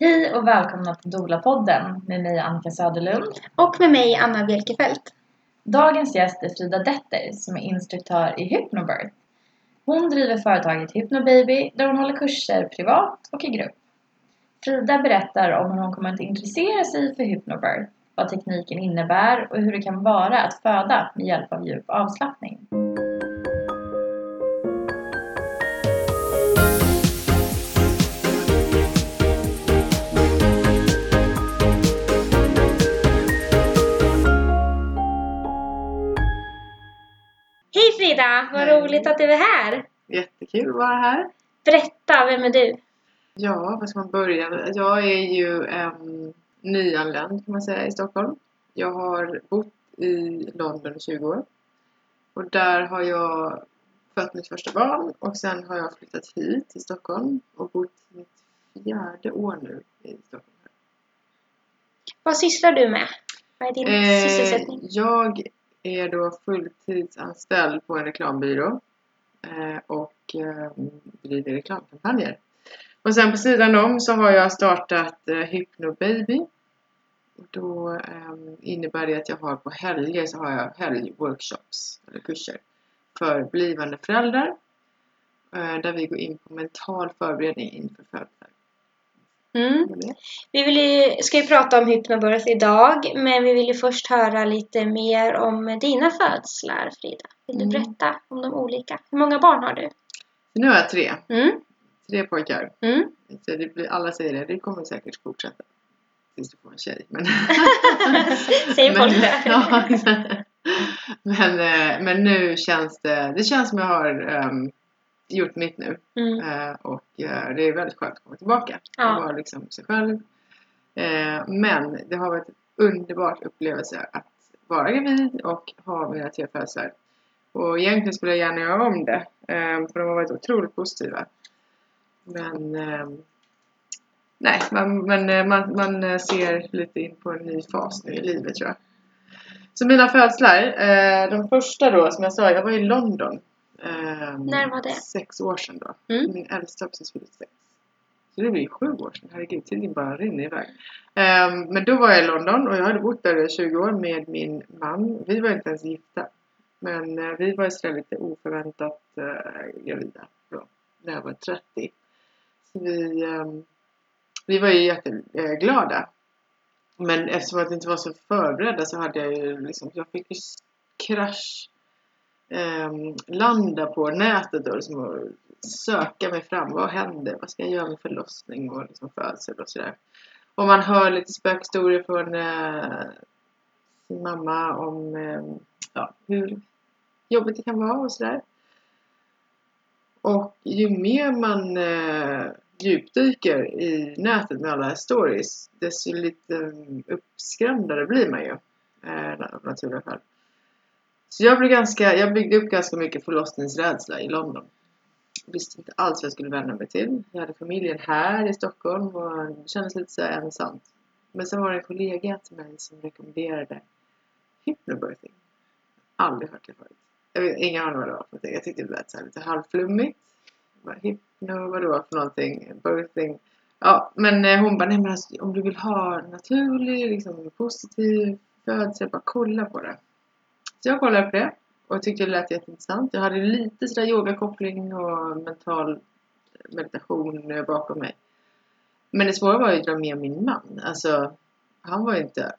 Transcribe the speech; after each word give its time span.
Hej 0.00 0.34
och 0.34 0.46
välkomna 0.46 0.94
till 0.94 1.10
Dola-podden 1.10 2.02
med 2.06 2.22
mig 2.22 2.38
Annika 2.38 2.70
Söderlund. 2.70 3.24
Och 3.56 3.76
med 3.80 3.90
mig 3.90 4.14
Anna 4.14 4.44
Bjelkefelt. 4.44 5.14
Dagens 5.64 6.14
gäst 6.14 6.42
är 6.42 6.48
Frida 6.48 6.78
Detter 6.78 7.32
som 7.32 7.56
är 7.56 7.60
instruktör 7.60 8.40
i 8.40 8.44
Hypnobirth. 8.44 9.14
Hon 9.84 10.10
driver 10.10 10.36
företaget 10.36 10.92
Hypnobaby 10.92 11.70
där 11.74 11.86
hon 11.86 11.96
håller 11.96 12.16
kurser 12.16 12.68
privat 12.76 13.18
och 13.32 13.44
i 13.44 13.48
grupp. 13.48 13.74
Frida 14.64 14.98
berättar 14.98 15.50
om 15.50 15.72
hur 15.72 15.80
hon 15.80 15.92
kommer 15.92 16.12
att 16.14 16.20
intressera 16.20 16.84
sig 16.84 17.16
för 17.16 17.24
Hypnobirth, 17.24 17.90
vad 18.14 18.28
tekniken 18.28 18.78
innebär 18.78 19.52
och 19.52 19.58
hur 19.58 19.72
det 19.72 19.82
kan 19.82 20.02
vara 20.02 20.40
att 20.40 20.54
föda 20.54 21.10
med 21.14 21.26
hjälp 21.26 21.52
av 21.52 21.66
djup 21.66 21.84
avslappning. 21.90 22.58
Frida! 38.14 38.48
Vad 38.52 38.60
Hej. 38.60 38.80
roligt 38.82 39.06
att 39.06 39.18
du 39.18 39.24
är 39.24 39.36
här! 39.36 39.86
Jättekul 40.06 40.68
att 40.68 40.74
vara 40.76 40.96
här. 40.96 41.30
Berätta, 41.64 42.26
vem 42.26 42.44
är 42.44 42.50
du? 42.50 42.76
Ja, 43.34 43.76
var 43.80 43.86
ska 43.86 43.98
man 43.98 44.10
börja? 44.10 44.68
Jag 44.74 44.98
är 44.98 45.34
ju 45.34 45.64
en 45.66 46.34
nyanländ 46.60 47.44
kan 47.44 47.52
man 47.52 47.62
säga 47.62 47.86
i 47.86 47.90
Stockholm. 47.92 48.36
Jag 48.74 48.92
har 48.92 49.40
bott 49.48 49.72
i 49.96 50.10
London 50.54 50.96
i 50.96 51.00
20 51.00 51.26
år. 51.26 51.44
Och 52.34 52.50
där 52.50 52.80
har 52.80 53.02
jag 53.02 53.62
fött 54.14 54.34
mitt 54.34 54.48
första 54.48 54.72
barn 54.72 55.12
och 55.18 55.36
sen 55.36 55.64
har 55.64 55.76
jag 55.76 55.98
flyttat 55.98 56.24
hit 56.36 56.68
till 56.68 56.80
Stockholm 56.80 57.40
och 57.56 57.70
bott 57.70 57.92
mitt 58.08 58.28
fjärde 58.84 59.30
år 59.32 59.58
nu 59.62 59.82
i 60.02 60.16
Stockholm. 60.28 60.50
Vad 62.22 62.36
sysslar 62.36 62.72
du 62.72 62.88
med? 62.88 63.08
Vad 63.58 63.68
är 63.68 63.74
din 63.74 63.88
Eh, 63.88 64.28
sysselsättning? 64.28 64.80
jag 64.82 65.46
är 65.84 66.08
då 66.08 66.30
fulltidsanställd 66.44 67.86
på 67.86 67.98
en 67.98 68.04
reklambyrå 68.04 68.80
eh, 69.42 69.78
och 69.86 70.34
ehm, 70.34 70.90
driver 71.22 71.52
reklamkampanjer. 71.52 72.38
Och 73.02 73.14
sen 73.14 73.30
på 73.30 73.36
sidan 73.36 73.74
om 73.74 74.00
så 74.00 74.12
har 74.12 74.30
jag 74.30 74.52
startat 74.52 75.28
eh, 75.28 75.36
Hypnobaby. 75.36 76.46
Och 77.36 77.46
då 77.50 77.88
ehm, 77.88 78.56
innebär 78.60 79.06
det 79.06 79.16
att 79.16 79.28
jag 79.28 79.36
har 79.36 79.56
på 79.56 79.70
helger 79.70 80.26
så 80.26 80.38
har 80.38 80.50
jag 80.50 80.72
helgworkshops 80.76 82.00
eller 82.08 82.20
kurser 82.20 82.56
för 83.18 83.42
blivande 83.42 83.98
föräldrar. 84.02 84.56
Eh, 85.56 85.78
där 85.78 85.92
vi 85.92 86.06
går 86.06 86.18
in 86.18 86.38
på 86.38 86.54
mental 86.54 87.10
förberedning 87.18 87.70
inför 87.70 88.04
födelsen. 88.04 88.53
Mm. 89.54 89.88
Vi 90.52 90.62
vill 90.62 90.76
ju, 90.76 91.22
ska 91.22 91.36
ju 91.36 91.46
prata 91.46 91.78
om 91.78 91.86
Hypnobirth 91.88 92.48
idag, 92.48 93.12
men 93.14 93.44
vi 93.44 93.54
vill 93.54 93.66
ju 93.66 93.74
först 93.74 94.10
höra 94.10 94.44
lite 94.44 94.84
mer 94.86 95.34
om 95.34 95.78
dina 95.80 96.10
födslar, 96.10 96.90
Frida. 97.00 97.24
Vill 97.46 97.58
du 97.58 97.64
Mm. 97.64 97.70
berätta 97.70 98.20
om 98.28 98.42
de 98.42 98.54
olika? 98.54 99.00
Hur 99.10 99.18
många 99.18 99.38
barn 99.38 99.62
har 99.64 99.72
du? 99.74 99.88
Nu 100.54 100.68
har 100.68 100.74
jag 100.74 100.88
tre, 100.88 101.12
Mm. 101.28 101.60
tre 102.10 102.24
pojkar. 102.24 102.70
Mm. 102.80 103.04
Blir, 103.74 103.90
alla 103.90 104.12
säger 104.12 104.32
det, 104.32 104.44
det 104.44 104.58
kommer 104.58 104.84
säkert 104.84 105.22
fortsätta. 105.22 105.64
Tills 106.34 106.50
du 106.50 106.56
får 106.62 106.72
en 106.72 106.78
tjej. 106.78 107.06
Men, 107.08 107.26
Säger 108.74 108.94
folk 108.98 109.12
det? 109.20 109.42
ja, 109.46 110.44
men, 111.22 111.60
eh, 111.60 112.00
men 112.04 112.24
nu 112.24 112.56
känns 112.56 113.00
det, 113.02 113.32
det 113.36 113.44
känns 113.44 113.68
som 113.70 113.78
jag 113.78 113.86
har 113.86 114.28
ehm, 114.28 114.70
gjort 115.28 115.56
mitt 115.56 115.78
nu. 115.78 115.96
Mm. 116.16 116.38
Eh, 116.40 116.76
och 116.82 117.04
eh, 117.16 117.54
det 117.54 117.68
är 117.68 117.72
väldigt 117.72 117.98
skönt 117.98 118.14
att 118.14 118.24
komma 118.24 118.36
tillbaka. 118.36 118.80
Ja. 118.96 119.16
Och 119.16 119.22
vara 119.22 119.36
liksom 119.36 119.70
sig 119.70 119.84
själv. 119.84 120.20
Eh, 120.94 121.48
men 121.48 121.98
det 122.08 122.16
har 122.16 122.30
varit 122.30 122.48
en 122.48 122.54
underbar 122.76 123.38
upplevelse 123.42 124.06
att 124.12 124.26
vara 124.66 124.90
gravid 124.92 125.40
och 125.40 125.72
ha 125.84 126.10
mina 126.10 126.28
tre 126.28 126.46
födslar. 126.52 126.92
Och 127.52 127.78
egentligen 127.78 128.12
skulle 128.12 128.36
jag 128.36 128.38
gärna 128.38 128.60
göra 128.60 128.82
om 128.82 129.04
det. 129.04 129.26
Eh, 129.48 129.86
för 129.92 130.00
de 130.00 130.08
har 130.08 130.14
varit 130.14 130.30
otroligt 130.30 130.76
positiva. 130.76 131.26
Men 132.24 132.74
ehm, 132.74 133.22
Nej, 134.44 134.60
man, 134.70 134.98
men 134.98 135.30
eh, 135.30 135.46
man, 135.46 135.72
man 135.76 136.04
eh, 136.04 136.18
ser 136.18 136.66
lite 136.70 137.00
in 137.00 137.16
på 137.22 137.32
en 137.32 137.46
ny 137.46 137.62
fas 137.62 138.04
nu 138.04 138.12
i 138.12 138.20
livet 138.20 138.54
tror 138.54 138.68
jag. 138.68 138.76
Så 139.74 139.86
mina 139.86 140.08
födslar, 140.08 140.62
eh, 140.62 141.30
de 141.30 141.48
första 141.48 141.90
då 141.90 142.10
som 142.10 142.24
jag 142.24 142.32
sa, 142.32 142.50
jag 142.50 142.62
var 142.62 142.70
i 142.70 142.82
London. 142.82 143.40
Eh, 143.78 144.38
När 144.38 144.70
var 144.70 144.82
det? 144.82 144.94
Sex 144.94 145.40
år 145.40 145.56
sedan 145.56 145.78
då. 145.78 146.14
Mm. 146.14 146.32
Min 146.32 146.46
äldsta 146.50 146.84
har 146.84 146.90
precis 146.90 147.12
fyllt 147.12 147.32
sex. 147.38 147.50
Så 148.34 148.40
det 148.40 148.50
blir 148.50 148.68
sju 148.68 148.86
år 148.86 149.12
sedan, 149.20 149.28
herregud 149.32 149.64
tiden 149.64 149.92
bara 149.92 150.16
rinner 150.16 150.44
iväg. 150.44 150.66
Eh, 151.14 151.54
men 151.68 151.84
då 151.84 151.96
var 151.96 152.10
jag 152.10 152.24
i 152.24 152.26
London 152.26 152.68
och 152.68 152.76
jag 152.76 152.84
hade 152.84 153.00
bott 153.00 153.22
där 153.22 153.44
i 153.44 153.48
20 153.48 153.76
år 153.76 153.92
med 153.92 154.28
min 154.28 154.62
man. 154.80 155.24
Vi 155.26 155.40
var 155.40 155.50
inte 155.50 155.68
ens 155.68 155.84
gifta. 155.84 156.26
Men 156.78 157.18
eh, 157.18 157.36
vi 157.38 157.54
var 157.54 157.66
istället 157.66 157.96
lite 157.96 158.16
oförväntat 158.16 159.00
eh, 159.16 159.82
gravida 159.84 160.26
då, 160.48 160.64
när 161.02 161.12
jag 161.12 161.22
var 161.22 161.32
30. 161.32 161.90
Så 162.72 162.78
vi, 162.78 163.22
ehm, 163.24 163.64
vi 164.46 164.58
var 164.58 164.68
ju 164.68 164.84
jätteglada. 164.84 166.08
Men 166.96 167.28
eftersom 167.28 167.60
att 167.60 167.70
vi 167.70 167.74
inte 167.74 167.88
var 167.88 167.96
så 167.96 168.12
förberedda 168.28 168.84
så 168.84 168.98
hade 168.98 169.18
jag 169.18 169.34
ju 169.34 169.60
liksom, 169.60 169.90
jag 169.94 170.08
fick 170.08 170.26
ju 170.30 170.36
krasch 171.06 171.70
eh, 172.48 172.92
landa 173.26 173.86
på 173.86 174.10
nätet 174.10 174.68
och 174.68 174.76
liksom 174.76 175.00
och 175.00 175.18
söka 175.66 176.28
mig 176.28 176.42
fram. 176.42 176.70
Vad 176.70 176.90
händer? 176.90 177.36
Vad 177.40 177.50
ska 177.50 177.62
jag 177.62 177.72
göra 177.72 177.88
med 177.88 178.00
förlossning 178.00 178.70
och 178.70 178.82
liksom 178.82 179.10
födsel 179.10 179.54
och 179.60 179.68
sådär. 179.70 179.96
Och 180.54 180.66
man 180.66 180.80
hör 180.80 181.10
lite 181.10 181.32
spökhistorier 181.32 182.02
från 182.02 182.34
eh, 182.34 183.06
sin 184.08 184.22
mamma 184.22 184.76
om 184.76 185.16
eh, 185.16 185.42
ja, 185.92 186.14
hur 186.26 186.60
jobbigt 187.28 187.56
det 187.56 187.62
kan 187.62 187.78
vara 187.78 187.98
och 187.98 188.12
sådär. 188.12 188.42
Och 190.20 190.56
ju 190.62 190.88
mer 190.88 191.32
man 191.32 191.76
eh, 191.76 192.52
djupdyker 192.78 193.80
i 193.82 194.14
nätet 194.18 194.60
med 194.60 194.72
alla 194.72 194.96
stories, 194.96 195.70
desto 195.78 196.12
lite 196.12 196.56
mm, 196.56 197.02
uppskrämdare 197.06 198.06
blir 198.06 198.30
man 198.30 198.44
ju. 198.44 198.56
Eh, 199.02 199.54
av 199.54 199.60
naturliga 199.64 200.00
skäl. 200.00 200.18
Så 201.36 201.44
jag, 201.44 201.58
blev 201.58 201.70
ganska, 201.70 202.16
jag 202.16 202.34
byggde 202.34 202.56
upp 202.56 202.70
ganska 202.70 202.96
mycket 202.96 203.24
förlossningsrädsla 203.24 204.20
i 204.20 204.28
London. 204.28 204.64
Jag 205.46 205.52
Visste 205.52 205.80
inte 205.80 205.92
alls 205.96 206.22
vad 206.22 206.24
jag 206.24 206.32
skulle 206.32 206.48
vända 206.48 206.74
mig 206.74 206.86
till. 206.86 207.22
Jag 207.32 207.40
hade 207.40 207.54
familjen 207.54 207.98
här 207.98 208.48
i 208.48 208.54
Stockholm 208.54 209.16
och 209.16 209.46
det 209.46 209.68
kändes 209.68 209.94
lite 209.94 210.12
så 210.12 210.22
ensamt. 210.22 210.82
Men 211.32 211.46
sen 211.46 211.60
var 211.60 211.70
det 211.70 211.78
en 211.78 211.84
kollega 211.84 212.38
till 212.38 212.56
mig 212.56 212.74
som 212.78 213.00
rekommenderade 213.00 213.80
hypnobirthing. 214.66 215.32
Aldrig 216.16 216.50
hört 216.50 216.66
det 216.66 216.72
förut. 216.72 216.98
Jag 217.32 217.42
vet 217.42 217.58
ingen 217.58 217.82
aning 217.82 217.98
vad 217.98 218.08
det 218.08 218.12
var 218.12 218.22
för 218.22 218.36
någonting. 218.36 218.54
Jag 218.54 218.64
tyckte 218.64 218.82
det 218.82 218.90
lät 218.90 219.10
så 219.10 219.16
här 219.16 219.24
lite 219.24 219.40
halvflummigt. 219.40 220.18
Bara, 220.82 220.96
Hypno, 221.02 221.70
vad 221.70 221.82
det 221.82 221.88
var 221.88 222.04
för 222.08 222.16
någonting. 222.16 222.72
Birthing. 222.82 223.38
Ja, 223.78 224.12
men 224.14 224.44
eh, 224.44 224.60
hon 224.60 224.78
bara, 224.78 224.88
nej 224.88 224.98
men 224.98 225.10
alltså, 225.10 225.42
om 225.42 225.52
du 225.52 225.62
vill 225.62 225.76
ha 225.76 226.22
naturlig, 226.22 227.10
liksom 227.10 227.50
positiv 227.56 228.38
födsel, 228.64 229.08
bara 229.08 229.22
kolla 229.24 229.64
på 229.64 229.80
det. 229.80 229.96
Så 230.84 230.88
jag 230.88 231.00
kollade 231.00 231.30
på 231.30 231.36
det 231.36 231.52
och 231.86 232.02
tyckte 232.02 232.24
det 232.24 232.30
lät 232.30 232.50
jätteintressant. 232.50 233.14
Jag 233.14 233.20
hade 233.20 233.36
lite 233.36 233.88
sådär 233.88 234.08
yogakoppling 234.08 234.94
och 234.94 235.36
mental 235.36 235.98
meditation 236.68 237.64
bakom 237.66 237.98
mig. 237.98 238.16
Men 239.10 239.26
det 239.26 239.32
svåra 239.32 239.58
var 239.58 239.72
ju 239.72 239.78
att 239.78 239.84
dra 239.84 239.98
med 239.98 240.18
min 240.18 240.44
man. 240.44 240.80
Alltså, 240.84 241.36
han 241.80 242.04
var 242.04 242.14
ju 242.14 242.22
inte... 242.22 242.52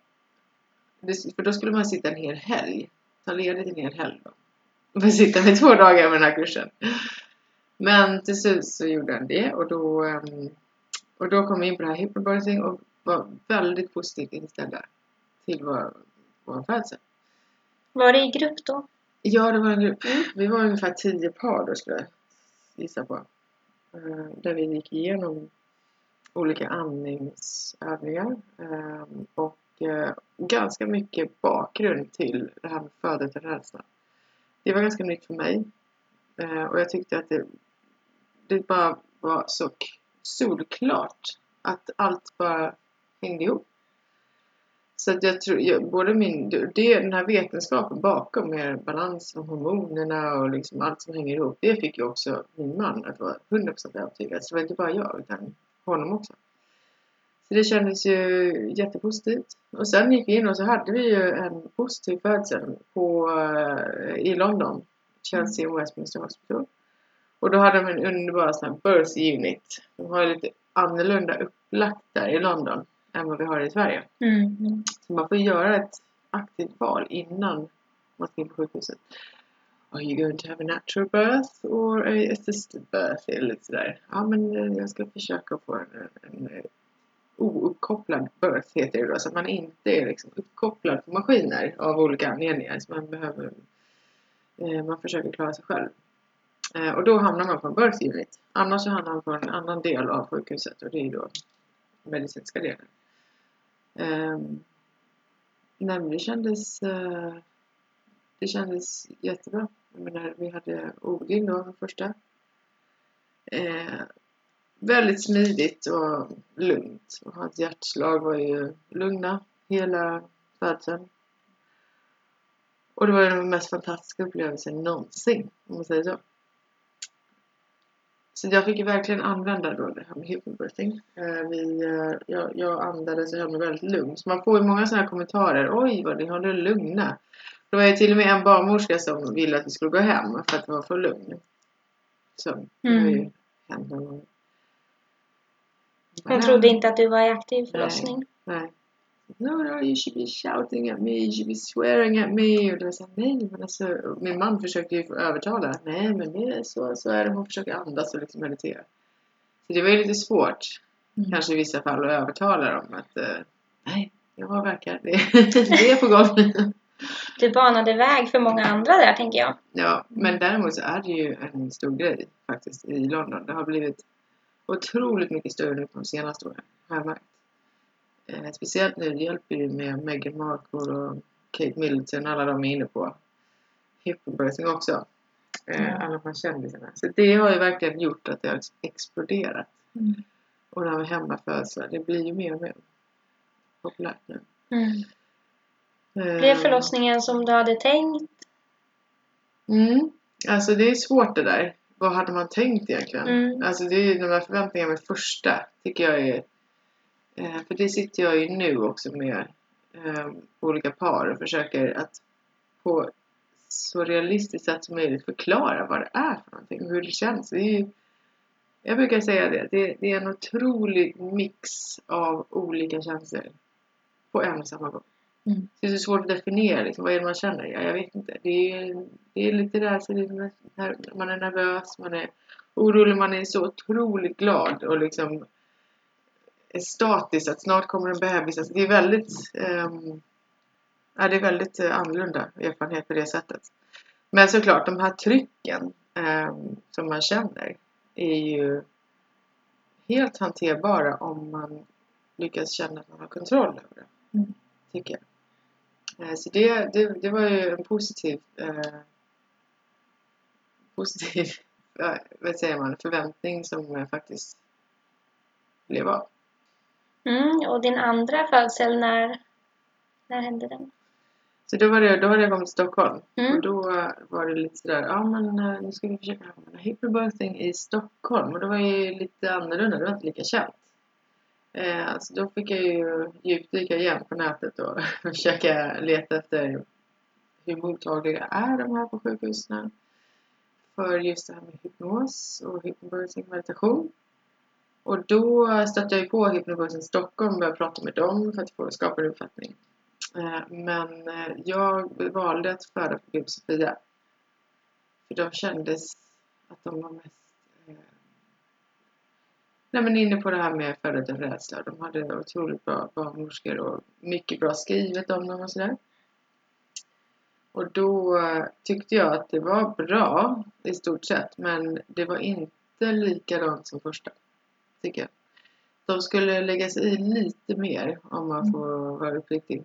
För 1.36 1.44
då 1.44 1.54
skulle 1.54 1.72
man 1.72 1.86
sitta 1.86 2.10
en 2.10 2.16
hel 2.16 2.36
helg. 2.36 2.90
Ta 3.26 3.34
ledigt 3.34 3.68
en 3.68 3.76
hel 3.76 3.94
helg 3.94 4.22
då. 4.24 4.32
Och 4.94 5.14
sitta 5.14 5.42
med 5.42 5.60
två 5.60 5.76
dagar 5.76 6.10
med 6.10 6.22
den 6.22 6.24
här 6.24 6.36
kursen. 6.36 6.70
Men 7.78 8.24
till 8.24 8.42
slut 8.42 8.66
så 8.66 8.86
gjorde 8.86 9.14
han 9.14 9.28
det 9.28 9.54
och 9.54 9.68
då, 9.68 10.04
ehm, 10.04 10.50
och 11.18 11.30
då 11.30 11.48
kom 11.48 11.60
vi 11.60 11.68
in 11.68 11.78
på 11.78 11.82
det 11.84 11.90
här 11.90 11.96
hypnobirthing 11.96 12.64
och 12.64 12.82
var 13.04 13.28
väldigt 13.48 13.94
positivt 13.94 14.34
inställda 14.34 14.86
till 15.46 15.64
vår, 15.64 15.94
vår 16.46 16.64
födsel. 16.64 17.00
Var 17.96 18.14
det 18.14 18.20
i 18.20 18.32
grupp 18.32 18.66
då? 18.66 18.88
Ja, 19.22 19.52
det 19.52 19.60
var 19.60 19.70
en 19.70 19.80
grupp. 19.80 20.04
Vi 20.36 20.48
var 20.48 20.60
ungefär 20.60 20.92
tio 20.92 21.32
par 21.32 21.66
då 21.66 21.76
skulle 21.76 21.96
jag 21.96 22.06
gissa 22.76 23.06
på. 23.06 23.16
Eh, 23.94 24.26
där 24.38 24.54
vi 24.54 24.66
gick 24.66 24.94
igenom 24.94 25.50
olika 26.34 26.70
andningsövningar 26.70 28.36
eh, 28.58 29.04
och 29.36 29.58
eh, 29.82 30.14
ganska 30.38 30.88
mycket 30.88 31.42
bakgrund 31.42 32.12
till 32.12 32.50
det 32.62 32.68
här 32.68 32.82
med 32.82 32.92
födelserädsla. 33.02 33.82
Det 34.64 34.74
var 34.74 34.82
ganska 34.82 35.04
nytt 35.04 35.26
för 35.26 35.34
mig 35.34 35.64
och 36.72 36.80
jag 36.80 36.90
tyckte 36.90 37.18
att 37.18 37.30
det, 37.30 37.46
det 38.48 38.68
bara 38.68 38.98
var 39.20 39.44
så 39.48 39.70
solklart 40.22 41.38
att 41.62 41.90
allt 41.96 42.38
bara 42.38 42.76
hängde 43.22 43.44
ihop. 43.44 43.68
Så 44.98 45.12
att 45.12 45.24
jag 45.24 45.42
tror, 45.42 45.60
jag, 45.60 45.90
både 45.90 46.14
min, 46.14 46.50
det, 46.50 47.00
den 47.00 47.14
här 47.14 47.26
vetenskapen 47.26 48.02
bakom 48.02 48.50
med 48.50 48.84
balans 48.84 49.36
och 49.36 49.46
hormonerna 49.46 50.34
och 50.34 50.50
liksom 50.50 50.82
allt 50.82 51.02
som 51.02 51.14
hänger 51.14 51.36
ihop, 51.36 51.58
det 51.60 51.76
fick 51.76 51.98
ju 51.98 52.04
också 52.04 52.44
min 52.56 52.78
man 52.78 53.06
att 53.06 53.20
vara 53.20 53.38
100% 53.50 53.98
övertygad. 53.98 54.44
Så 54.44 54.56
det 54.56 54.62
var 54.62 54.62
inte 54.62 54.74
bara 54.74 54.92
jag, 54.92 55.20
utan 55.20 55.56
honom 55.86 56.14
också. 56.14 56.34
Så 57.48 57.54
det 57.54 57.64
kändes 57.64 58.06
ju 58.06 58.72
jättepositivt. 58.76 59.58
Och 59.72 59.88
sen 59.88 60.12
gick 60.12 60.28
vi 60.28 60.36
in 60.36 60.48
och 60.48 60.58
så 60.58 60.64
hade 60.64 60.92
vi 60.92 61.10
ju 61.10 61.32
en 61.32 61.70
positiv 61.76 62.20
födsel 62.22 62.76
på, 62.94 63.32
eh, 63.32 64.16
i 64.16 64.36
London. 64.36 64.86
Chelsea 65.24 65.70
och 65.70 65.80
Westminster 65.80 66.20
Hospital. 66.20 66.66
Och 67.40 67.52
då 67.52 67.58
hade 67.58 67.82
de 67.82 67.88
en 67.88 68.06
underbar 68.06 68.52
sån 68.54 68.70
här 68.70 68.78
birth 68.84 69.18
unit. 69.18 69.82
De 69.98 70.06
har 70.06 70.26
lite 70.26 70.50
annorlunda 70.74 71.38
upplagt 71.38 72.02
där 72.14 72.28
i 72.28 72.40
London 72.40 72.86
än 73.16 73.28
vad 73.28 73.38
vi 73.38 73.46
har 73.46 73.60
i 73.60 73.70
Sverige. 73.70 74.04
Mm. 74.20 74.84
Så 75.02 75.14
man 75.14 75.28
får 75.28 75.38
göra 75.38 75.76
ett 75.76 76.02
aktivt 76.30 76.80
val 76.80 77.08
innan 77.10 77.68
man 78.18 78.28
ska 78.28 78.42
in 78.42 78.50
på 78.50 78.56
sjukhuset. 78.56 78.98
Are 79.90 80.04
you 80.04 80.16
going 80.16 80.38
to 80.38 80.48
have 80.48 80.64
a 80.64 80.68
natural 80.68 81.10
birth 81.10 81.66
or 81.66 82.08
a 82.08 82.32
assisted 82.32 82.86
birth? 82.92 83.44
Lite 83.44 83.66
sådär. 83.66 84.00
Ja 84.12 84.28
men 84.28 84.56
eh, 84.56 84.78
jag 84.78 84.90
ska 84.90 85.06
försöka 85.06 85.58
få 85.66 85.76
en, 85.76 85.88
en, 86.22 86.48
en 86.48 86.62
ouppkopplad 87.38 88.28
birth 88.42 88.70
heter 88.76 89.00
det 89.00 89.08
då. 89.08 89.20
Så 89.20 89.30
att 89.30 89.36
man 89.36 89.48
inte 89.48 89.92
är 89.92 90.06
liksom 90.06 90.32
uppkopplad 90.36 91.06
på 91.06 91.12
maskiner 91.12 91.76
av 91.78 92.00
olika 92.00 92.30
anledningar. 92.30 92.80
Så 92.80 92.94
man 92.94 93.10
behöver 93.10 93.52
eh, 94.58 94.86
man 94.86 95.02
försöker 95.02 95.32
klara 95.32 95.54
sig 95.54 95.66
själv. 95.66 95.90
Eh, 96.76 96.92
och 96.92 97.04
då 97.04 97.18
hamnar 97.18 97.46
man 97.46 97.60
på 97.60 97.68
en 97.68 97.74
birth 97.74 97.98
unit. 98.02 98.40
Annars 98.54 98.84
så 98.84 98.90
hamnar 98.90 99.14
man 99.14 99.22
på 99.22 99.32
en 99.32 99.50
annan 99.50 99.82
del 99.82 100.10
av 100.10 100.28
sjukhuset 100.28 100.82
och 100.82 100.92
det 100.92 101.00
är 101.00 101.12
då 101.12 101.28
medicinska 102.04 102.60
delen. 102.60 102.88
Eh, 103.96 104.38
nej 105.78 106.00
men 106.00 106.10
det 106.10 106.20
kändes 106.20 106.84
eh, 106.84 107.36
det 108.40 108.48
kändes 108.48 109.08
jättebra. 109.20 109.68
Jag 109.94 110.02
menar, 110.02 110.34
vi 110.38 110.50
hade 110.50 110.94
Odin 111.02 111.46
då 111.46 111.74
första. 111.80 112.14
Eh, 113.46 114.02
väldigt 114.80 115.24
smidigt 115.24 115.86
och 115.88 116.28
lugnt. 116.56 117.20
Och 117.26 117.34
hans 117.34 117.60
hjärtslag 117.60 118.20
var 118.20 118.36
ju 118.36 118.74
lugna 118.90 119.44
hela 119.68 120.24
födseln. 120.60 121.10
Och 122.96 123.08
det 123.08 123.14
var 123.14 123.22
den 123.22 123.50
mest 123.50 123.70
fantastiska 123.70 124.24
upplevelsen 124.24 124.84
någonsin, 124.84 125.50
om 125.68 125.76
man 125.76 125.86
säger 125.86 126.04
så. 126.04 126.18
Så 128.38 128.48
jag 128.52 128.66
fick 128.66 128.86
verkligen 128.88 129.22
använda 129.22 129.74
då 129.74 129.90
det 129.90 130.06
här 130.08 130.16
med 130.16 130.28
hypnobirthing. 130.28 131.02
Eh, 131.16 131.50
vi, 131.50 131.84
eh, 131.86 132.14
jag, 132.28 132.52
jag 132.56 132.82
andades 132.82 133.34
och 133.34 133.40
höll 133.40 133.52
mig 133.52 133.60
väldigt 133.60 133.92
lugn. 133.92 134.18
Så 134.18 134.30
man 134.30 134.44
får 134.44 134.58
ju 134.58 134.64
många 134.68 134.86
sådana 134.86 135.02
här 135.02 135.10
kommentarer. 135.10 135.70
Oj, 135.74 136.04
vad 136.04 136.18
ni 136.18 136.26
håller 136.26 136.54
lugna. 136.54 137.18
Det 137.70 137.76
var 137.76 137.84
ju 137.84 137.96
till 137.96 138.12
och 138.12 138.18
med 138.18 138.28
en 138.28 138.44
barnmorska 138.44 139.00
som 139.00 139.34
ville 139.34 139.58
att 139.58 139.66
vi 139.66 139.70
skulle 139.70 139.92
gå 139.92 139.98
hem 139.98 140.44
för 140.48 140.58
att 140.58 140.66
det 140.66 140.72
var 140.72 140.82
för 140.82 140.98
lugn. 140.98 141.40
Så 142.36 142.50
det 142.82 142.90
har 142.90 142.96
ju 142.96 143.18
Mm. 143.18 143.32
hänt 143.70 143.90
någon. 143.90 144.22
Hon 146.24 146.42
trodde 146.42 146.68
inte 146.68 146.88
att 146.88 146.98
du 146.98 147.08
var 147.08 147.22
i 147.22 147.30
aktiv 147.30 147.66
förlossning. 147.66 148.26
Nej. 148.44 148.72
No, 149.38 149.50
no, 149.50 149.82
you 149.84 149.96
should 149.96 150.16
be 150.16 150.28
shouting 150.28 150.90
at 150.90 151.02
me, 151.02 151.12
you 151.12 151.32
should 151.32 151.48
be 151.48 151.56
swearing 151.56 152.20
at 152.20 152.34
me. 152.34 152.72
Och 152.74 152.80
det 152.80 152.86
var 152.86 152.92
så 152.92 153.04
här, 153.04 153.12
nej, 153.16 153.50
men 153.52 153.62
alltså, 153.62 154.16
min 154.22 154.40
man 154.40 154.62
försökte 154.62 154.96
ju 154.96 155.16
övertala. 155.16 155.74
Nej, 155.84 156.14
men 156.14 156.32
det 156.32 156.44
är 156.58 156.64
så, 156.64 156.96
så 156.96 157.10
är 157.10 157.26
det. 157.26 157.32
Hon 157.32 157.46
försöker 157.46 157.74
andas 157.74 158.14
och 158.14 158.20
liksom 158.20 158.42
meditera. 158.42 158.82
Så 159.68 159.74
det 159.74 159.82
var 159.82 159.90
ju 159.90 159.98
lite 159.98 160.16
svårt, 160.16 160.60
Mm. 161.18 161.32
kanske 161.32 161.54
i 161.54 161.56
vissa 161.56 161.82
fall, 161.82 162.06
att 162.06 162.12
övertala 162.12 162.72
dem 162.72 162.86
att 162.94 163.18
eh, 163.18 163.38
nej, 163.84 164.12
jag 164.36 164.64
verkar, 164.64 165.00
det, 165.04 165.12
det 165.70 165.92
är 165.92 165.96
på 165.96 166.08
gång. 166.08 166.54
Du 167.40 167.52
banade 167.52 167.94
väg 167.94 168.30
för 168.30 168.40
många 168.40 168.64
andra 168.64 168.94
där, 168.94 169.14
tänker 169.14 169.40
jag. 169.40 169.58
Ja, 169.72 170.06
men 170.08 170.40
däremot 170.40 170.76
så 170.76 170.82
är 170.82 171.02
det 171.02 171.12
ju 171.12 171.36
en 171.54 171.72
stor 171.72 171.92
grej 171.92 172.26
faktiskt 172.48 172.86
i 172.86 173.00
London. 173.00 173.46
Det 173.46 173.54
har 173.54 173.64
blivit 173.64 174.06
otroligt 174.66 175.32
mycket 175.32 175.52
större 175.52 175.76
nu 175.76 175.82
på 175.82 176.00
de 176.00 176.06
senaste 176.06 176.48
åren, 176.48 176.62
har 176.88 176.96
jag 176.96 177.06
märkt. 177.06 177.22
Eh, 178.28 178.52
speciellt 178.52 178.98
nu, 178.98 179.16
hjälper 179.18 179.56
ju 179.56 179.70
med 179.70 180.04
Meghan 180.04 180.38
Markle 180.38 180.80
och 180.80 181.18
Kate 181.52 181.80
Middleton, 181.80 182.28
alla 182.28 182.46
de 182.46 182.66
är 182.66 182.70
inne 182.76 182.86
på 182.86 183.16
hypnobirthing 184.04 184.68
också. 184.68 185.06
Eh, 185.66 185.84
Ja. 185.84 185.92
Alla 185.98 186.12
de 186.18 186.22
här 186.24 186.34
kändisarna. 186.34 186.92
Så 186.96 187.08
det 187.16 187.36
har 187.36 187.52
ju 187.52 187.60
verkligen 187.60 188.00
gjort 188.00 188.28
att 188.30 188.42
det 188.42 188.48
har 188.50 188.60
exploderat. 188.82 189.68
Mm. 189.96 190.24
Och 190.70 190.84
det 190.84 190.90
här 190.90 190.98
med 190.98 191.08
hemmafödslar, 191.08 191.88
det 191.92 192.06
blir 192.06 192.26
ju 192.26 192.34
mer 192.34 192.54
och 192.56 192.62
mer 192.62 192.74
populärt 193.82 194.22
nu. 194.26 194.40
Mm. 194.70 195.04
Eh, 196.16 196.38
Blev 196.40 196.56
förlossningen 196.56 197.22
som 197.22 197.46
du 197.46 197.52
hade 197.52 197.76
tänkt? 197.76 198.32
Mm. 199.68 200.12
Alltså 200.50 200.76
det 200.76 200.90
är 200.90 200.96
svårt 200.96 201.36
det 201.36 201.44
där. 201.44 201.76
Vad 201.98 202.12
hade 202.12 202.32
man 202.32 202.50
tänkt 202.50 202.90
egentligen? 202.90 203.28
Mm. 203.28 203.64
Alltså 203.64 203.84
det 203.84 203.96
är 203.96 204.04
ju 204.04 204.14
de 204.14 204.28
här 204.28 204.40
förväntningarna 204.40 204.90
med 204.92 205.00
första 205.08 205.66
tycker 205.84 206.04
jag 206.04 206.20
är 206.20 206.44
För 207.36 207.78
det 207.78 207.90
sitter 207.90 208.24
jag 208.24 208.38
ju 208.38 208.50
nu 208.50 208.78
också 208.78 209.18
med 209.18 209.48
eh, 209.94 210.32
olika 210.60 210.92
par 210.92 211.28
och 211.28 211.40
försöker 211.40 211.98
att 211.98 212.22
på 212.84 213.10
så 213.68 214.04
realistiskt 214.04 214.66
sätt 214.66 214.86
som 214.86 214.96
möjligt 214.96 215.26
förklara 215.26 215.86
vad 215.86 216.00
det 216.00 216.10
är 216.14 216.36
för 216.36 216.52
någonting 216.52 216.82
och 216.82 216.90
hur 216.90 217.02
det 217.02 217.12
känns. 217.12 217.50
Det 217.50 217.60
ju, 217.60 217.88
jag 218.82 218.98
brukar 218.98 219.20
säga 219.20 219.50
det, 219.50 219.68
det, 219.72 219.96
det 220.00 220.12
är 220.12 220.22
en 220.22 220.28
otrolig 220.28 221.22
mix 221.22 221.70
av 222.06 222.46
olika 222.50 223.02
känslor 223.02 223.44
på 224.32 224.44
en 224.44 224.60
och 224.60 224.68
samma 224.68 224.90
gång. 224.90 225.04
Mm. 225.46 225.68
Det 225.80 225.88
är 225.88 225.92
så 225.92 225.98
svårt 225.98 226.22
att 226.22 226.28
definiera 226.28 226.84
liksom, 226.84 227.04
vad 227.04 227.14
är 227.14 227.20
det 227.20 227.26
man 227.26 227.36
känner. 227.36 227.66
Ja, 227.66 227.82
jag 227.82 227.94
vet 227.94 228.16
inte. 228.16 228.38
Det 228.44 228.72
är, 228.72 229.06
det 229.34 229.50
är 229.50 229.54
lite 229.54 229.80
rädsla, 229.80 230.16
man 231.16 231.30
är 231.30 231.38
nervös, 231.38 232.00
man 232.00 232.14
är 232.14 232.30
orolig, 232.74 233.18
man 233.18 233.34
är 233.34 233.46
så 233.46 233.66
otroligt 233.66 234.38
glad 234.38 234.84
och 234.84 235.00
liksom 235.00 235.46
är 236.76 236.80
statisk 236.80 237.52
att 237.52 237.62
snart 237.62 237.88
kommer 237.88 238.10
en 238.10 238.20
bebis. 238.20 238.58
Alltså, 238.58 238.74
det 238.74 238.82
är 238.82 238.88
väldigt 238.88 239.52
ehm, 239.54 240.22
ja, 241.16 241.28
det 241.28 241.36
är 241.36 241.42
väldigt 241.42 241.80
eh, 241.80 241.98
annorlunda 241.98 242.52
erfarenhet 242.56 243.08
på 243.08 243.14
det 243.14 243.28
sättet. 243.28 243.62
Men 244.30 244.48
såklart, 244.48 244.86
de 244.86 245.00
här 245.00 245.12
trycken 245.12 245.94
ehm, 246.14 246.76
som 246.92 247.08
man 247.08 247.22
känner 247.22 247.78
är 248.16 248.36
ju 248.36 248.84
helt 250.08 250.38
hanterbara 250.38 251.16
om 251.18 251.52
man 251.52 251.86
lyckas 252.38 252.72
känna 252.72 253.02
att 253.02 253.10
man 253.10 253.20
har 253.20 253.28
kontroll 253.28 253.70
över 253.70 253.96
det. 253.96 254.38
Mm. 254.38 254.54
Tycker 254.92 255.18
jag. 256.18 256.30
Eh, 256.30 256.36
Så 256.36 256.50
det, 256.50 256.94
det, 256.94 257.22
det 257.22 257.30
var 257.30 257.50
ju 257.50 257.70
en 257.70 257.84
positiv 257.84 258.40
eh, 258.56 259.00
positiv, 260.96 261.48
vad 262.40 262.60
säger 262.60 262.78
man, 262.78 262.98
förväntning 263.02 263.64
som 263.64 264.08
faktiskt 264.12 264.58
blev 265.88 266.08
av. 266.08 266.28
Mm. 267.26 267.70
Och 267.70 267.82
din 267.82 267.98
andra 267.98 268.48
födsel, 268.48 269.00
när, 269.00 269.40
när 270.28 270.42
hände 270.42 270.68
den? 270.68 270.92
Så 271.68 271.78
då, 271.78 271.90
var 271.90 272.02
det, 272.02 272.18
då 272.18 272.28
hade 272.28 272.42
jag 272.42 272.52
kommit 272.52 272.68
till 272.68 272.72
Stockholm 272.72 273.22
Mm. 273.36 273.56
och 273.56 273.62
då 273.62 273.82
var 274.30 274.46
det 274.46 274.56
lite 274.56 274.78
sådär, 274.78 275.02
ja 275.02 275.24
men 275.24 275.60
eh, 275.60 275.82
nu 275.82 275.92
ska 275.92 276.08
vi 276.08 276.18
försöka 276.18 276.44
använda 276.58 276.80
hypnobirthing 276.80 277.60
i 277.60 277.74
Stockholm 277.74 278.54
och 278.54 278.60
det 278.60 278.68
var 278.68 278.78
ju 278.78 279.20
lite 279.20 279.54
annorlunda, 279.54 279.98
det 279.98 280.06
var 280.06 280.14
inte 280.14 280.26
lika 280.26 280.44
känt. 280.44 280.76
Eh, 281.74 282.14
alltså 282.14 282.34
då 282.34 282.50
fick 282.50 282.72
jag 282.72 282.82
ju 282.82 283.32
djupdyka 283.44 283.96
igen 283.96 284.24
på 284.30 284.36
nätet 284.36 284.80
och 284.80 285.02
försöka 285.22 286.00
leta 286.02 286.38
efter 286.38 286.84
hur 287.66 287.76
mottagliga 287.76 288.46
är 288.46 288.78
de 288.78 288.96
här 288.96 289.06
på 289.06 289.20
sjukhusen 289.20 289.92
för 290.96 291.20
just 291.20 291.48
det 291.48 291.54
här 291.54 291.62
med 291.62 291.80
hypnos 291.84 292.64
och 292.66 292.84
hypnobirthing 292.84 293.46
meditation. 293.50 294.12
Och 295.06 295.26
då 295.26 295.68
stötte 295.88 296.16
jag 296.16 296.30
på 296.30 296.48
Hypnobirthing 296.48 297.02
Stockholm 297.02 297.54
och 297.54 297.60
började 297.60 297.78
prata 297.78 298.04
med 298.04 298.14
dem 298.14 298.54
för 298.54 298.62
att 298.62 298.72
få 298.72 298.92
skapa 298.92 299.22
en 299.22 299.28
uppfattning. 299.28 299.76
Eh, 300.36 300.62
men 300.70 301.28
eh, 301.28 301.58
jag 301.66 302.22
valde 302.34 302.72
att 302.72 302.86
föda 302.86 303.18
på 303.18 303.26
Gud 303.32 303.50
Sofia. 303.50 303.98
För 305.28 305.36
de 305.36 305.52
kändes 305.52 306.18
att 306.68 306.78
de 306.84 307.02
var 307.02 307.10
mest 307.10 307.26
eh, 307.88 307.96
nej, 309.92 310.04
men 310.04 310.18
inne 310.18 310.42
på 310.42 310.52
det 310.52 310.58
här 310.58 310.74
med 310.74 310.98
föda 311.02 311.22
rädsla. 311.22 311.84
De 311.84 312.02
hade 312.02 312.38
otroligt 312.38 312.86
bra 312.86 313.10
barnmorskor 313.14 313.80
och 313.80 314.02
mycket 314.20 314.60
bra 314.60 314.74
skrivet 314.74 315.32
om 315.32 315.48
dem 315.48 315.62
och 315.62 315.72
sådär. 315.72 315.98
Och 317.72 317.92
då 317.92 318.40
tyckte 318.84 319.16
jag 319.16 319.34
att 319.34 319.50
det 319.50 319.60
var 319.60 319.90
bra 319.90 320.64
i 320.84 320.94
stort 320.94 321.26
sett 321.26 321.58
men 321.58 322.00
det 322.08 322.26
var 322.26 322.38
inte 322.38 323.12
likadant 323.12 323.88
som 323.88 324.00
första. 324.00 324.32
Tycker 325.06 325.22
jag. 325.22 325.30
De 326.06 326.22
skulle 326.22 326.62
lägga 326.62 326.90
sig 326.90 327.04
i 327.14 327.18
lite 327.18 327.76
mer 327.76 328.20
om 328.24 328.48
man 328.48 328.60
Mm. 328.60 328.72
får 328.74 329.18
vara 329.18 329.38
uppriktig. 329.38 329.84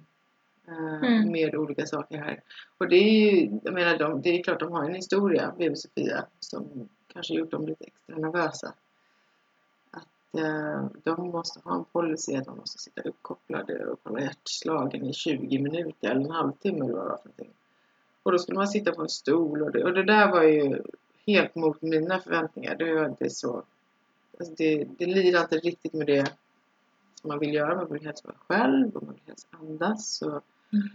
eh, 0.69 0.95
Mm. 1.09 1.33
Med 1.33 1.55
olika 1.55 1.87
saker 1.87 2.19
här. 2.19 2.43
Och 2.79 2.89
det 2.89 2.97
är 2.97 3.33
ju, 3.33 3.61
jag 3.62 3.75
menar, 3.75 3.99
de, 3.99 4.23
det 4.23 4.39
är 4.39 4.43
klart 4.43 4.61
de 4.61 4.73
har 4.73 4.85
en 4.85 4.95
historia, 4.95 5.55
BB 5.59 5.77
Sofia, 5.77 6.25
som 6.39 6.89
kanske 7.12 7.35
gjort 7.35 7.50
dem 7.50 7.67
lite 7.67 7.85
extra 7.85 8.17
nervösa. 8.17 8.75
Att 9.91 10.35
eh, 10.41 10.87
de 11.05 11.29
måste 11.29 11.61
ha 11.65 11.75
en 11.77 11.85
policy 11.85 12.37
att 12.37 12.45
de 12.45 12.57
måste 12.57 12.79
sitta 12.79 13.00
uppkopplade 13.03 13.87
och 13.87 14.00
kolla 14.03 14.21
hjärtslagen 14.21 15.05
i 15.07 15.12
20 15.12 15.59
minuter 15.59 16.11
eller 16.11 16.25
en 16.25 16.31
halvtimme 16.31 16.85
eller 16.85 16.95
vad 16.95 17.05
det 17.05 17.09
var 17.11 17.17
för 17.17 17.25
någonting. 17.29 17.50
Och 18.23 18.33
då 18.33 18.39
skulle 18.39 18.59
man 18.59 18.69
sitta 18.69 18.93
på 18.93 19.03
en 19.03 19.09
stol 19.09 19.62
och 19.62 19.73
det, 19.73 19.85
och 19.85 19.93
det 19.93 20.05
där 20.05 20.31
var 20.31 20.43
ju 20.43 20.83
helt 21.27 21.55
mot 21.55 21.83
mina 21.83 22.21
förväntningar. 22.21 22.75
Det 22.77 22.95
var 22.95 23.07
inte 23.09 23.31
så, 23.31 23.62
alltså 24.41 24.55
det, 24.57 24.85
det 24.99 25.07
lirar 25.07 25.41
inte 25.41 25.57
riktigt 25.59 25.93
med 25.93 26.07
det 26.07 26.27
som 27.21 27.29
man 27.29 27.39
vill 27.39 27.55
göra. 27.55 27.75
Man 27.77 27.93
vill 27.93 28.05
helst 28.05 28.25
vara 28.25 28.37
själv 28.49 28.97
och 28.97 29.03
man 29.03 29.15
vill 29.15 29.23
helst 29.27 29.49
andas. 29.51 30.23
Och 30.23 30.43
Mm. 30.73 30.89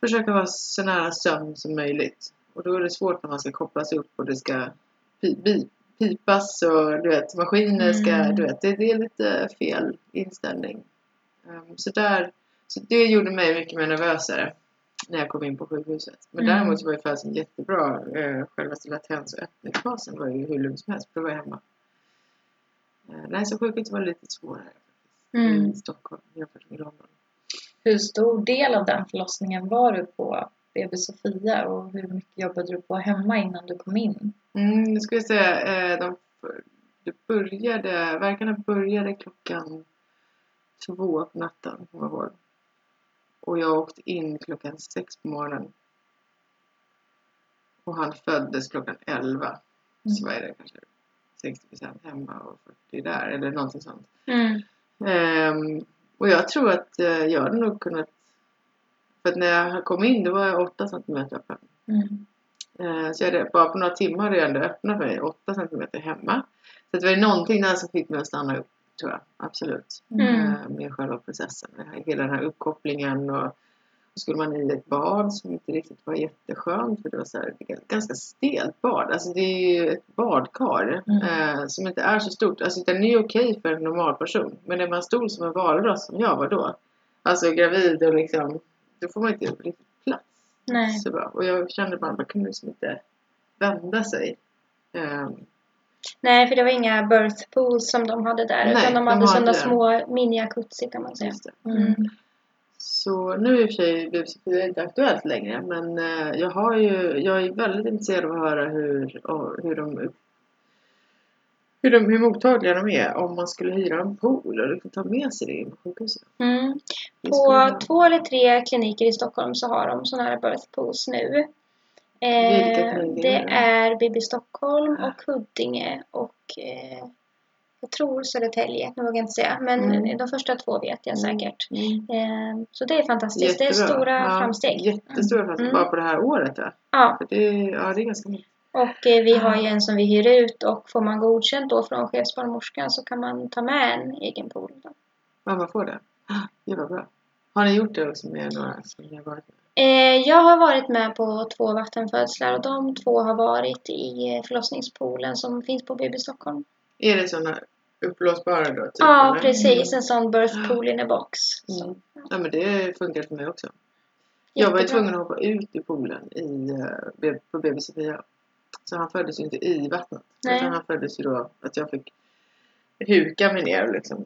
Försöka 0.00 0.32
vara 0.32 0.46
så 0.46 0.82
nära 0.84 1.12
sömn 1.12 1.56
som 1.56 1.74
möjligt. 1.74 2.32
Och 2.52 2.62
då 2.62 2.74
är 2.74 2.80
det 2.80 2.90
svårt 2.90 3.22
när 3.22 3.30
man 3.30 3.38
ska 3.40 3.52
kopplas 3.52 3.92
upp 3.92 4.10
och 4.16 4.24
det 4.24 4.36
ska 4.36 4.68
pi- 5.20 5.68
pipas 5.98 6.62
och 6.62 7.02
du 7.02 7.08
vet, 7.08 7.34
maskiner 7.36 7.92
ska, 7.92 8.10
Mm. 8.10 8.34
du 8.36 8.42
vet, 8.42 8.60
det, 8.60 8.76
det 8.76 8.90
är 8.90 8.98
lite 8.98 9.48
fel 9.58 9.98
inställning. 10.12 10.82
Ehm, 11.48 11.76
så 11.76 11.90
där, 11.90 12.32
så 12.66 12.80
det 12.88 13.04
gjorde 13.04 13.30
mig 13.30 13.54
mycket 13.54 13.78
mer 13.78 13.86
nervösare 13.86 14.52
när 15.08 15.18
jag 15.18 15.28
kom 15.28 15.44
in 15.44 15.56
på 15.56 15.66
sjukhuset. 15.66 16.28
Men 16.30 16.44
Mm. 16.44 16.56
däremot 16.56 16.80
så 16.80 16.86
var 16.86 16.92
ju 16.92 16.98
födseln 16.98 17.34
jättebra. 17.34 18.00
Uh, 18.04 18.44
själva 18.56 18.74
latens 18.84 19.34
och 19.34 19.42
öppningsfasen 19.42 20.18
var 20.18 20.28
ju 20.28 20.46
hur 20.46 20.58
lugn 20.58 20.78
som 20.78 20.92
helst, 20.92 21.08
för 21.12 21.20
då 21.20 21.24
var 21.26 21.30
jag 21.34 21.42
hemma. 21.44 21.60
Uh, 23.12 23.26
nej, 23.28 23.46
så 23.46 23.58
sjukhuset 23.58 23.92
var 23.92 24.00
lite 24.00 24.26
svårare 24.28 24.72
Mm. 25.34 25.66
i 25.70 25.74
Stockholm 25.74 26.22
jämfört 26.34 26.70
med 26.70 26.78
London. 26.80 27.06
Hur 27.84 27.98
stor 27.98 28.44
del 28.44 28.74
av 28.74 28.84
den 28.84 29.06
förlossningen 29.06 29.68
var 29.68 29.92
du 29.92 30.06
på 30.06 30.48
BB 30.74 30.96
Sofia 30.96 31.66
och 31.68 31.92
hur 31.92 32.02
mycket 32.08 32.30
jobbade 32.38 32.72
du 32.72 32.80
på 32.80 32.96
hemma 32.96 33.36
innan 33.38 33.66
du 33.66 33.78
kom 33.78 33.96
in? 33.96 34.32
Mm, 34.52 34.98
jag 35.16 35.26
säga, 35.26 35.60
eh, 35.92 35.98
de, 35.98 36.16
det 37.04 37.26
började, 37.26 38.18
verkarna 38.18 38.52
började 38.52 39.14
klockan 39.14 39.84
två 40.86 41.24
på 41.24 41.38
natten, 41.38 41.86
kommer 41.90 42.04
jag 42.04 42.12
ihåg. 42.12 42.30
Och 43.40 43.58
jag 43.58 43.78
åkte 43.78 44.10
in 44.10 44.38
klockan 44.38 44.78
sex 44.78 45.16
på 45.16 45.28
morgonen. 45.28 45.72
Och 47.84 47.96
han 47.96 48.12
föddes 48.12 48.68
klockan 48.68 48.96
elva. 49.06 49.60
Så 50.04 50.26
Mm. 50.26 50.34
var 50.34 50.48
det 50.48 50.54
kanske 50.58 50.78
60% 51.42 51.88
hemma 52.02 52.38
och 52.38 52.58
40 52.90 53.00
där, 53.00 53.28
eller 53.28 53.50
någonting 53.50 53.80
sånt. 53.80 54.06
Mm. 54.26 54.62
Ehm, 55.06 55.84
och 56.18 56.28
jag 56.28 56.48
tror 56.48 56.70
att 56.70 56.98
eh, 57.00 57.26
jag 57.26 57.40
hade 57.42 57.56
nog 57.56 57.80
kunnat... 57.80 58.08
För 59.22 59.28
att 59.28 59.36
när 59.36 59.68
jag 59.68 59.84
kom 59.84 60.04
in, 60.04 60.24
då 60.24 60.32
var 60.32 60.46
jag 60.46 60.60
8 60.60 60.88
centimeter 60.88 61.36
öppen. 61.36 61.58
Mm. 61.86 62.26
Eh, 62.78 63.12
Så 63.12 63.24
jag 63.24 63.32
hade, 63.32 63.50
bara 63.52 63.68
på 63.68 63.78
några 63.78 63.94
timmar 63.94 64.24
hade 64.24 64.36
jag 64.36 64.46
ändå 64.48 64.60
öppnat 64.60 64.98
mig 64.98 65.20
8 65.20 65.54
centimeter 65.54 65.98
hemma. 66.00 66.42
Så 66.90 66.96
det 66.96 67.06
var 67.06 67.16
någonting 67.16 67.62
där 67.62 67.74
som 67.74 67.88
fick 67.88 68.08
mig 68.08 68.20
att 68.20 68.26
stanna 68.26 68.56
upp, 68.56 68.68
tror 69.00 69.10
jag. 69.10 69.20
Absolut. 69.36 70.02
Mm. 70.10 70.36
Eh, 70.36 70.68
Med 70.68 70.94
själva 70.94 71.18
processen. 71.18 71.70
Hela 72.06 72.22
den 72.22 72.34
här 72.34 72.42
uppkopplingen 72.42 73.30
och 73.30 73.56
skulle 74.14 74.36
man 74.36 74.56
i 74.70 74.72
ett 74.72 74.86
bad 74.86 75.34
som 75.34 75.52
inte 75.52 75.72
riktigt 75.72 76.00
var 76.04 76.14
jätteskönt 76.14 77.02
för 77.02 77.10
det 77.10 77.16
var 77.16 77.24
så 77.24 77.38
här, 77.38 77.54
det 77.58 77.88
ganska 77.88 78.14
stelt 78.14 78.80
bad. 78.80 79.10
Alltså 79.12 79.32
det 79.32 79.40
är 79.40 79.82
ju 79.82 79.88
ett 79.88 80.06
badkar 80.16 81.02
Mm. 81.06 81.22
eh, 81.58 81.66
som 81.66 81.86
inte 81.86 82.02
är 82.02 82.18
så 82.18 82.30
stort. 82.30 82.60
Alltså 82.62 82.80
den 82.84 83.04
är 83.04 83.24
okej 83.24 83.60
för 83.62 83.72
en 83.72 83.82
normal 83.84 84.14
person. 84.14 84.56
Men 84.64 84.80
är 84.80 84.88
man 84.88 85.02
stor 85.02 85.28
som 85.28 85.46
en 85.46 85.52
valross 85.52 86.06
som 86.06 86.20
jag 86.20 86.36
var 86.36 86.48
då. 86.48 86.76
Alltså 87.22 87.50
gravid 87.50 88.02
och 88.02 88.14
liksom. 88.14 88.60
Då 88.98 89.08
får 89.08 89.20
man 89.20 89.32
inte 89.32 89.46
riktigt 89.46 90.04
plats 90.04 90.24
Nej. 90.64 90.98
så 90.98 91.10
bra. 91.10 91.30
Och 91.34 91.44
jag 91.44 91.70
kände 91.70 91.96
bara 91.96 92.10
att 92.10 92.16
man 92.16 92.26
kunde 92.26 92.46
liksom 92.48 92.68
inte 92.68 93.00
vända 93.58 94.04
sig. 94.04 94.36
Ehm, 94.92 95.34
Nej, 96.20 96.48
för 96.48 96.56
det 96.56 96.62
var 96.62 96.70
inga 96.70 97.02
birth 97.02 97.44
pools 97.50 97.90
som 97.90 98.06
de 98.06 98.26
hade 98.26 98.44
där. 98.46 98.64
Nej, 98.64 98.72
utan 98.82 98.92
de 98.94 98.98
de 98.98 99.06
hade 99.06 99.20
har 99.20 99.26
sådana 99.26 99.46
det. 99.52 99.54
små 99.58 99.90
mini-jacuzzi 99.90 100.90
kan 100.92 101.02
man 101.02 101.16
säga. 101.16 101.32
det. 101.62 101.70
Mm. 101.70 101.94
Så 102.84 103.36
nu 103.36 103.60
i 103.60 103.64
och 103.64 103.68
för 103.68 103.74
sig 103.74 104.10
blev 104.10 104.24
Sofia 104.24 104.66
inte 104.66 104.82
aktuellt 104.82 105.24
längre. 105.24 105.62
Men 105.62 105.98
eh, 105.98 106.40
jag, 106.40 106.50
har 106.50 106.76
ju, 106.76 107.18
jag 107.18 107.42
är 107.42 107.52
väldigt 107.52 107.86
intresserad 107.86 108.24
av 108.24 108.32
att 108.32 108.50
höra 108.50 108.68
hur, 108.68 109.20
hur 109.62 109.74
de 109.74 110.12
hur, 111.82 111.90
de, 111.90 112.04
hur 112.04 112.18
mottagliga 112.18 112.74
de 112.74 112.88
är 112.88 113.14
om 113.14 113.36
man 113.36 113.48
skulle 113.48 113.74
hyra 113.74 114.00
en 114.00 114.16
pool 114.16 114.60
och 114.60 114.68
liksom 114.68 114.90
ta 114.90 115.04
med 115.04 115.34
sig 115.34 115.46
det 115.46 115.52
in 115.52 115.70
på 115.70 115.76
sjukhuset. 115.76 116.22
Mm. 116.38 116.80
På 117.28 117.78
två 117.86 118.02
eller 118.02 118.18
tre 118.18 118.60
kliniker 118.60 119.04
i 119.04 119.12
Stockholm 119.12 119.54
så 119.54 119.68
har 119.68 119.88
de 119.88 120.06
sådana 120.06 120.28
här 120.28 120.40
birth 120.40 120.66
pools 120.70 121.08
nu. 121.08 121.38
Eh, 121.38 121.48
det 122.20 122.82
är 122.82 123.22
det? 123.22 123.52
är 123.52 123.96
BB 123.96 124.20
Stockholm 124.20 124.96
och 125.04 125.22
Huddinge 125.26 126.02
och 126.10 126.58
eh, 126.58 127.04
jag 127.82 127.90
tror 127.90 128.22
Södertälje, 128.22 128.92
nu 128.96 129.02
vågar 129.02 129.16
jag 129.16 129.22
inte 129.22 129.32
säga. 129.32 129.58
Men 129.60 129.92
Mm. 129.92 130.16
de 130.16 130.28
första 130.28 130.54
två 130.56 130.78
vet 130.78 131.00
jag 131.06 131.18
Mm. 131.18 131.38
säkert. 131.38 131.68
Mm. 131.70 131.92
Eh, 132.10 132.64
så 132.72 132.84
det 132.84 132.94
är 132.98 133.02
fantastiskt. 133.06 133.58
Det 133.58 133.64
är 133.64 133.68
Jättebra. 133.68 133.88
stora 133.94 134.18
Ja, 134.20 134.38
framsteg. 134.38 134.80
Jättestora 134.80 135.44
framsteg. 135.44 135.66
Mm. 135.68 135.80
Bara 135.82 135.90
på 135.90 135.96
det 135.96 136.02
här 136.02 136.20
året. 136.20 136.58
Va? 136.58 136.72
Ja, 136.90 137.16
För 137.18 137.26
det, 137.36 137.44
ja, 137.70 137.92
det 137.94 138.00
är 138.02 138.04
ganska 138.04 138.28
mycket. 138.28 138.46
och 138.72 139.06
eh, 139.06 139.24
vi 139.24 139.34
har 139.36 139.56
ju 139.56 139.66
en 139.66 139.80
som 139.80 139.96
vi 139.96 140.04
hyr 140.04 140.26
ut 140.42 140.62
och 140.62 140.90
får 140.90 141.00
man 141.00 141.18
godkänt 141.18 141.70
då 141.70 141.82
från 141.82 142.08
chefsbarnmorskan 142.08 142.90
så 142.90 143.02
kan 143.04 143.20
man 143.20 143.48
ta 143.48 143.62
med 143.62 144.00
en 144.00 144.14
egen 144.14 144.48
pool. 144.50 144.72
Då. 144.82 144.90
Ja, 145.44 145.54
man 145.56 145.68
får 145.68 145.84
det. 145.84 145.98
Det 146.64 146.74
var 146.74 146.86
bra. 146.86 147.06
Har 147.54 147.64
ni 147.64 147.74
gjort 147.74 147.94
det 147.94 148.08
också 148.08 148.28
med 148.28 148.54
några 148.54 148.82
som 148.84 149.04
ni 149.04 149.16
har 149.16 149.22
varit 149.22 149.44
med? 149.48 149.56
Eh, 149.74 150.28
jag 150.28 150.36
har 150.42 150.56
varit 150.58 150.88
med 150.88 151.14
på 151.16 151.48
två 151.56 151.72
vattenfödslar 151.72 152.52
och 152.54 152.62
de 152.62 152.94
två 152.94 153.20
har 153.20 153.34
varit 153.34 153.88
i 153.90 154.42
förlossningspoolen 154.48 155.36
som 155.36 155.62
finns 155.62 155.84
på 155.84 155.94
BB 155.94 156.18
Stockholm. 156.18 156.64
Är 156.98 157.16
det 157.16 157.28
sådana 157.28 157.58
uppblåsbara 158.02 158.72
då? 158.72 158.84
Typ, 158.84 158.92
Ja, 158.98 159.30
eller? 159.30 159.40
precis. 159.40 159.92
En 159.92 160.02
sån 160.02 160.30
birth 160.30 160.68
pool 160.68 160.88
in 160.88 161.00
a 161.00 161.06
box. 161.06 161.38
Mm. 161.82 161.94
Ja, 162.30 162.38
men 162.38 162.50
det 162.50 162.98
funkar 162.98 163.22
för 163.22 163.34
mig 163.34 163.46
också. 163.48 163.68
Jag 164.54 164.70
var 164.70 164.80
ju 164.80 164.86
tvungen 164.86 165.14
att 165.14 165.20
hoppa 165.20 165.40
ut 165.40 165.68
i 165.72 165.80
poolen 165.80 166.28
i, 166.32 166.70
eh, 167.22 167.34
på 167.50 167.58
BB 167.58 167.80
Sofia. 167.80 168.22
Så 168.84 168.96
han 168.96 169.10
föddes 169.10 169.40
ju 169.40 169.44
inte 169.44 169.56
i 169.66 169.88
vattnet. 169.88 170.22
Nej. 170.44 170.56
Utan 170.56 170.72
han 170.72 170.84
föddes 170.84 171.20
ju 171.20 171.24
då 171.24 171.50
att 171.60 171.76
jag 171.76 171.90
fick 171.90 172.12
huka 172.98 173.52
mig 173.52 173.62
ner 173.64 173.92
liksom. 173.92 174.24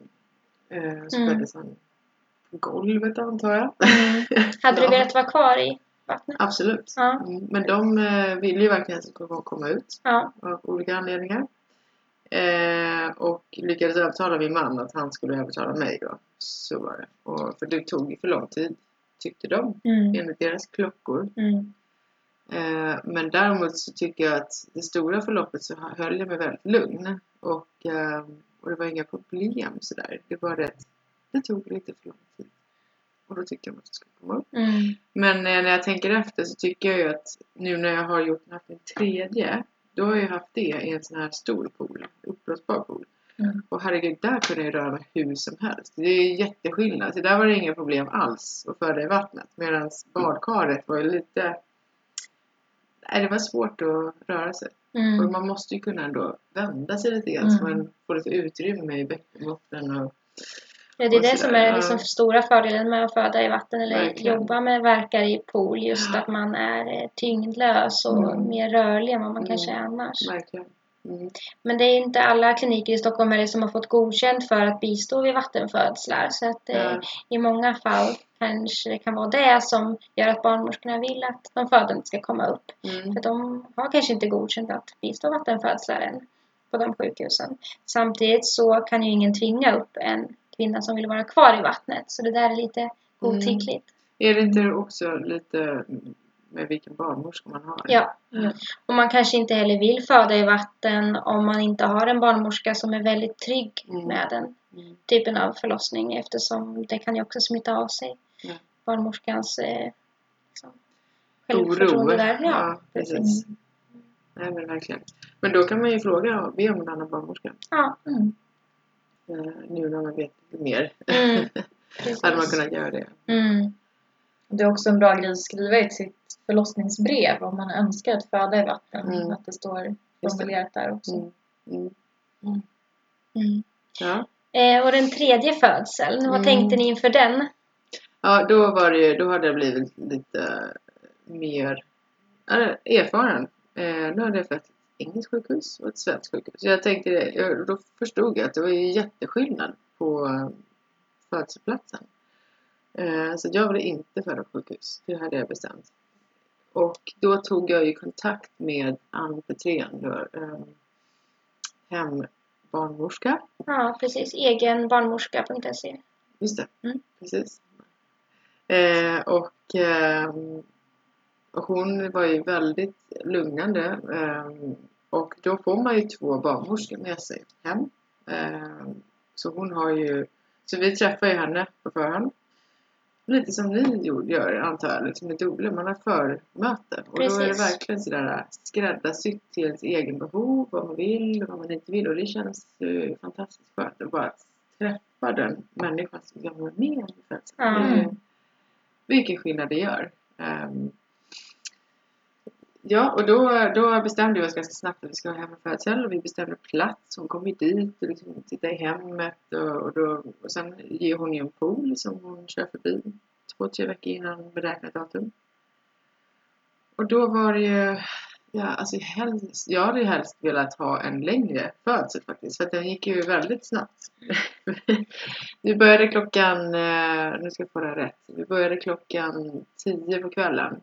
Eh, 0.69 1.07
Så 1.07 1.17
Mm. 1.17 1.29
föddes 1.33 1.53
han 1.55 1.75
på 2.51 2.57
golvet 2.57 3.17
antar 3.19 3.51
jag. 3.55 3.73
Mm. 3.89 4.23
Hade 4.63 4.81
du 4.81 4.87
velat 4.87 5.13
vara 5.13 5.25
kvar 5.25 5.57
i 5.57 5.79
vattnet? 6.05 6.37
Absolut. 6.39 6.93
Ja. 6.95 7.11
Mm. 7.27 7.47
Men 7.51 7.63
de 7.63 7.97
eh, 7.97 8.35
ville 8.35 8.61
ju 8.61 8.67
verkligen 8.69 8.99
att 8.99 9.05
jag 9.05 9.13
skulle 9.13 9.41
komma 9.43 9.69
ut. 9.69 9.99
Ja. 10.03 10.33
av 10.41 10.59
olika 10.63 10.95
anledningar. 10.97 11.47
Eh, 12.31 13.11
och 13.17 13.45
lyckades 13.51 13.97
övertala 13.97 14.37
min 14.37 14.53
man 14.53 14.79
att 14.79 14.93
han 14.93 15.11
skulle 15.11 15.37
övertala 15.37 15.75
mig 15.75 15.97
då. 16.01 16.17
Så 16.37 16.79
var 16.79 16.97
det. 16.97 17.07
Och, 17.23 17.59
för 17.59 17.65
det 17.65 17.87
tog 17.87 18.11
ju 18.11 18.17
för 18.17 18.27
lång 18.27 18.47
tid, 18.47 18.75
tyckte 19.19 19.47
de, 19.47 19.81
Mm. 19.83 20.15
enligt 20.15 20.39
deras 20.39 20.65
klockor. 20.65 21.29
Mm. 21.35 21.73
Eh, 22.51 22.99
men 23.03 23.29
däremot 23.29 23.77
så 23.77 23.91
tycker 23.91 24.23
jag 24.23 24.33
att 24.33 24.51
det 24.73 24.81
stora 24.81 25.21
förloppet 25.21 25.63
så 25.63 25.75
höll 25.97 26.19
jag 26.19 26.27
mig 26.27 26.37
väldigt 26.37 26.65
lugn. 26.65 27.19
Och, 27.39 27.85
eh, 27.85 28.25
och 28.61 28.69
det 28.69 28.75
var 28.75 28.85
inga 28.85 29.03
problem 29.03 29.77
sådär. 29.81 30.21
Det 30.27 30.41
var 30.41 30.55
det 30.55 30.65
att 30.65 30.87
det 31.31 31.41
tog 31.41 31.71
lite 31.71 31.93
för 32.01 32.09
lång 32.09 32.17
tid. 32.37 32.47
Och 33.27 33.35
då 33.35 33.43
tyckte 33.43 33.69
jag 33.69 33.73
att 33.77 33.83
jag 33.85 33.95
skulle 33.95 34.11
komma 34.21 34.35
upp. 34.39 34.47
Mm. 34.51 34.95
Men 35.13 35.37
eh, 35.37 35.43
när 35.63 35.69
jag 35.69 35.83
tänker 35.83 36.09
efter 36.09 36.43
så 36.43 36.55
tycker 36.55 36.89
jag 36.89 36.99
ju 36.99 37.09
att 37.09 37.37
nu 37.53 37.77
när 37.77 37.89
jag 37.89 38.03
har 38.03 38.21
gjort 38.21 38.51
haft 38.51 38.69
en 38.69 38.79
tredje, 38.97 39.63
då 39.97 40.05
har 40.05 40.15
jag 40.15 40.27
haft 40.27 40.53
det 40.53 40.61
i 40.61 40.89
en 40.89 41.03
sån 41.03 41.19
här 41.19 41.29
stor 41.29 41.69
pool, 41.77 42.07
uppblåsbar 42.21 42.79
pool. 42.79 43.05
Mm. 43.39 43.61
Och 43.69 43.81
herregud, 43.81 44.17
där 44.21 44.39
kunde 44.39 44.63
jag 44.63 44.73
röra 44.75 44.91
mig 44.91 45.07
hur 45.13 45.35
som 45.35 45.55
helst. 45.59 45.93
Det 45.95 46.07
är 46.09 46.39
jätteskillnad. 46.39 47.13
Så 47.13 47.21
där 47.21 47.37
var 47.37 47.45
det 47.45 47.55
inga 47.55 47.73
problem 47.73 48.07
alls 48.07 48.65
att 48.67 48.79
föda 48.79 49.01
i 49.01 49.05
vattnet. 49.07 49.47
Medan 49.55 49.89
badkaret 50.13 50.87
var 50.87 50.97
ju 50.97 51.11
lite... 51.11 51.57
Nej, 53.11 53.23
det 53.23 53.29
var 53.29 53.37
svårt 53.37 53.81
att 53.81 54.13
röra 54.27 54.53
sig. 54.53 54.67
Och 54.91 54.99
Mm. 54.99 55.31
man 55.31 55.47
måste 55.47 55.73
ju 55.75 55.79
kunna 55.81 56.05
ändå 56.05 56.37
vända 56.53 56.97
sig 56.97 57.11
lite 57.11 57.31
grann 57.31 57.51
så 57.51 57.65
Mm. 57.67 57.77
man 57.77 57.89
får 58.07 58.15
lite 58.15 58.29
utrymme 58.29 58.97
i 58.99 59.05
bäckenbotten 59.05 59.97
och... 59.97 60.13
Ja, 60.97 61.09
det 61.09 61.15
är 61.15 61.21
det 61.21 61.37
som 61.37 61.55
är 61.55 61.67
Ja. 61.67 61.75
liksom 61.75 61.99
stora 61.99 62.41
fördelen 62.41 62.89
med 62.89 63.05
att 63.05 63.13
föda 63.13 63.41
i 63.43 63.49
vatten 63.49 63.81
eller 63.81 63.97
Verkligen. 64.05 64.35
jobba 64.39 64.61
med 64.61 64.81
verkar 64.81 65.21
i 65.21 65.41
pool. 65.51 65.83
Just 65.83 66.15
att 66.15 66.27
man 66.27 66.55
är 66.55 67.03
eh, 67.03 67.09
tyngdlös 67.15 68.05
och 68.05 68.17
Mm. 68.17 68.49
mer 68.49 68.69
rörlig 68.69 69.13
än 69.13 69.21
vad 69.21 69.33
man 69.33 69.37
Mm. 69.37 69.47
kanske 69.47 69.71
är 69.71 69.75
annars. 69.79 70.29
Verkligen. 70.29 70.65
Mm. 71.05 71.29
Men 71.63 71.77
det 71.77 71.83
är 71.83 71.97
inte 71.97 72.21
alla 72.21 72.53
kliniker 72.53 72.93
i 72.93 72.97
Stockholm 72.97 73.31
heller 73.31 73.45
som 73.47 73.61
har 73.61 73.69
fått 73.69 73.87
godkänt 73.87 74.47
för 74.47 74.61
att 74.61 74.79
bistå 74.79 75.21
vid 75.21 75.33
vattenfödslar. 75.33 76.27
Så 76.31 76.49
att 76.49 76.69
eh, 76.69 76.75
Ja. 76.77 77.01
i 77.29 77.37
många 77.37 77.75
fall 77.75 78.15
kanske 78.39 78.89
det 78.89 78.97
kan 78.97 79.15
vara 79.15 79.27
det 79.27 79.63
som 79.63 79.97
gör 80.15 80.27
att 80.27 80.41
barnmorskorna 80.41 80.97
vill 80.97 81.23
att 81.23 81.41
de 81.53 81.67
födande 81.69 82.01
ska 82.05 82.21
komma 82.21 82.45
upp. 82.47 82.71
Mm. 82.83 83.13
För 83.13 83.21
de 83.21 83.65
har 83.75 83.91
kanske 83.91 84.13
inte 84.13 84.27
godkänt 84.27 84.71
att 84.71 84.89
bistå 85.01 85.29
vattenfödslar 85.29 85.99
än 86.01 86.27
på 86.71 86.77
de 86.77 86.93
sjukhusen. 86.93 87.57
Samtidigt 87.85 88.45
så 88.45 88.73
kan 88.81 89.03
ju 89.03 89.11
ingen 89.11 89.33
tvinga 89.33 89.75
upp 89.75 89.97
en 90.01 90.27
kvinna 90.57 90.81
som 90.81 90.95
vill 90.95 91.07
vara 91.07 91.23
kvar 91.23 91.59
i 91.59 91.61
vattnet. 91.61 92.03
Så 92.11 92.21
det 92.21 92.31
där 92.31 92.49
är 92.49 92.55
lite 92.55 92.89
godtyckligt. 93.19 93.89
Är 94.19 94.33
det 94.33 94.41
inte 94.41 94.71
också 94.71 95.15
lite 95.15 95.85
med 96.49 96.67
vilken 96.67 96.95
barnmorska 96.95 97.49
man 97.49 97.63
har? 97.63 97.81
Ja. 97.87 98.15
Ja. 98.29 98.51
Och 98.85 98.93
man 98.93 99.09
kanske 99.09 99.37
inte 99.37 99.53
heller 99.53 99.79
vill 99.79 100.03
föda 100.07 100.37
i 100.37 100.43
vatten 100.45 101.15
om 101.15 101.45
man 101.45 101.59
inte 101.59 101.85
har 101.85 102.07
en 102.07 102.19
barnmorska 102.19 102.75
som 102.75 102.93
är 102.93 103.03
väldigt 103.03 103.37
trygg 103.37 103.85
Mm. 103.89 104.05
med 104.07 104.27
den 104.29 104.55
Mm. 104.73 104.95
typen 105.05 105.37
av 105.37 105.53
förlossning 105.53 106.13
eftersom 106.15 106.85
det 106.85 106.97
kan 106.99 107.15
ju 107.15 107.21
också 107.21 107.39
smitta 107.39 107.77
av 107.77 107.87
sig. 107.87 108.17
Barnmorskans 108.85 109.59
eh, 109.59 109.91
liksom, 110.49 110.69
Oro. 111.49 111.65
självförtroende 111.65 112.17
där. 112.17 112.39
Ja, 112.41 112.49
Ja, 112.49 112.79
precis. 112.93 113.45
Nej, 114.33 114.51
men 114.51 114.67
verkligen. 114.67 115.01
Men 115.41 115.51
då 115.51 115.63
kan 115.63 115.81
man 115.81 115.91
ju 115.91 115.99
fråga, 115.99 116.51
be 116.55 116.69
om 116.69 116.81
en 116.81 116.89
annan 116.89 117.09
barnmorska. 117.09 117.53
Ja. 117.69 117.97
Mm. 118.05 118.33
Eh, 119.27 119.53
nu 119.69 119.89
när 119.89 120.01
man 120.01 120.15
vet 120.15 120.31
mer. 120.49 120.93
Mm. 121.07 121.49
Hade 122.23 122.37
man 122.37 122.45
kunnat 122.45 122.71
göra 122.71 122.91
det. 122.91 123.07
Mm. 123.27 123.73
Det 124.47 124.63
är 124.63 124.71
också 124.71 124.89
en 124.89 124.99
bra 124.99 125.13
grej 125.13 125.31
att 125.31 125.39
skriva 125.39 125.79
i 125.79 125.89
sitt 125.89 126.15
förlossningsbrev 126.45 127.43
om 127.43 127.57
man 127.57 127.71
önskar 127.71 128.17
att 128.17 128.29
föda 128.29 128.61
i 128.61 128.65
vatten. 128.65 129.13
Mm. 129.13 129.31
Att 129.31 129.45
det 129.45 129.53
står 129.53 129.95
formulerat 130.21 130.73
där 130.73 130.91
också. 130.91 131.11
Mm. 131.11 131.31
Mm. 132.41 132.61
Mm. 133.35 133.63
Ja. 133.99 134.27
Eh, 134.51 134.85
och 134.85 134.91
den 134.91 135.09
tredje 135.09 135.53
födseln, 135.53 136.29
vad 136.29 136.43
tänkte 136.43 136.75
ni 136.75 136.87
inför 136.87 137.09
den? 137.09 137.47
ja, 138.21 138.45
då 138.49 138.71
var 138.71 138.91
det 138.91 139.17
då 139.17 139.29
hade 139.31 139.47
jag 139.47 139.55
blivit 139.55 139.97
lite 139.97 140.73
mer 141.25 141.83
eller, 142.51 142.79
erfaren. 142.85 143.47
Eh, 143.75 144.15
nu 144.15 144.21
hade 144.21 144.37
jag 144.37 144.47
fött 144.47 144.63
ett 144.63 144.71
engelskt 144.97 145.31
sjukhus 145.31 145.79
och 145.79 145.89
ett 145.89 145.97
svenskt 145.97 146.31
sjukhus. 146.31 146.55
Så 146.57 146.67
jag 146.67 146.83
tänkte, 146.83 147.31
då 147.67 147.77
förstod 147.99 148.37
jag 148.37 148.45
att 148.45 148.53
det 148.53 148.61
var 148.61 148.69
ju 148.69 148.91
jätteskillnad 148.91 149.75
på 149.97 150.29
födelseplatsen. 151.29 152.03
Eh, 152.93 153.35
så 153.35 153.49
jag 153.51 153.67
ville 153.73 153.79
inte 153.85 154.21
föda 154.23 154.43
på 154.43 154.49
sjukhus. 154.53 155.01
Det 155.05 155.15
hade 155.15 155.35
jag 155.37 155.47
bestämt. 155.47 155.91
Och 156.73 157.13
då 157.19 157.37
tog 157.37 157.69
jag 157.69 157.85
ju 157.85 157.93
kontakt 157.93 158.51
med 158.57 158.97
Ann 159.09 159.41
Petrén, 159.41 160.05
eh, 160.33 160.59
hembarnmorska. 161.89 163.41
Ja, 163.65 163.97
precis. 163.99 164.33
Egenbarnmorska.se. 164.33 166.01
Just 166.39 166.57
det, 166.57 166.67
Mm. 166.81 166.99
precis. 167.19 167.61
Eh, 168.67 169.21
och, 169.21 169.51
och 171.51 171.63
hon 171.63 172.11
var 172.11 172.25
ju 172.25 172.41
väldigt 172.43 172.95
lugnande. 173.25 173.99
och 175.09 175.33
då 175.41 175.57
får 175.57 175.83
man 175.83 175.95
ju 175.95 176.01
två 176.01 176.39
barnmorskor 176.39 176.97
med 176.97 177.19
sig 177.21 177.43
hem. 177.63 177.89
Så 179.39 179.49
hon 179.49 179.71
har 179.71 179.89
ju, 179.89 180.25
så 180.65 180.79
vi 180.79 180.95
träffar 180.95 181.27
ju 181.27 181.33
henne 181.33 181.67
på 181.83 181.91
förhand. 181.91 182.31
Lite 183.25 183.51
som 183.51 183.67
ni 183.67 184.07
gör 184.31 184.53
antar 184.53 184.87
jag, 184.87 185.05
liksom 185.05 185.27
med 185.27 185.37
doula. 185.37 185.71
Man 185.71 185.87
har 185.87 185.95
förmöte. 185.95 187.03
Och 187.07 187.19
då 187.19 187.23
är 187.23 187.29
det 187.29 187.45
Precis. 187.47 187.59
verkligen 187.59 188.01
sådär 188.01 188.45
skräddarsytt 188.49 189.51
till 189.51 189.63
ens 189.63 189.83
egen 189.83 190.17
behov, 190.17 190.67
vad 190.71 190.85
man 190.85 190.95
vill 190.95 191.43
och 191.43 191.49
vad 191.49 191.57
man 191.57 191.71
inte 191.71 191.91
vill. 191.91 192.07
Och 192.07 192.15
det 192.15 192.25
känns 192.25 192.67
ju 192.77 193.15
fantastiskt 193.21 193.69
skönt 193.75 194.01
att 194.01 194.11
bara 194.11 194.33
träffa 194.77 195.31
den 195.31 195.63
människan 195.73 196.19
som 196.23 196.41
jag 196.43 196.53
var 196.53 196.71
med. 196.75 197.11
Mm. 197.57 198.15
Vilken 199.07 199.37
skillnad 199.37 199.69
det 199.69 199.75
gör. 199.79 200.11
Ehm, 200.37 200.91
ja, 202.89 203.11
och 203.11 203.25
då, 203.25 203.71
då 203.75 204.01
bestämde 204.01 204.39
vi 204.39 204.47
oss 204.47 204.55
ganska 204.55 204.73
snabbt 204.73 205.03
att 205.03 205.09
vi 205.09 205.15
ska 205.15 205.29
ha 205.29 205.37
hemmafödsel 205.37 206.05
och 206.05 206.11
vi 206.11 206.19
bestämde 206.19 206.55
plats. 206.55 207.17
Hon 207.17 207.27
kom 207.27 207.47
ju 207.47 207.53
dit 207.53 208.01
och 208.01 208.07
liksom 208.07 208.43
tittade 208.47 208.73
i 208.73 208.77
hemmet 208.77 209.37
och, 209.51 209.81
och, 209.81 209.93
då, 209.93 210.23
och 210.41 210.51
sen 210.51 210.75
ger 210.77 211.15
hon 211.15 211.33
ju 211.33 211.39
en 211.39 211.51
pool 211.51 211.97
som 211.97 212.19
hon 212.23 212.47
kör 212.47 212.65
förbi 212.71 213.01
två, 213.57 213.67
tre 213.67 213.87
veckor 213.87 214.13
innan 214.13 214.51
beräknat 214.51 214.93
datum. 214.93 215.31
Och 216.95 217.07
då 217.07 217.27
var 217.27 217.53
det 217.53 217.59
ju, 217.59 217.97
ja 218.51 218.65
alltså 218.65 218.97
helst, 218.99 219.69
jag 219.69 219.85
hade 219.85 219.99
ju 219.99 220.05
helst 220.05 220.37
velat 220.39 220.77
ha 220.77 221.01
en 221.01 221.21
längre 221.21 221.71
födsel 221.83 222.21
faktiskt 222.21 222.57
för 222.57 222.63
att 222.63 222.71
den 222.71 222.89
gick 222.89 223.07
ju 223.07 223.21
väldigt 223.21 223.65
snabbt. 223.65 224.11
vi 225.61 225.75
började 225.75 226.07
klockan, 226.07 226.75
eh, 226.75 227.39
nu 227.39 227.51
ska 227.51 227.63
jag 227.63 227.71
få 227.71 227.79
det 227.79 227.95
rätt, 227.95 228.19
vi 228.25 228.45
började 228.45 228.77
klockan 228.77 229.65
tio 229.83 230.19
på 230.19 230.29
kvällen. 230.29 230.81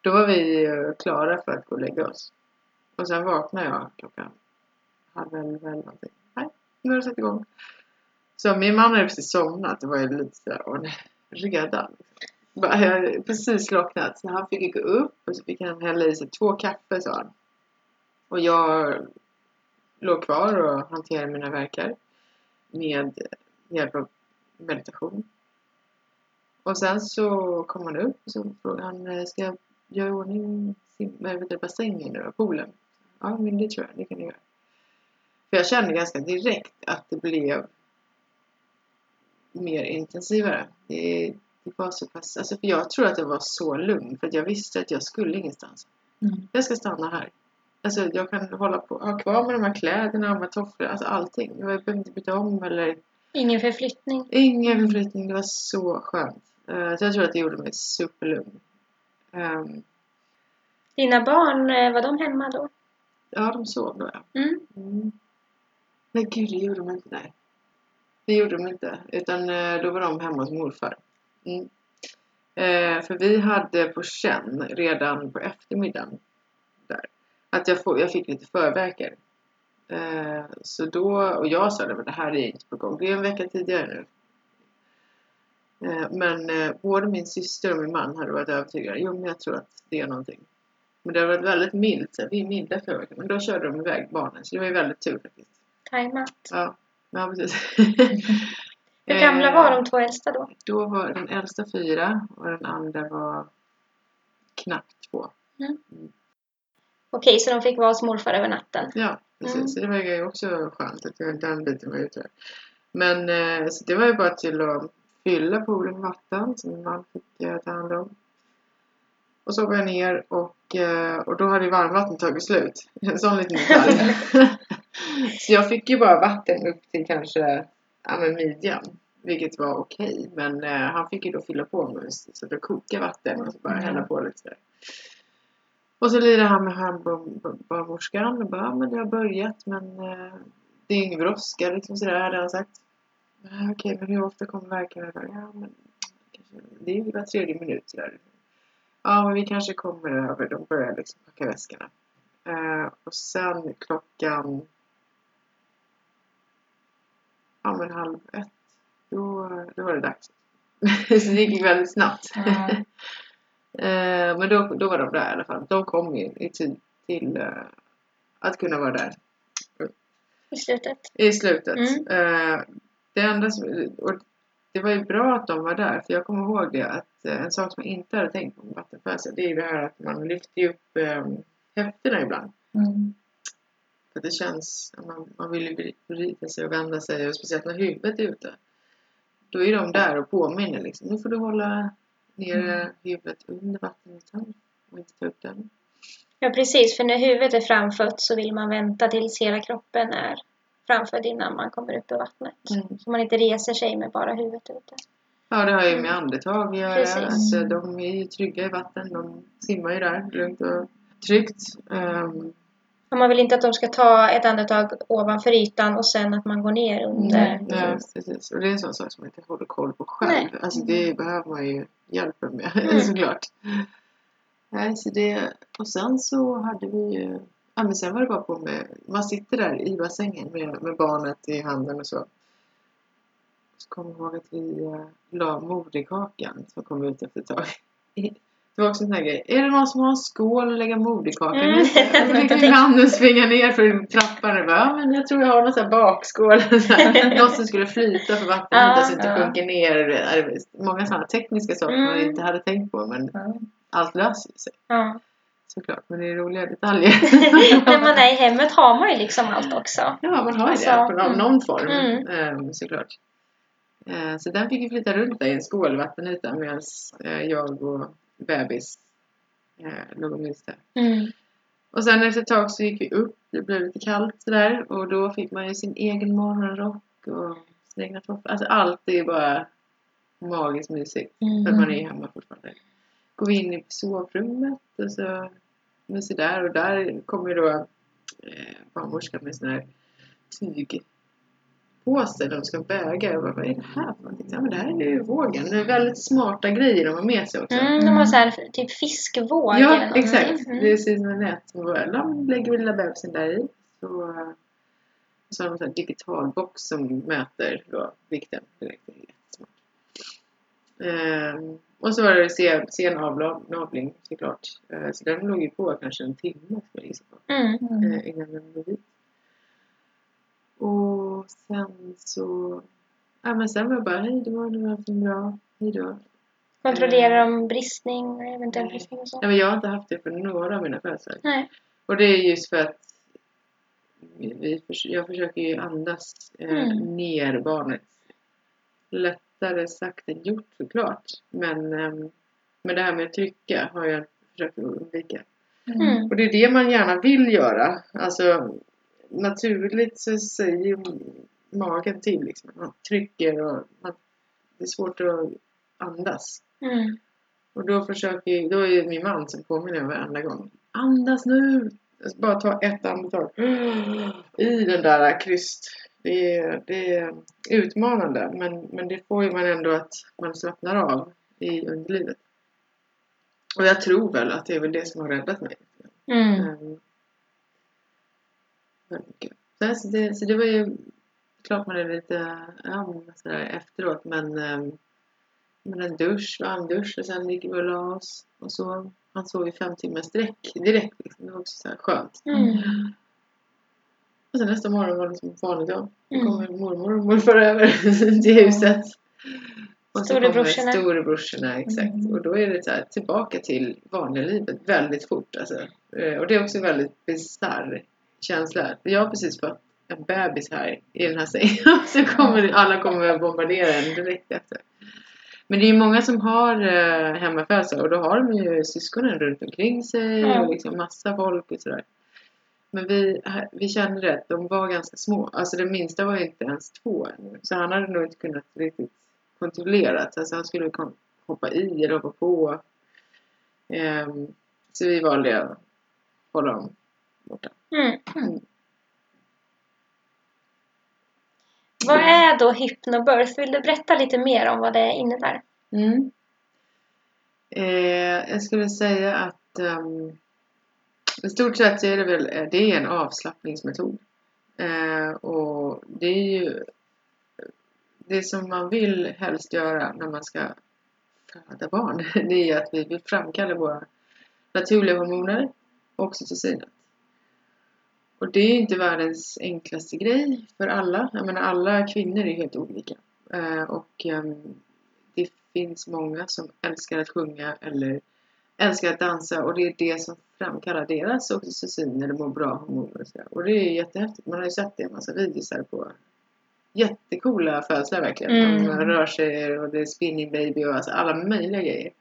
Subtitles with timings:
[0.00, 2.32] Då var vi klara för att gå och lägga oss.
[2.96, 4.30] Och sen vaknade jag klockan
[5.18, 6.10] halv elva eller någonting.
[6.34, 6.48] Nej,
[6.82, 7.44] nu har det satt igång.
[8.36, 9.80] Så min man hade precis somnat.
[9.80, 10.94] Det var ju lite sådär åh nej,
[11.30, 11.96] redan.
[12.52, 14.18] Jag hade precis slocknat.
[14.18, 17.12] Så han fick gå upp och så fick han hälla i sig två kaffe sa
[17.12, 17.32] han.
[18.28, 18.96] Och jag
[19.98, 21.94] låg kvar och hanterade mina verkar
[22.70, 23.18] med
[23.68, 24.08] hjälp av
[24.56, 25.22] meditation.
[26.62, 29.56] Och sen så kom han upp och så frågade han, ska jag
[29.88, 30.74] göra i ordning
[31.48, 32.68] det, bassängen nu då, poolen?
[33.20, 34.36] Ja, men det tror jag, det kan du göra.
[35.50, 37.66] För jag kände ganska direkt att det blev
[39.52, 40.66] mer intensivare.
[40.86, 44.30] Det, det var så pass, alltså för jag tror att jag var så lugn för
[44.32, 45.86] jag visste att jag skulle ingenstans.
[46.22, 46.48] Mm.
[46.52, 47.30] Jag ska stanna här.
[47.82, 51.06] Alltså jag kan hålla på, ha kvar med de här kläderna, de här tofflorna, alltså
[51.06, 51.52] allting.
[51.58, 52.96] Jag behöver inte byta om eller
[53.32, 54.28] Ingen förflyttning.
[54.30, 55.28] ingen förflyttning.
[55.28, 56.44] Det var så skönt.
[56.66, 58.60] Eh, Så jag tror att det gjorde mig superlugn.
[59.32, 59.82] Ehm,
[60.96, 62.68] Dina barn, eh, var de hemma då?
[63.30, 64.40] Ja, de sov då ja.
[64.40, 64.60] Mm.
[64.76, 65.12] Mm.
[66.12, 67.08] Nej gud, det gjorde de inte.
[67.10, 67.32] Nej.
[68.24, 68.98] Det gjorde de inte.
[69.12, 70.96] Utan eh, då var de hemma hos morfar.
[71.44, 71.68] Mm.
[72.54, 76.18] Eh, för vi hade på känn redan på eftermiddagen
[76.86, 77.04] där.
[77.50, 79.14] Att jag, får, jag fick lite förverkar.
[79.88, 82.98] Eh, så då, och jag sa det, men det här är inte på gång.
[82.98, 84.04] Det är en vecka tidigare nu.
[85.84, 88.98] Eh, men eh, både min syster och min man hade varit övertygade.
[88.98, 90.40] Jo, men jag tror att det är någonting.
[91.02, 92.14] Men det har varit väldigt milt.
[92.14, 93.16] Så vi är milda förverkar.
[93.16, 94.44] Men då körde de iväg barnen.
[94.44, 95.50] Så det var ju väldigt tur faktiskt.
[95.90, 96.32] Tajmat.
[96.50, 96.76] Ja,
[97.10, 97.74] ja precis.
[99.06, 100.50] Hur gamla var de två äldsta då?
[100.64, 103.46] Då var den äldsta fyra och den andra var
[104.54, 105.30] knappt två.
[107.10, 108.90] Okej, så de fick vara hos morfar över natten.
[108.94, 109.56] Ja, precis.
[109.56, 109.68] Mm.
[109.68, 112.26] Så det var ju också skönt att jag- den biten var ute.
[112.92, 114.92] Men eh, så det var ju bara till att
[115.24, 118.08] fylla poolen med vatten som min man fick eh, ta hand om.
[119.44, 122.88] Och så var jag ner och, eh, och då hade ju varmvattnet tagit slut.
[123.00, 124.16] En sån liten detalj.
[125.40, 127.64] så jag fick ju bara vatten upp till kanske
[128.02, 128.82] ja, men midjan.
[129.22, 130.30] Vilket var okej.
[130.34, 133.58] Men eh, han fick ju då fylla på med så det kokade vatten och så
[133.58, 133.84] bara Mm.
[133.84, 134.56] hälla på lite sådär.
[135.98, 137.00] Och så lirade han med
[137.68, 140.34] barnmorskan och bara, "Ja, men det har börjat men eh,
[140.86, 142.70] det är ingen brådska liksom sådär hade han sagt.
[143.44, 145.20] "Ah, Okej, men hur ofta kommer verkarna då?
[145.20, 145.74] Ja, men
[146.32, 148.18] kanske, det är ju var tredje minut sådär.
[149.02, 150.48] Ja, men vi kanske kommer över.
[150.48, 151.90] De börjar liksom packa väskorna.
[152.44, 154.66] Eh, och sen klockan
[157.62, 158.48] ja, men halv ett,
[159.10, 160.26] då, då var det dags.
[161.08, 162.30] så det gick väldigt snabbt.
[162.34, 162.68] Ja.
[163.78, 165.66] Eh, men då, då var de där i alla fall.
[165.68, 167.52] De kom ju i tid till eh,
[168.38, 169.14] att kunna vara där
[170.50, 170.98] I slutet.
[171.14, 171.76] i slutet.
[172.06, 172.64] Mm.
[173.18, 174.14] Det enda som, och
[174.72, 177.42] det var ju bra att de var där för jag kommer ihåg det att eh,
[177.42, 179.82] en sak som jag inte hade tänkt på med vattenfödsel det är ju det här
[179.82, 181.26] att man lyfter upp eh,
[181.76, 182.52] höfterna ibland.
[182.74, 183.14] Mm.
[184.12, 187.78] För det känns, man, man vill ju vrida sig och vända sig och speciellt när
[187.78, 188.54] huvudet är ute.
[189.50, 191.08] då är de där och påminner liksom.
[191.08, 191.90] Nu får du hålla
[192.34, 194.54] nere huvudet under vattenytan
[194.90, 195.70] och inte ta upp den.
[196.38, 196.96] Ja, precis.
[196.96, 200.38] För när huvudet är framfött så vill man vänta tills hela kroppen är
[200.88, 202.54] framfödd innan man kommer upp i vattnet.
[202.70, 202.98] Mm.
[202.98, 204.94] Så man inte reser sig med bara huvudet ute.
[205.48, 206.94] Ja, det har ju med andetag att göra.
[206.94, 207.16] Precis.
[207.16, 209.12] Alltså, de är ju trygga i vatten.
[209.12, 210.88] De simmar ju där lugnt och
[211.26, 211.62] tryggt.
[213.10, 216.44] Och man vill inte att de ska ta ett andetag ovanför ytan och sen att
[216.44, 217.60] man går ner under.
[217.68, 218.50] ja, precis.
[218.50, 220.30] Och det är en sån sak som man inte håller koll på själv.
[220.52, 220.60] Nej.
[220.62, 223.00] Alltså det behöver man ju hjälp med Mm.
[223.00, 223.46] såklart.
[224.70, 227.38] Nej, så det, och sen så hade vi ju,
[227.78, 230.96] ja men sen var det bara på med, man sitter där i bassängen med, med
[230.96, 232.24] barnet i handen och så.
[233.78, 235.00] Så kommer jag ihåg att vi eh,
[235.38, 237.64] la moderkakan som kom ut efter ett tag.
[238.76, 239.42] Det var också en sån här grej.
[239.46, 241.78] Är det någon som har en skål att lägga moderkakan Mm.
[241.80, 241.84] i?
[241.84, 245.48] Så fick vi handen springa ner för trappan och bara, ja men jag tror jag
[245.48, 246.58] har någon sån här bakskål.
[247.38, 249.36] Något som skulle flyta för vattnet Ja, så inte ja.
[249.36, 250.58] sjunker ner.
[250.84, 252.28] Många sådana tekniska saker man Mm.
[252.30, 253.54] inte hade tänkt på men Ja.
[253.90, 255.20] allt löser sig Ja.
[255.68, 256.04] Såklart.
[256.06, 257.12] Men det är roliga detaljer.
[257.86, 260.16] När man är i hemmet har man ju liksom allt också.
[260.22, 261.38] Ja, man har ju Alltså, det på av mm.
[261.38, 262.26] någon form Mm.
[262.28, 263.18] ehm, såklart.
[264.06, 266.80] Eh, Så den fick ju flytta runt där i en skål vattenyta medan
[267.24, 268.98] eh, jag och bebis
[269.78, 270.74] eh, låg och myste.
[270.94, 271.26] Mm.
[271.90, 275.08] Och sen efter ett tag så gick vi upp, det blev lite kallt sådär och
[275.08, 277.56] då fick man ju sin egen morgonrock och
[277.94, 278.50] sina egna tofflor.
[278.52, 279.66] Alltså allt är bara
[280.38, 282.72] magiskt mysigt för att man är hemma fortfarande.
[283.38, 285.50] Går vi in i sovrummet och så
[286.06, 289.86] myser där och där kommer då eh, barnmorskan med sån här
[290.60, 293.32] tygpåse de ska väga.
[293.32, 294.46] Jag bara, vad är det här för någonting?
[294.50, 295.64] Ja men det här är ju vågen.
[295.64, 297.76] Det är väldigt smarta grejer de har med sig också.
[297.76, 300.16] Mm, de har så här typ fiskvåg eller Ja, något.
[300.16, 300.66] exakt.
[300.66, 300.84] Mm.
[300.84, 301.62] Det ser ut som en nät.
[301.72, 303.68] De lägger lilla bebisen där i.
[304.00, 304.34] Så,
[305.50, 309.02] så har de en digital box som mäter då vikten direkt.
[309.08, 309.68] Jättesmart.
[311.00, 314.68] Ehm, och så var det sen, sen avnavling såklart.
[314.88, 317.52] Eh, så den låg ju på kanske en timme skulle jag gissa på.
[317.52, 317.78] Mm.
[317.90, 318.12] Mm.
[318.12, 319.00] Eh, innan den blev vit.
[320.78, 322.80] Och sen så...
[323.42, 325.58] Ja men sen var jag bara, hej då, det var allting bra.
[325.80, 326.18] Hej då.
[326.82, 329.38] Kontrollerar de bristning, eventuell bristning och så?
[329.42, 331.38] Ja, men jag har inte haft det för några av mina födelser.
[331.42, 331.70] Nej.
[332.06, 332.96] Och det är just för att
[334.38, 337.16] vi, jag försöker ju andas eh, Mm.
[337.16, 338.02] ner barnet.
[339.60, 341.24] Lättare sagt än gjort såklart.
[341.50, 342.30] Men, ehm,
[342.82, 345.42] men det här med att trycka har jag försökt undvika.
[345.86, 346.24] Mm.
[346.24, 348.02] Och det är det man gärna vill göra.
[348.12, 348.74] Alltså
[349.28, 350.96] naturligt så säger ju
[351.70, 352.70] magen till liksom.
[352.74, 354.12] Man trycker och man,
[354.78, 355.50] det är svårt att
[355.96, 356.62] andas.
[356.80, 357.16] Mm.
[357.72, 360.70] Och då försöker då är det min man som påminner mig varenda gång.
[360.92, 361.90] Andas nu!
[362.24, 363.50] Alltså Bara ta ett andetag.
[364.58, 365.90] I den där kryst.
[366.28, 367.34] Det är, det är
[367.70, 370.12] utmanande men, men det får ju man ändå att
[370.42, 372.36] man slappnar av i underlivet.
[373.78, 375.76] Och jag tror väl att det är väl det som har räddat mig.
[376.26, 377.00] Mm.
[379.08, 379.52] Mycket.
[379.96, 380.96] Så, det, så det var ju
[381.62, 384.98] klart man är lite ja, sådär efteråt men, ehm,
[385.82, 389.12] men en dusch, varm dusch och sen gick vi och la oss och så.
[389.32, 391.24] Han sov i fem timmar sträck direkt.
[391.24, 391.46] Liksom.
[391.46, 392.42] Det var också så skönt.
[392.44, 393.12] Mm.
[394.52, 396.08] Och sen nästa morgon var det som vanligt dag.
[396.30, 396.46] Då Mm.
[396.46, 397.86] kommer mormor och morfar över
[398.42, 399.04] till huset.
[400.12, 400.92] Och så Storebrorsorna.
[400.92, 402.14] storebrorsorna, exakt.
[402.14, 402.32] Mm.
[402.32, 405.56] Och då är det så här, tillbaka till vanliga livet väldigt fort.
[405.56, 405.74] Alltså.
[406.16, 408.02] Eh, Och det är också en väldigt bisarr
[408.40, 408.96] känsla.
[409.02, 412.00] Jag har precis fått en bebis här i den här sängen.
[412.06, 414.78] så kommer alla kommer att bombardera en direkt efter.
[415.70, 419.38] Men det är ju många som har eh, hemmafödslar och då har de ju syskonen
[419.38, 420.60] runt omkring sig Ja.
[420.60, 422.04] och liksom massa folk och sådär.
[422.90, 425.50] Men vi, vi kände det att de var ganska små.
[425.52, 427.58] Alltså den minsta var inte ens två ännu.
[427.62, 429.12] Så han hade nog inte kunnat riktigt
[429.58, 430.30] kontrollera.
[430.36, 430.90] Alltså han skulle
[431.46, 432.80] hoppa i eller hoppa på.
[433.88, 434.54] Ehm,
[434.92, 435.78] så vi valde att
[436.52, 436.96] hålla dem
[437.44, 437.68] borta.
[437.90, 438.20] Mm.
[438.36, 438.60] Mm.
[442.06, 443.58] Vad är då hypnobirth?
[443.60, 445.62] Vill du berätta lite mer om vad det innebär?
[445.90, 446.30] Mm.
[447.70, 450.38] Eh, jag skulle säga att um,
[451.42, 454.18] i stort sett är det väl eh, det är en avslappningsmetod.
[454.76, 457.68] Eh, och det är ju eh,
[458.18, 460.60] det som man vill helst göra när man ska
[461.52, 462.24] föda barn.
[462.48, 464.04] Det är att vi vill framkalla våra
[464.72, 465.72] naturliga hormoner
[466.16, 466.88] och oxytocinet.
[468.38, 471.30] Och det är inte världens enklaste grej för alla.
[471.32, 473.14] Jag menar alla kvinnor är helt olika.
[473.50, 474.42] Eh, och eh,
[475.34, 478.20] det finns många som älskar att sjunga eller
[478.78, 483.20] älskar att dansa och det är det som framkallar deras oxytocin eller mår bra hormoner
[483.20, 483.56] och.
[483.56, 484.46] Och det är jättehäftigt.
[484.46, 486.12] Man har ju sett det i en massa videos här på
[486.92, 488.52] jättekola födslar verkligen.
[488.52, 488.86] Mm.
[488.86, 492.12] De rör sig och det är spinning baby och alltså alla möjliga grejer.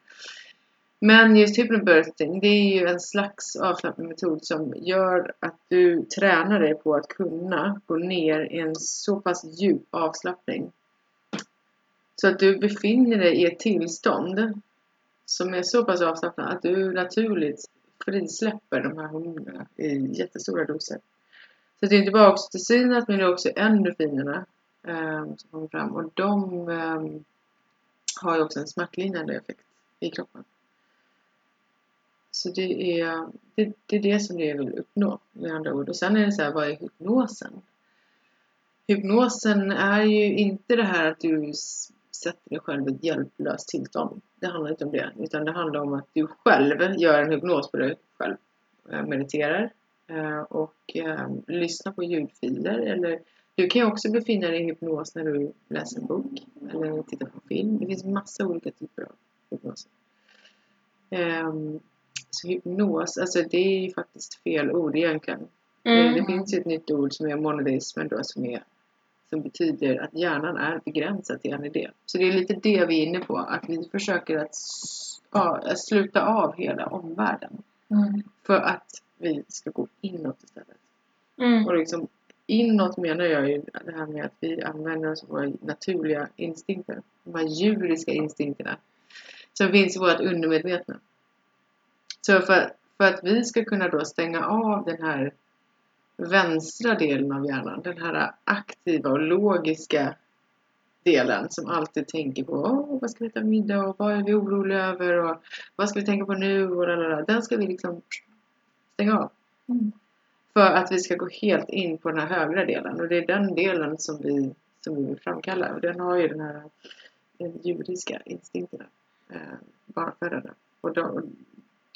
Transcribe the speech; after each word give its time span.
Men 1.00 1.36
just 1.36 1.58
hypnobirthing, 1.58 2.40
det 2.40 2.48
är 2.48 2.80
ju 2.80 2.88
en 2.88 3.00
slags 3.00 3.56
avslappningsmetod 3.56 4.46
som 4.46 4.74
gör 4.78 5.34
att 5.40 5.56
du 5.68 6.06
tränar 6.06 6.60
dig 6.60 6.76
på 6.76 6.96
att 6.96 7.08
kunna 7.08 7.82
gå 7.86 7.96
ner 7.96 8.54
i 8.54 8.60
en 8.60 8.76
så 8.76 9.20
pass 9.20 9.60
djup 9.62 9.88
avslappning. 9.92 10.72
Så 12.16 12.28
att 12.28 12.40
du 12.40 12.58
befinner 12.58 13.18
dig 13.18 13.36
i 13.36 13.46
ett 13.46 13.60
tillstånd 13.60 14.62
som 15.30 15.54
är 15.54 15.64
så 15.64 15.84
pass 15.86 16.02
avslappnat 16.02 16.56
att 16.56 16.62
du 16.62 16.94
naturligt 16.94 17.66
frisläpper 18.06 18.82
de 18.82 18.98
här 18.98 19.08
hormonerna 19.08 19.68
i 19.76 20.20
jättestora 20.20 20.66
doser. 20.66 21.00
Så 21.80 21.86
det 21.86 21.96
är 21.96 22.00
inte 22.00 22.12
bara 22.12 22.34
oxytocinet 22.34 23.08
men 23.08 23.18
det 23.18 23.24
är 23.24 23.34
också 23.34 23.50
endorfinerna 23.56 24.46
eh, 24.88 25.26
som 25.38 25.50
kommer 25.52 25.68
fram 25.68 25.96
och 25.96 26.12
de 26.14 26.70
eh, 26.70 27.22
har 28.22 28.36
ju 28.36 28.44
också 28.44 28.60
en 28.60 28.68
smärtlindrande 28.68 29.36
effekt 29.36 29.62
i 30.00 30.10
kroppen. 30.10 30.44
Så 32.32 32.50
det 32.50 33.00
är, 33.02 33.28
det, 33.56 33.74
det 33.86 33.96
är 33.96 34.02
det 34.02 34.20
som 34.20 34.38
det 34.38 34.54
vill 34.54 34.80
uppnå 34.80 35.20
med 35.32 35.52
andra 35.52 35.74
ord. 35.74 35.90
Och 35.90 35.96
sen 35.96 36.18
är 36.18 36.26
det 36.26 36.32
så 36.32 36.42
här, 36.42 36.52
vad 36.52 36.70
är 36.70 36.76
hypnosen? 36.76 37.62
Hypnosen 38.88 39.72
är 39.72 40.04
ju 40.04 40.38
inte 40.38 40.76
det 40.76 40.84
här 40.84 41.12
att 41.12 41.20
du 41.20 41.54
sätter 42.18 42.50
dig 42.50 42.60
själv 42.60 42.90
i 42.90 42.92
ett 42.92 43.04
hjälplöst 43.04 43.70
tillstånd. 43.70 44.22
Det 44.40 44.48
handlar 44.48 44.72
inte 44.72 44.86
om 44.86 44.92
det. 44.92 45.12
Utan 45.20 45.46
det 45.46 45.52
handlar 45.52 45.80
om 45.82 45.94
att 45.94 46.08
du 46.14 46.28
själv 46.28 47.00
gör 47.00 47.22
en 47.24 47.32
hypnos 47.32 47.72
på 47.72 47.78
dig 47.78 47.96
själv. 48.18 48.36
Eh, 48.92 49.04
Mediterar 49.06 49.72
eh, 50.08 50.40
och 50.40 50.76
eh, 50.96 51.28
lyssnar 51.48 51.92
på 51.92 52.04
ljudfiler. 52.04 52.80
Eller 52.80 53.20
du 53.56 53.68
kan 53.68 53.82
ju 53.82 53.88
också 53.88 54.12
befinna 54.12 54.48
dig 54.48 54.62
i 54.62 54.66
hypnos 54.66 55.16
när 55.16 55.24
du 55.24 55.52
läser 55.70 56.00
en 56.00 56.06
bok 56.06 56.32
eller 56.74 57.04
tittar 57.04 57.26
på 57.26 57.40
film. 57.48 57.78
Det 57.80 57.86
finns 57.86 58.04
massa 58.04 58.46
olika 58.48 58.72
typer 58.72 59.04
av 59.04 59.12
hypnoser. 59.52 59.92
Ehm, 61.10 61.80
så 62.30 62.48
hypnos, 62.48 63.18
alltså 63.18 63.42
det 63.42 63.58
är 63.58 63.80
ju 63.80 63.94
faktiskt 63.94 64.36
fel 64.36 64.72
ord 64.72 64.96
egentligen. 64.96 65.40
Det, 65.84 65.90
det 65.94 66.08
Mm. 66.08 66.26
finns 66.26 66.54
ju 66.54 66.58
ett 66.60 66.66
nytt 66.66 66.92
ord 66.92 67.14
som 67.14 67.28
är 67.28 67.36
monodeism 67.36 68.08
då 68.08 68.20
som, 68.24 68.46
är, 68.46 68.64
som 69.30 69.42
betyder 69.42 70.04
att 70.04 70.14
hjärnan 70.14 70.58
är 70.58 70.82
begränsad 70.86 71.42
till 71.42 71.54
en 71.54 71.66
idé. 71.66 71.92
Så 72.06 72.18
det 72.18 72.24
är 72.24 72.34
lite 72.34 72.54
det 72.54 72.86
vi 72.86 73.00
är 73.02 73.06
inne 73.06 73.20
på, 73.20 73.38
att 73.38 73.64
vi 73.68 73.90
försöker 73.92 74.38
att 74.38 74.56
sluta 75.78 76.26
av 76.26 76.56
hela 76.56 76.86
omvärlden 76.88 77.64
Mm. 77.90 78.24
för 78.44 78.58
att 78.58 79.02
vi 79.18 79.44
ska 79.48 79.70
gå 79.70 79.88
inåt 80.02 80.44
istället. 80.44 80.78
Mm. 81.38 81.66
Och 81.66 81.78
liksom 81.78 82.08
inåt 82.46 82.98
menar 82.98 83.26
jag 83.26 83.50
ju 83.50 83.62
det 83.86 83.92
här 83.92 84.06
med 84.06 84.26
att 84.26 84.34
vi 84.40 84.62
använder 84.62 85.12
oss 85.12 85.24
av 85.24 85.30
våra 85.30 85.52
naturliga 85.62 86.28
instinkter. 86.36 87.02
De 87.24 87.36
här 87.36 87.48
djuriska 87.48 88.12
instinkterna. 88.12 88.78
Som 89.54 89.72
finns 89.72 89.96
i 89.96 90.00
vårt 90.00 90.20
undermedvetna. 90.20 91.00
Så 92.22 92.42
för, 92.42 92.72
för 92.98 93.04
att 93.04 93.20
vi 93.24 93.44
ska 93.44 93.66
kunna 93.66 93.90
då 93.90 94.06
stänga 94.06 94.46
av 94.46 94.86
den 94.86 95.02
här 95.02 95.34
vänstra 96.18 96.96
delen 96.96 97.32
av 97.32 97.46
hjärnan. 97.46 97.82
Den 97.82 97.98
här 97.98 98.32
aktiva 98.44 99.10
och 99.10 99.20
logiska 99.20 100.16
delen 101.04 101.50
som 101.50 101.68
alltid 101.68 102.08
tänker 102.08 102.44
på 102.44 102.54
Åh, 102.54 103.00
vad 103.02 103.12
ska 103.12 103.24
vi 103.24 103.30
äta 103.30 103.42
middag 103.42 103.86
och 103.86 103.96
vad 104.00 104.14
är 104.14 104.24
vi 104.24 104.34
oroliga 104.34 104.86
över 104.86 105.14
och 105.14 105.38
vad 105.76 105.90
ska 105.90 106.00
vi 106.00 106.06
tänka 106.06 106.26
på 106.26 106.34
nu 106.34 106.70
och 106.72 106.88
lalala. 106.88 107.22
Den 107.22 107.42
ska 107.42 107.58
vi 107.58 107.68
liksom 107.68 108.02
stänga 108.94 109.20
av. 109.20 109.30
Mm. 109.68 109.92
För 110.54 110.72
att 110.72 110.92
vi 110.92 111.00
ska 111.00 111.16
gå 111.16 111.28
helt 111.42 111.70
in 111.70 111.98
på 111.98 112.12
den 112.12 112.20
här 112.20 112.28
högra 112.28 112.66
delen. 112.66 113.02
Och 113.02 113.08
det 113.08 113.18
är 113.18 113.28
den 113.28 113.56
delen 113.56 113.98
som 113.98 114.22
vi, 114.22 114.54
som 114.82 114.96
vi 114.96 115.04
vill 115.06 115.20
framkalla. 115.20 115.74
Och 115.74 115.82
den 115.82 116.00
har 116.00 116.18
ju 116.18 116.28
den 116.28 116.40
här 116.40 116.64
eh, 117.38 117.52
djuriska 117.64 118.22
instinkterna. 118.26 118.86
Eh, 119.30 119.40
barnafödande. 119.86 120.50
Och 120.82 120.94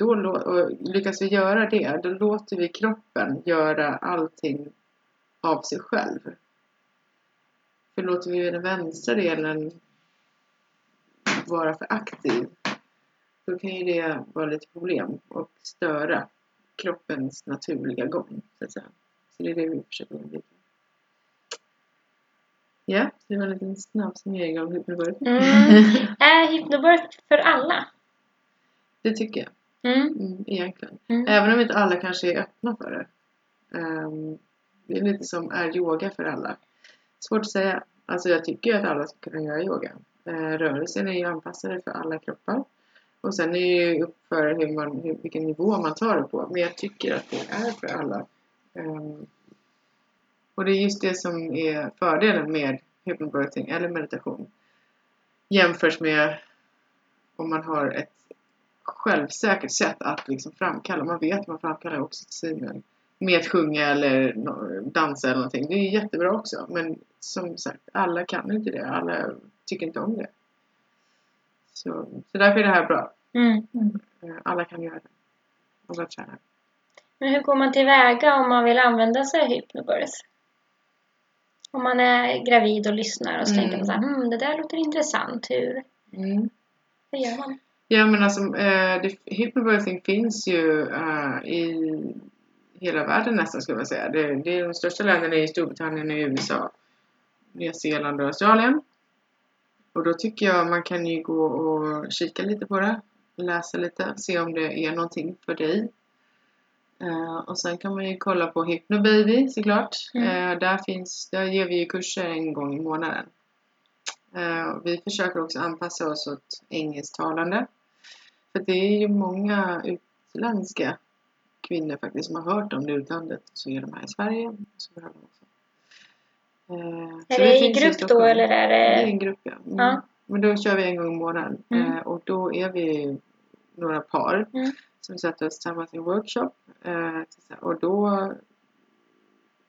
då, 0.06 0.70
lyckas 0.80 1.22
vi 1.22 1.28
göra 1.28 1.70
det, 1.70 2.00
då 2.04 2.10
låter 2.10 2.58
vi 2.58 2.68
kroppen 2.68 3.42
göra 3.46 3.96
allting 3.96 4.68
av 5.42 5.62
sig 5.62 5.80
själv. 5.80 6.20
För 7.96 8.02
låter 8.02 8.32
vi 8.32 8.52
den 8.52 8.62
vänstra 8.62 9.16
delen 9.16 9.72
vara 11.48 11.78
för 11.78 11.88
aktiv, 11.90 12.48
då 13.46 13.60
kan 13.60 13.70
ju 13.70 13.84
det 13.84 14.24
vara 14.34 14.46
lite 14.46 14.68
problem 14.74 15.20
och 15.28 15.52
störa 15.62 16.28
kroppens 16.76 17.46
naturliga 17.46 18.06
gång. 18.06 18.42
Så, 18.60 18.66
att 18.66 18.72
säga. 18.72 18.86
så 19.38 19.44
det 19.44 19.52
är 19.52 19.56
det 19.56 19.70
vi 19.70 19.84
försöker 19.84 20.16
undvika. 20.16 20.46
Ja, 22.86 23.12
det 23.28 23.38
var 23.38 23.44
en 23.44 23.52
liten 23.52 23.76
snabb 23.76 24.18
summering 24.18 24.60
av 24.60 24.74
hypnobirth. 24.74 25.22
Mm. 25.22 25.38
Är 26.20 26.52
hypnobirth 26.52 27.18
för 27.28 27.38
alla? 27.38 27.88
Det 29.02 29.16
tycker 29.16 29.42
jag. 29.42 29.50
Mm. 29.84 30.08
Mm, 30.08 30.44
egentligen. 30.48 30.98
Mm. 31.08 31.28
Även 31.28 31.54
om 31.54 31.60
inte 31.60 31.74
alla 31.74 31.96
kanske 31.96 32.34
är 32.34 32.42
öppna 32.42 32.76
för 32.76 32.92
det. 32.92 33.08
Ehm, 33.78 34.38
det 34.86 34.98
är 34.98 35.02
lite 35.02 35.24
som 35.24 35.52
är 35.52 35.78
yoga 35.78 36.10
för 36.10 36.24
alla. 36.24 36.56
Svårt 37.20 37.40
att 37.40 37.52
säga. 37.52 37.84
Alltså 38.06 38.30
jag 38.30 38.46
tycker 38.46 38.76
att 38.76 38.86
alla 38.86 39.08
ska 39.08 39.18
kunna 39.20 39.42
göra 39.42 39.64
yoga. 39.64 39.92
Uh, 40.28 40.58
rörelsen 40.58 41.08
är 41.08 41.14
ju 41.14 41.26
anpassade 41.26 41.82
för 41.82 41.92
alla 41.92 42.20
kroppar. 42.20 42.64
Och 43.22 43.36
sen 43.36 43.50
är 43.50 43.54
det 43.54 43.94
ju 43.94 44.04
upp 44.04 44.18
för 44.30 44.56
hur 44.56 44.76
man, 44.76 45.00
hur, 45.00 45.18
vilken 45.22 45.44
nivå 45.44 45.78
man 45.78 45.96
tar 45.96 46.18
det 46.18 46.24
på. 46.24 46.48
Men 46.52 46.62
jag 46.62 46.78
tycker 46.78 47.16
att 47.16 47.30
det 47.30 47.50
är 47.50 47.72
för 47.72 47.88
alla. 47.88 48.26
Ehm, 48.74 49.26
och 50.56 50.66
det 50.66 50.72
är 50.72 50.82
just 50.84 51.02
det 51.02 51.18
som 51.18 51.56
är 51.56 51.92
fördelen 52.00 52.52
med 52.52 52.80
hypnobirthing 53.06 53.70
eller 53.70 53.90
meditation. 53.90 54.52
Jämfört 55.50 56.00
med 56.00 56.40
om 57.36 57.50
man 57.50 57.64
har 57.64 57.92
ett 57.92 58.21
självsäkert 58.84 59.72
sätt 59.72 59.96
att 60.00 60.28
liksom 60.28 60.52
framkalla. 60.52 61.04
Man 61.04 61.20
vet 61.20 61.40
att 61.40 61.48
man 61.48 61.60
framkallar 61.60 62.00
oxytocinen 62.02 62.84
med 63.20 63.40
att 63.40 63.48
sjunga 63.48 63.88
eller 63.88 64.34
dansa 64.92 65.28
eller 65.28 65.36
någonting. 65.38 65.68
Det 65.68 65.74
är 65.74 65.92
jättebra 66.02 66.32
också. 66.32 66.66
Men 66.70 67.00
som 67.20 67.58
sagt, 67.58 67.90
alla 67.94 68.26
kan 68.26 68.52
inte 68.52 68.72
det. 68.72 68.88
Alla 68.90 69.30
tycker 69.66 69.86
inte 69.86 70.00
om 70.00 70.18
det. 70.18 70.28
Så, 71.74 71.90
så 72.32 72.38
därför 72.38 72.60
är 72.60 72.64
det 72.64 72.74
här 72.74 72.86
bra. 72.86 73.14
Mm. 73.34 73.68
Eh, 74.22 74.36
Alla 74.44 74.66
kan 74.66 74.82
göra 74.84 74.94
det. 74.96 75.10
Och 75.88 75.96
bara 75.96 76.06
träna. 76.06 76.38
Men 77.20 77.30
hur 77.30 77.42
går 77.42 77.56
man 77.56 77.72
tillväga 77.74 78.36
om 78.36 78.50
man 78.50 78.64
vill 78.64 78.80
använda 78.80 79.24
sig 79.24 79.42
av 79.42 79.48
hypnobirth? 79.48 80.14
Om 81.72 81.84
man 81.84 82.00
är 82.00 82.46
gravid 82.46 82.88
och 82.88 82.94
lyssnar 82.94 83.42
och 83.42 83.48
så 83.48 83.54
Mm. 83.54 83.64
tänker 83.64 83.78
man 83.78 83.86
så 83.86 83.92
här, 83.92 84.00
hmm, 84.00 84.30
det 84.30 84.38
där 84.38 84.58
låter 84.58 84.78
intressant. 84.78 85.48
Hur, 85.50 85.84
Mm. 86.14 86.50
hur 87.12 87.20
gör 87.20 87.38
man? 87.38 87.60
Ja 87.94 88.06
men 88.06 88.24
alltså 88.24 88.56
eh, 88.56 89.12
hypnobirthing 89.26 90.02
finns 90.02 90.48
ju 90.48 90.82
eh, 90.82 91.44
i 91.46 91.94
hela 92.80 93.06
världen 93.06 93.36
nästan 93.36 93.62
skulle 93.62 93.78
jag 93.78 93.88
säga. 93.88 94.10
Det, 94.10 94.36
det 94.36 94.60
är 94.60 94.64
de 94.64 94.74
största 94.74 95.04
länderna 95.04 95.36
i 95.36 95.48
Storbritannien 95.48 96.12
och 96.12 96.18
USA. 96.18 96.72
Nya 97.52 97.74
Zeeland 97.74 98.22
och 98.22 98.28
Australien. 98.28 98.82
Och 99.94 100.04
då 100.04 100.14
tycker 100.14 100.46
jag 100.46 100.70
man 100.70 100.84
kan 100.84 101.06
ju 101.06 101.24
gå 101.24 101.46
och 101.46 102.12
kika 102.12 102.44
lite 102.44 102.66
på 102.66 102.80
det. 102.80 103.02
Läsa 103.36 103.78
lite, 103.78 104.14
se 104.18 104.40
om 104.40 104.54
det 104.54 104.86
är 104.86 104.96
någonting 104.96 105.38
för 105.46 105.56
dig. 105.56 105.90
Eh, 107.00 107.38
och 107.38 107.60
sen 107.60 107.78
kan 107.78 107.96
man 107.96 108.10
ju 108.10 108.18
kolla 108.18 108.48
på 108.48 108.64
Hypnobaby 108.64 109.50
såklart. 109.50 109.96
Mm. 110.14 110.28
Eh, 110.28 110.60
där, 110.60 110.78
finns, 110.78 111.30
där 111.30 111.44
ger 111.44 111.68
vi 111.68 111.80
ju 111.80 111.86
kurser 111.86 112.26
en 112.26 112.54
gång 112.54 112.78
i 112.78 112.82
månaden. 112.82 113.26
Eh, 114.36 114.78
vi 114.84 115.02
försöker 115.04 115.44
också 115.44 115.60
anpassa 115.60 116.10
oss 116.10 116.28
åt 116.28 116.64
engelsktalande. 116.70 117.68
För 118.52 118.60
det 118.60 118.72
är 118.72 119.00
ju 119.00 119.08
många 119.08 119.82
utländska 119.86 120.98
kvinnor 121.62 121.98
faktiskt 122.02 122.26
som 122.26 122.36
har 122.36 122.54
hört 122.54 122.74
om 122.74 122.86
det 122.86 122.92
i 122.92 122.96
utlandet. 122.96 123.42
Så 123.54 123.70
är 123.70 123.82
de 123.82 123.94
här 123.94 124.04
i 124.04 124.08
Sverige. 124.08 124.54
Så 124.78 124.92
de 125.00 125.06
också. 125.06 125.46
Eh, 126.70 127.16
Är 127.28 127.36
så 127.36 127.42
det 127.42 127.58
i 127.60 127.72
grupp 127.72 127.92
då 128.00 128.06
Stockholm. 128.08 128.24
eller 128.24 128.44
är 128.44 128.68
Det 128.68 128.76
är 128.76 129.06
det... 129.06 129.12
en 129.12 129.20
grupp 129.20 129.40
ja. 129.44 129.52
Mm. 129.66 129.78
Ja. 129.78 130.02
Men 130.26 130.42
då 130.42 130.56
kör 130.58 130.76
vi 130.76 130.84
en 130.84 130.96
gång 130.96 131.14
i 131.14 131.18
månaden. 131.18 131.64
Mm. 131.70 131.92
Eh, 131.92 132.00
och 132.08 132.22
då 132.24 132.54
är 132.54 132.72
vi 132.72 133.18
några 133.76 134.02
par 134.02 134.48
Mm. 134.54 134.72
som 135.02 135.18
sätter 135.18 135.46
oss 135.48 135.54
tillsammans 135.60 135.94
i 135.94 135.98
en 135.98 136.04
workshop. 136.04 136.50
Eh, 136.82 137.22
och 137.60 137.80
då 137.80 138.34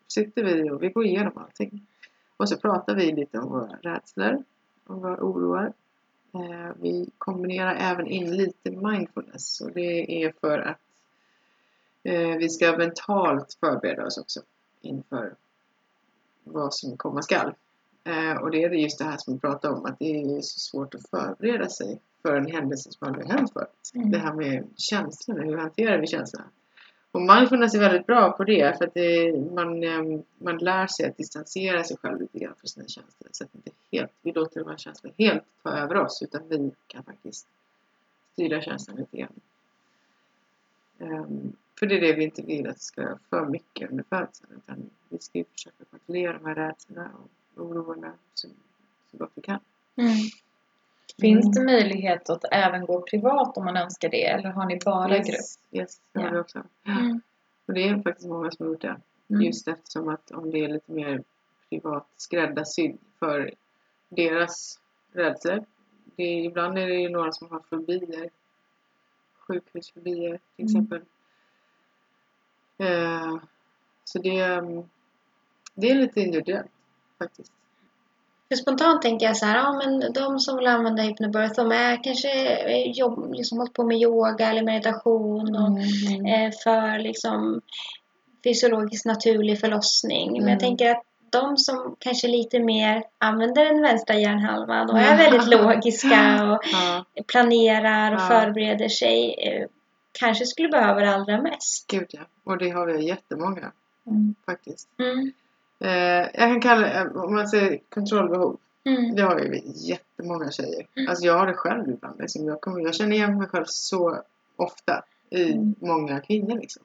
sitter 0.09 0.45
vi 0.45 0.71
och 0.71 0.83
vi 0.83 0.89
går 0.89 1.05
igenom 1.07 1.33
allting. 1.39 1.87
Och 2.37 2.49
så 2.49 2.57
pratar 2.57 2.95
vi 2.95 3.13
lite 3.13 3.39
om 3.39 3.51
våra 3.51 3.77
rädslor 3.83 4.43
och 4.87 5.01
våra 5.03 5.17
oroar. 5.17 5.73
Eh, 6.35 6.73
vi 6.81 7.11
kombinerar 7.19 7.75
även 7.75 8.07
in 8.07 8.37
lite 8.37 8.71
mindfulness 8.71 9.61
och 9.61 9.73
det 9.73 10.25
är 10.25 10.33
för 10.41 10.59
att 10.59 10.81
eh, 12.03 12.37
vi 12.37 12.49
ska 12.49 12.77
mentalt 12.77 13.57
förbereda 13.61 14.07
oss 14.07 14.19
också 14.19 14.41
inför 14.81 15.35
vad 16.45 16.75
som 16.75 16.97
komma 16.97 17.23
skall. 17.23 17.55
Eh, 18.05 18.37
och 18.37 18.51
det 18.51 18.65
är 18.65 18.71
just 18.71 18.99
det 18.99 19.05
här 19.05 19.17
som 19.17 19.35
vi 19.35 19.41
pratar 19.41 19.71
om, 19.71 19.85
att 19.85 19.99
det 19.99 20.23
är 20.23 20.41
så 20.41 20.61
svårt 20.61 20.95
att 20.95 21.09
förbereda 21.11 21.69
sig 21.69 22.01
för 22.23 22.37
en 22.37 22.47
händelse 22.47 22.91
som 22.93 23.09
aldrig 23.09 23.27
hänt 23.27 23.53
förut. 23.53 23.91
Mm. 23.95 24.11
Det 24.11 24.19
här 24.19 24.35
med 24.35 24.69
känslorna, 24.77 25.43
hur 25.43 25.57
hanterar 25.57 25.99
vi 25.99 26.07
känslorna? 26.07 26.49
Och 27.13 27.23
mindfulness 27.23 27.75
är 27.75 27.79
väldigt 27.79 28.07
bra 28.07 28.33
på 28.33 28.45
det 28.45 28.79
för 28.79 28.85
att 28.85 28.95
det, 28.95 29.33
man, 29.55 29.85
ehm, 29.85 30.23
man 30.39 30.59
lär 30.59 30.87
sig 30.87 31.07
att 31.07 31.17
distansera 31.17 31.85
sig 31.85 31.97
själv 31.97 32.21
lite 32.21 32.39
grann 32.39 32.55
från 32.61 32.69
sina 32.69 32.89
känslor. 32.89 33.29
Så 33.33 33.45
att 33.45 33.55
inte 33.55 33.71
helt, 33.93 34.13
vi 34.23 34.33
låter 34.33 34.61
de 34.61 34.71
här 34.71 34.77
känslorna 34.77 35.15
helt 35.19 35.45
ta 35.63 35.71
över 35.71 35.97
oss 35.97 36.23
utan 36.23 36.49
vi 36.49 36.73
kan 36.87 37.05
faktiskt 37.05 37.47
styra 38.33 38.63
känslan 38.63 38.97
lite 38.97 39.17
grann. 39.17 39.41
Um, 40.99 41.57
för 41.79 41.87
det 41.87 41.97
är 41.97 42.01
det 42.01 42.13
vi 42.13 42.25
inte 42.25 42.43
vill 42.43 42.67
att 42.67 42.77
det 42.77 42.83
ska 42.83 43.03
vara 43.03 43.19
för 43.31 43.47
mycket 43.47 43.91
under 43.91 44.05
födseln 44.05 44.53
utan 44.57 44.91
vi 45.09 45.19
ska 45.19 45.39
ju 45.39 45.45
försöka 45.45 45.85
kontrollera 45.91 46.33
de 46.39 46.47
här 46.47 46.55
rädslorna 46.55 47.11
och 47.55 47.65
oroarna 47.65 48.13
så, 48.35 48.49
så 49.11 49.17
gott 49.17 49.31
vi 49.35 49.43
kan. 49.43 49.61
Mm. 49.97 50.17
Finns 51.21 51.55
det 51.55 51.65
möjlighet 51.65 52.31
att 52.31 52.45
även 52.51 52.87
gå 52.87 53.01
privat 53.03 53.57
om 53.57 53.65
man 53.65 53.77
önskar 53.77 54.09
det? 54.09 54.25
Eller 54.27 54.51
har 54.51 54.67
ni 54.67 54.79
bara 54.85 55.17
yes, 55.17 55.27
grupp? 55.29 55.81
Yes, 55.81 56.01
det 56.13 56.21
har 56.21 56.27
Ja. 56.27 56.33
vi 56.33 56.39
också. 56.41 56.63
Mm. 56.87 57.21
Och 57.67 57.75
det 57.75 57.89
är 57.89 58.03
faktiskt 58.03 58.29
många 58.29 58.51
som 58.51 58.67
har 58.67 58.73
gjort 58.73 58.83
det. 58.83 58.97
Mm. 59.31 59.43
Just 59.43 59.69
eftersom 59.69 60.09
att 60.09 60.31
om 60.31 60.51
det 60.51 60.59
är 60.65 60.69
lite 60.69 60.93
mer 60.93 61.23
privat 61.71 62.07
skräddarsydd 62.17 62.99
för 63.19 63.55
deras 64.09 64.81
rädslor. 65.13 65.65
Det 66.17 66.23
är, 66.23 66.45
ibland 66.45 66.79
är 66.79 66.87
det 66.87 66.95
ju 66.95 67.09
några 67.09 67.33
som 67.33 67.51
har 67.51 67.61
fobier. 67.71 68.31
Sjukhusfobier 69.39 70.39
till 70.57 70.65
Mm. 70.65 70.67
exempel. 70.69 71.03
Eh, 72.79 73.37
så 74.05 74.19
det, 74.19 74.41
mm, 74.41 74.89
det 75.75 75.91
är 75.91 75.95
lite 75.95 76.21
individuellt 76.21 76.71
faktiskt. 77.19 77.53
För 78.53 78.57
spontant 78.57 79.03
tänker 79.03 79.27
jag 79.27 79.37
så 79.37 79.47
här, 79.47 79.57
ja 79.59 79.73
men 79.73 80.13
de 80.13 80.39
som 80.41 80.57
vill 80.57 80.67
använda 80.67 81.03
hypnobirth, 81.03 81.55
de 81.57 81.73
är 81.73 82.05
kanske 82.05 82.31
eh, 82.57 82.91
jobb, 82.91 83.33
liksom 83.35 83.59
hållit 83.59 83.73
på 83.73 83.85
med 83.85 83.97
yoga 83.99 84.51
eller 84.51 84.63
meditation 84.63 85.57
och 85.57 85.69
Mm. 85.69 86.27
eh, 86.27 86.53
för 86.65 86.99
liksom 86.99 87.61
fysiologiskt 88.45 89.07
naturlig 89.07 89.61
förlossning. 89.61 90.31
Men 90.33 90.41
Mm. 90.41 90.51
jag 90.51 90.61
tänker 90.61 90.91
att 90.91 91.03
de 91.31 91.57
som 91.57 91.97
kanske 91.99 92.29
lite 92.29 92.59
mer 92.61 93.05
använder 93.19 93.65
den 93.65 93.83
vänstra 93.83 94.15
hjärnhalvan 94.19 94.91
och 94.91 94.99
är 94.99 95.17
väldigt 95.17 95.49
logiska 95.61 96.43
och 96.53 96.63
planerar 97.27 98.15
och 98.15 98.21
förbereder 98.21 98.89
sig 98.89 99.35
eh, 99.39 99.67
kanske 100.13 100.47
skulle 100.47 100.69
behöva 100.69 101.01
det 101.01 101.15
allra 101.15 101.43
mest. 101.43 101.87
gud 101.91 102.07
ja. 102.11 102.21
Och 102.45 102.59
det 102.59 102.71
har 102.71 102.87
vi 102.87 103.05
jättemånga 103.07 103.73
Mm. 104.07 104.35
faktiskt. 104.47 104.89
Mm. 105.01 105.33
Eh, 105.83 106.29
jag 106.35 106.35
kan 106.35 106.61
kalla 106.61 107.01
eh, 107.01 107.17
om 107.17 107.35
man 107.35 107.49
säger 107.49 107.79
kontrollbehov. 107.89 108.57
Mm. 108.85 109.15
Det 109.15 109.23
har 109.23 109.39
ju 109.39 109.61
jättemånga 109.65 110.51
tjejer. 110.51 110.87
Mm. 110.97 111.09
Alltså 111.09 111.25
jag 111.27 111.39
har 111.39 111.47
det 111.47 111.55
själv 111.55 111.91
ibland. 111.91 112.21
Liksom 112.21 112.47
jag, 112.47 112.61
kommer, 112.61 112.81
jag 112.81 112.95
känner 112.95 113.17
igen 113.17 113.39
mig 113.39 113.49
själv 113.49 113.65
så 113.67 114.23
ofta 114.57 115.03
i 115.31 115.53
Mm. 115.53 115.75
många 115.81 116.21
kvinnor. 116.21 116.59
Liksom. 116.59 116.83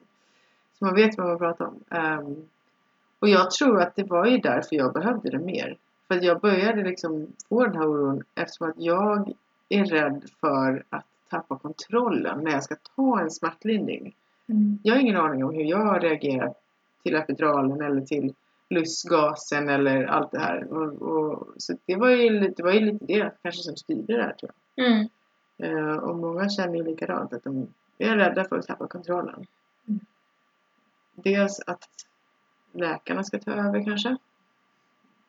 Så 0.78 0.84
man 0.84 0.94
vet 0.94 1.18
vad 1.18 1.26
man 1.26 1.38
pratar 1.38 1.64
om. 1.64 1.80
Ehm, 1.90 2.48
och 3.18 3.28
jag 3.28 3.50
tror 3.50 3.80
att 3.80 3.96
det 3.96 4.04
var 4.04 4.26
ju 4.26 4.38
därför 4.38 4.76
jag 4.76 4.92
behövde 4.92 5.30
det 5.30 5.38
mer. 5.38 5.76
För 6.08 6.24
jag 6.24 6.40
började 6.40 6.82
liksom 6.82 7.26
få 7.48 7.64
den 7.64 7.76
här 7.76 7.86
oron 7.86 8.22
eftersom 8.34 8.68
att 8.70 8.74
jag 8.78 9.32
är 9.68 9.84
rädd 9.84 10.30
för 10.40 10.82
att 10.88 11.04
tappa 11.30 11.58
kontrollen 11.58 12.44
när 12.44 12.50
jag 12.50 12.64
ska 12.64 12.76
ta 12.96 13.20
en 13.20 13.30
smärtlindring. 13.30 14.14
Mm. 14.48 14.78
Jag 14.82 14.94
har 14.94 15.00
ingen 15.00 15.16
aning 15.16 15.44
om 15.44 15.54
hur 15.54 15.64
jag 15.64 15.78
har 15.78 16.00
reagerat 16.00 16.56
till 17.02 17.14
epiduralen 17.14 17.80
eller 17.80 18.00
till 18.00 18.34
lustgasen 18.70 19.68
eller 19.68 20.04
allt 20.04 20.30
det 20.30 20.38
här. 20.38 20.72
Och, 20.72 21.02
och, 21.02 21.48
så 21.56 21.78
det 21.86 21.96
var, 21.96 22.08
ju 22.08 22.30
lite, 22.30 22.54
det 22.56 22.62
var 22.62 22.72
ju 22.72 22.80
lite 22.80 23.04
det 23.04 23.32
kanske 23.42 23.62
som 23.62 23.76
styrde 23.76 24.16
det 24.16 24.22
här 24.22 24.32
tror 24.32 24.50
jag. 24.74 24.86
Mm. 24.86 25.08
Eh, 25.58 25.96
och 25.96 26.16
många 26.16 26.48
känner 26.48 26.76
ju 26.76 26.84
likadant 26.84 27.32
att 27.32 27.44
de 27.44 27.68
är 27.98 28.16
rädda 28.16 28.44
för 28.44 28.58
att 28.58 28.66
tappa 28.66 28.86
kontrollen. 28.86 29.46
Mm. 29.88 30.00
Dels 31.14 31.60
att 31.66 31.88
läkarna 32.72 33.24
ska 33.24 33.38
ta 33.38 33.50
över 33.52 33.84
kanske. 33.84 34.16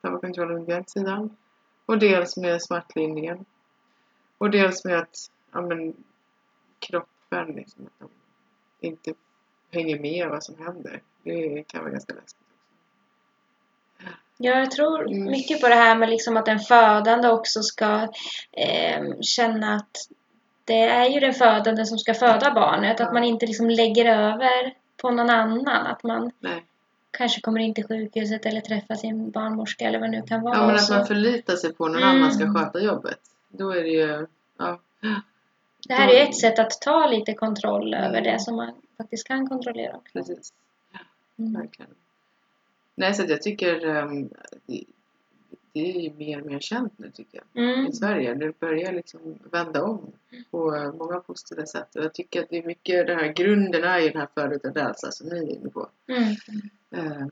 Tappa 0.02 0.20
kontrollen 0.20 0.66
på 0.66 0.72
den 0.72 0.86
sidan. 0.86 1.36
Och 1.86 2.00
dels 2.00 2.38
med 2.38 2.62
smärtlindringen. 2.62 3.46
Och 4.38 4.50
dels 4.52 4.86
med 4.86 5.00
att 5.00 5.32
ja, 5.52 5.62
men, 5.62 5.94
kroppen 6.80 7.48
liksom, 7.48 7.86
att 7.86 8.00
de 8.00 8.10
inte 8.88 9.14
hänger 9.72 10.00
med 10.00 10.30
vad 10.30 10.44
som 10.44 10.56
händer. 10.58 11.02
Det 11.24 11.64
kan 11.68 11.82
vara 11.82 11.92
ganska 11.92 12.14
läskigt. 12.14 12.49
Ja, 14.42 14.60
jag 14.60 14.72
tror 14.72 15.08
Mm. 15.08 15.24
mycket 15.32 15.62
på 15.62 15.68
det 15.68 15.76
här 15.76 15.96
med 15.96 16.10
liksom 16.10 16.38
att 16.38 16.46
den 16.46 16.60
födande 16.60 17.30
också 17.30 17.62
ska 17.64 18.08
eh, 18.52 19.04
känna 19.22 19.76
att 19.76 19.98
det 20.66 20.80
är 20.84 21.10
ju 21.10 21.20
den 21.20 21.34
födande 21.34 21.86
som 21.86 21.98
ska 22.00 22.14
föda 22.14 22.52
barnet. 22.54 23.02
Att 23.02 23.08
Ja. 23.08 23.14
man 23.14 23.24
inte 23.24 23.46
liksom 23.46 23.70
lägger 23.70 24.06
över 24.06 24.74
på 24.98 25.12
någon 25.12 25.30
annan. 25.30 25.88
Att 25.88 26.04
man 26.04 26.32
Nej. 26.40 26.64
kanske 27.12 27.42
kommer 27.42 27.60
in 27.60 27.74
till 27.74 27.88
sjukhuset 27.88 28.46
eller 28.46 28.62
träffar 28.62 28.96
sin 28.96 29.32
barnmorska 29.32 29.86
eller 29.88 30.00
vad 30.00 30.12
det 30.12 30.18
nu 30.22 30.28
kan 30.28 30.42
vara. 30.42 30.56
Ja, 30.58 30.68
men 30.68 30.76
att 30.76 30.90
man 30.90 31.06
förlitar 31.06 31.56
sig 31.56 31.74
på 31.74 31.88
någon 31.88 32.04
Mm. 32.04 32.10
annan 32.10 32.32
ska 32.32 32.54
sköta 32.54 32.80
jobbet. 32.80 33.20
Då 33.48 33.72
är 33.72 33.84
det 33.84 33.90
ju... 33.90 34.28
Ja. 34.58 34.80
Det 35.88 35.94
här 35.94 36.08
är 36.10 36.14
ju 36.14 36.20
ett 36.20 36.36
sätt 36.40 36.60
att 36.60 36.82
ta 36.82 37.08
lite 37.08 37.34
kontroll 37.34 37.94
Mm. 37.94 38.06
över 38.06 38.22
det 38.22 38.40
som 38.40 38.56
man 38.56 38.74
faktiskt 38.98 39.28
kan 39.28 39.50
kontrollera. 39.50 39.96
Precis. 40.14 40.54
Mm. 41.40 41.54
Verkligen. 41.62 41.92
Nej, 43.00 43.14
så 43.14 43.24
jag 43.28 43.42
tycker 43.42 43.86
um, 43.86 44.30
det, 44.66 44.84
det 45.74 45.96
är 45.96 46.02
ju 46.02 46.14
mer 46.14 46.42
och 46.42 46.48
mer 46.48 46.60
känt 46.60 47.00
nu 47.00 47.12
tycker 47.12 47.42
jag. 47.54 47.64
Mm. 47.64 47.86
I 47.86 47.94
Sverige. 47.94 48.34
Det 48.34 48.60
börjar 48.60 48.94
liksom 48.94 49.40
vända 49.52 49.84
om 49.84 50.12
på 50.52 50.76
eh, 50.76 50.94
många 50.94 51.20
positiva 51.20 51.66
sätt. 51.66 51.96
Och 51.96 52.04
jag 52.04 52.14
tycker 52.14 52.44
att 52.44 52.50
det 52.50 52.58
är 52.58 52.64
mycket, 52.64 53.08
den 53.08 53.20
här 53.20 53.34
grunden 53.34 53.84
är 53.84 54.00
ju 54.00 54.10
den 54.10 54.20
här 54.20 54.28
förutan 54.36 54.74
rädsla 54.74 55.12
som 55.12 55.28
ni 55.28 55.38
är 55.38 55.56
inne 55.56 55.70
på. 55.70 55.90
Mm. 56.08 56.36
Eh, 56.92 57.28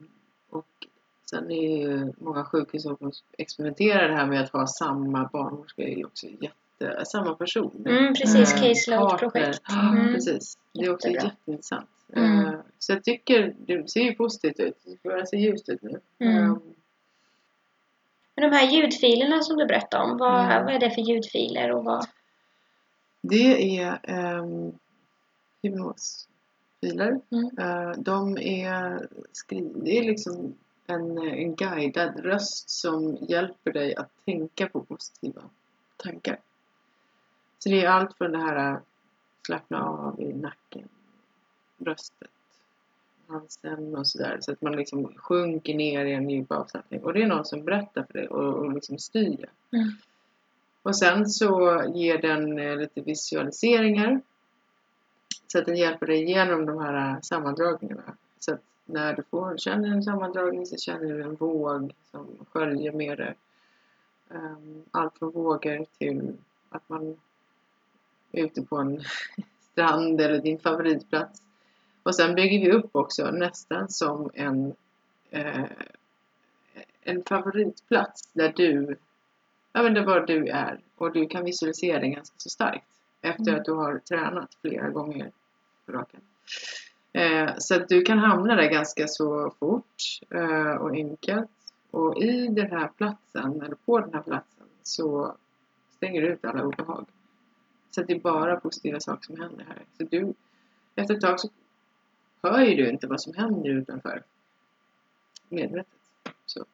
och 0.50 0.86
sen 1.30 1.50
är 1.50 1.78
ju 1.78 2.12
många 2.18 2.44
sjukhus 2.44 2.82
som 2.82 3.12
experimenterar 3.38 4.08
det 4.08 4.14
här 4.14 4.26
med 4.26 4.42
att 4.42 4.50
ha 4.50 4.66
samma 4.66 5.30
barnmorska 5.32 5.82
är 5.82 5.96
ju 5.96 6.04
också 6.04 6.26
jätte, 6.26 7.04
samma 7.04 7.34
person. 7.34 7.84
Mm, 7.86 8.14
precis, 8.14 8.54
Eh, 8.54 8.60
caseload-projekt. 8.60 9.62
Mm. 9.70 10.14
Precis. 10.14 10.58
Det 10.72 10.84
är 10.84 10.94
också 10.94 11.08
jätteintressant. 11.08 11.88
Mm. 12.12 12.46
Eh, 12.46 12.54
Så 12.78 12.92
jag 12.92 13.04
tycker 13.04 13.54
det 13.58 13.90
ser 13.90 14.00
ju 14.00 14.14
positivt 14.14 14.60
ut. 14.60 14.82
Det 14.84 15.02
börjar 15.02 15.24
se 15.24 15.36
ljust 15.36 15.68
ut 15.68 15.82
nu. 15.82 16.00
Mm. 16.18 16.44
Eh, 16.44 16.56
Men 18.34 18.50
de 18.50 18.56
här 18.56 18.70
ljudfilerna 18.70 19.42
som 19.42 19.56
du 19.56 19.66
berättade 19.66 20.04
om, 20.04 20.18
vad, 20.18 20.44
Mm. 20.44 20.64
vad 20.64 20.74
är 20.74 20.78
det 20.80 20.90
för 20.90 21.02
ljudfiler 21.02 21.72
och 21.72 21.84
vad? 21.84 22.06
Det 23.20 23.78
är 23.78 24.00
um, 24.40 24.78
hypnosfiler. 25.62 27.20
Mm. 27.30 27.58
Eh, 27.58 27.90
de 27.98 28.38
är 28.38 29.08
skrivna, 29.32 29.84
det 29.84 29.98
är 29.98 30.02
liksom 30.02 30.54
en, 30.86 31.18
en 31.18 31.54
guidad 31.54 32.20
röst 32.20 32.70
som 32.70 33.16
hjälper 33.20 33.72
dig 33.72 33.96
att 33.96 34.10
tänka 34.24 34.68
på 34.68 34.80
positiva 34.80 35.42
tankar. 35.96 36.38
Så 37.58 37.68
det 37.68 37.84
är 37.84 37.88
allt 37.88 38.16
från 38.16 38.32
det 38.32 38.38
här 38.38 38.80
slappna 39.46 39.82
av 39.82 40.20
i 40.20 40.32
nacken, 40.32 40.88
bröstet, 41.78 42.30
halsen 43.26 43.96
och 43.96 44.06
sådär. 44.06 44.38
Så 44.40 44.52
att 44.52 44.62
man 44.62 44.76
liksom 44.76 45.14
sjunker 45.16 45.74
ner 45.74 46.04
i 46.04 46.12
en 46.12 46.30
djup 46.30 46.52
avslappning. 46.52 47.04
Och 47.04 47.12
det 47.12 47.22
är 47.22 47.26
någon 47.26 47.44
som 47.44 47.64
berättar 47.64 48.02
för 48.02 48.12
dig 48.12 48.28
och, 48.28 48.54
och 48.54 48.72
liksom 48.72 48.98
styr. 48.98 49.50
Mm. 49.72 49.88
Och 50.82 50.96
sen 50.96 51.26
så 51.26 51.82
ger 51.94 52.18
den 52.18 52.58
eh, 52.58 52.76
lite 52.76 53.00
visualiseringar. 53.00 54.20
Så 55.46 55.58
att 55.58 55.66
den 55.66 55.76
hjälper 55.76 56.06
dig 56.06 56.22
igenom 56.22 56.66
de 56.66 56.78
här 56.78 57.10
eh, 57.10 57.20
sammandragningarna. 57.20 58.16
Så 58.38 58.54
att 58.54 58.60
när 58.84 59.12
du 59.16 59.22
får, 59.22 59.56
känner 59.56 59.88
en 59.88 60.02
sammandragning 60.02 60.66
så 60.66 60.76
känner 60.76 61.14
du 61.14 61.22
en 61.22 61.34
våg 61.34 61.92
som 62.10 62.26
sköljer 62.52 62.92
med 62.92 63.18
dig. 63.18 63.34
Um, 64.28 64.84
allt 64.90 65.18
från 65.18 65.30
vågor 65.30 65.86
till 65.98 66.36
att 66.70 66.88
man 66.88 67.16
är 68.32 68.44
ute 68.44 68.62
på 68.62 68.76
en 68.76 69.02
strand 69.72 70.20
eller 70.20 70.38
din 70.38 70.58
favoritplats. 70.58 71.42
Och 72.08 72.14
sen 72.14 72.34
bygger 72.34 72.58
vi 72.58 72.72
upp 72.72 72.96
också 72.96 73.30
nästan 73.30 73.88
som 73.88 74.30
en, 74.34 74.74
eh, 75.30 75.64
en 77.02 77.22
favoritplats 77.24 78.32
där 78.32 78.52
du 78.56 78.96
ja, 79.72 79.82
men 79.82 79.94
det 79.94 80.04
var 80.04 80.20
du 80.20 80.48
är 80.48 80.80
och 80.96 81.12
du 81.12 81.26
kan 81.26 81.44
visualisera 81.44 82.00
det 82.00 82.08
ganska 82.08 82.34
så 82.38 82.50
starkt 82.50 82.86
efter 83.20 83.48
Mm. 83.48 83.60
att 83.60 83.64
du 83.64 83.72
har 83.72 83.98
tränat 83.98 84.54
flera 84.60 84.88
gånger 84.90 85.30
på 85.86 85.92
raken. 85.92 86.20
Eh, 87.12 87.50
så 87.58 87.74
att 87.74 87.88
du 87.88 88.02
kan 88.02 88.18
hamna 88.18 88.54
där 88.54 88.70
ganska 88.70 89.08
så 89.08 89.54
fort 89.58 90.02
eh, 90.30 90.72
och 90.72 90.90
enkelt. 90.90 91.50
Och 91.90 92.22
i 92.22 92.46
den 92.48 92.70
här 92.70 92.88
platsen, 92.88 93.62
eller 93.62 93.76
på 93.86 94.00
den 94.00 94.14
här 94.14 94.22
platsen, 94.22 94.66
så 94.82 95.36
stänger 95.96 96.22
du 96.22 96.28
ut 96.28 96.44
alla 96.44 96.64
obehag. 96.64 97.06
Så 97.90 98.00
att 98.00 98.06
det 98.06 98.12
är 98.12 98.20
bara 98.20 98.60
positiva 98.60 99.00
saker 99.00 99.26
som 99.26 99.40
händer 99.40 99.64
här. 99.68 99.82
Så 99.98 100.04
du, 100.04 100.34
efter 100.96 101.14
ett 101.14 101.20
tag 101.20 101.40
så 101.40 101.48
hör 102.42 102.64
ju 102.64 102.74
du 102.74 102.90
inte 102.90 103.06
vad 103.06 103.20
som 103.20 103.34
händer 103.34 103.70
utanför. 103.70 104.22
Medvetet. 105.48 105.92
Så. 106.46 106.64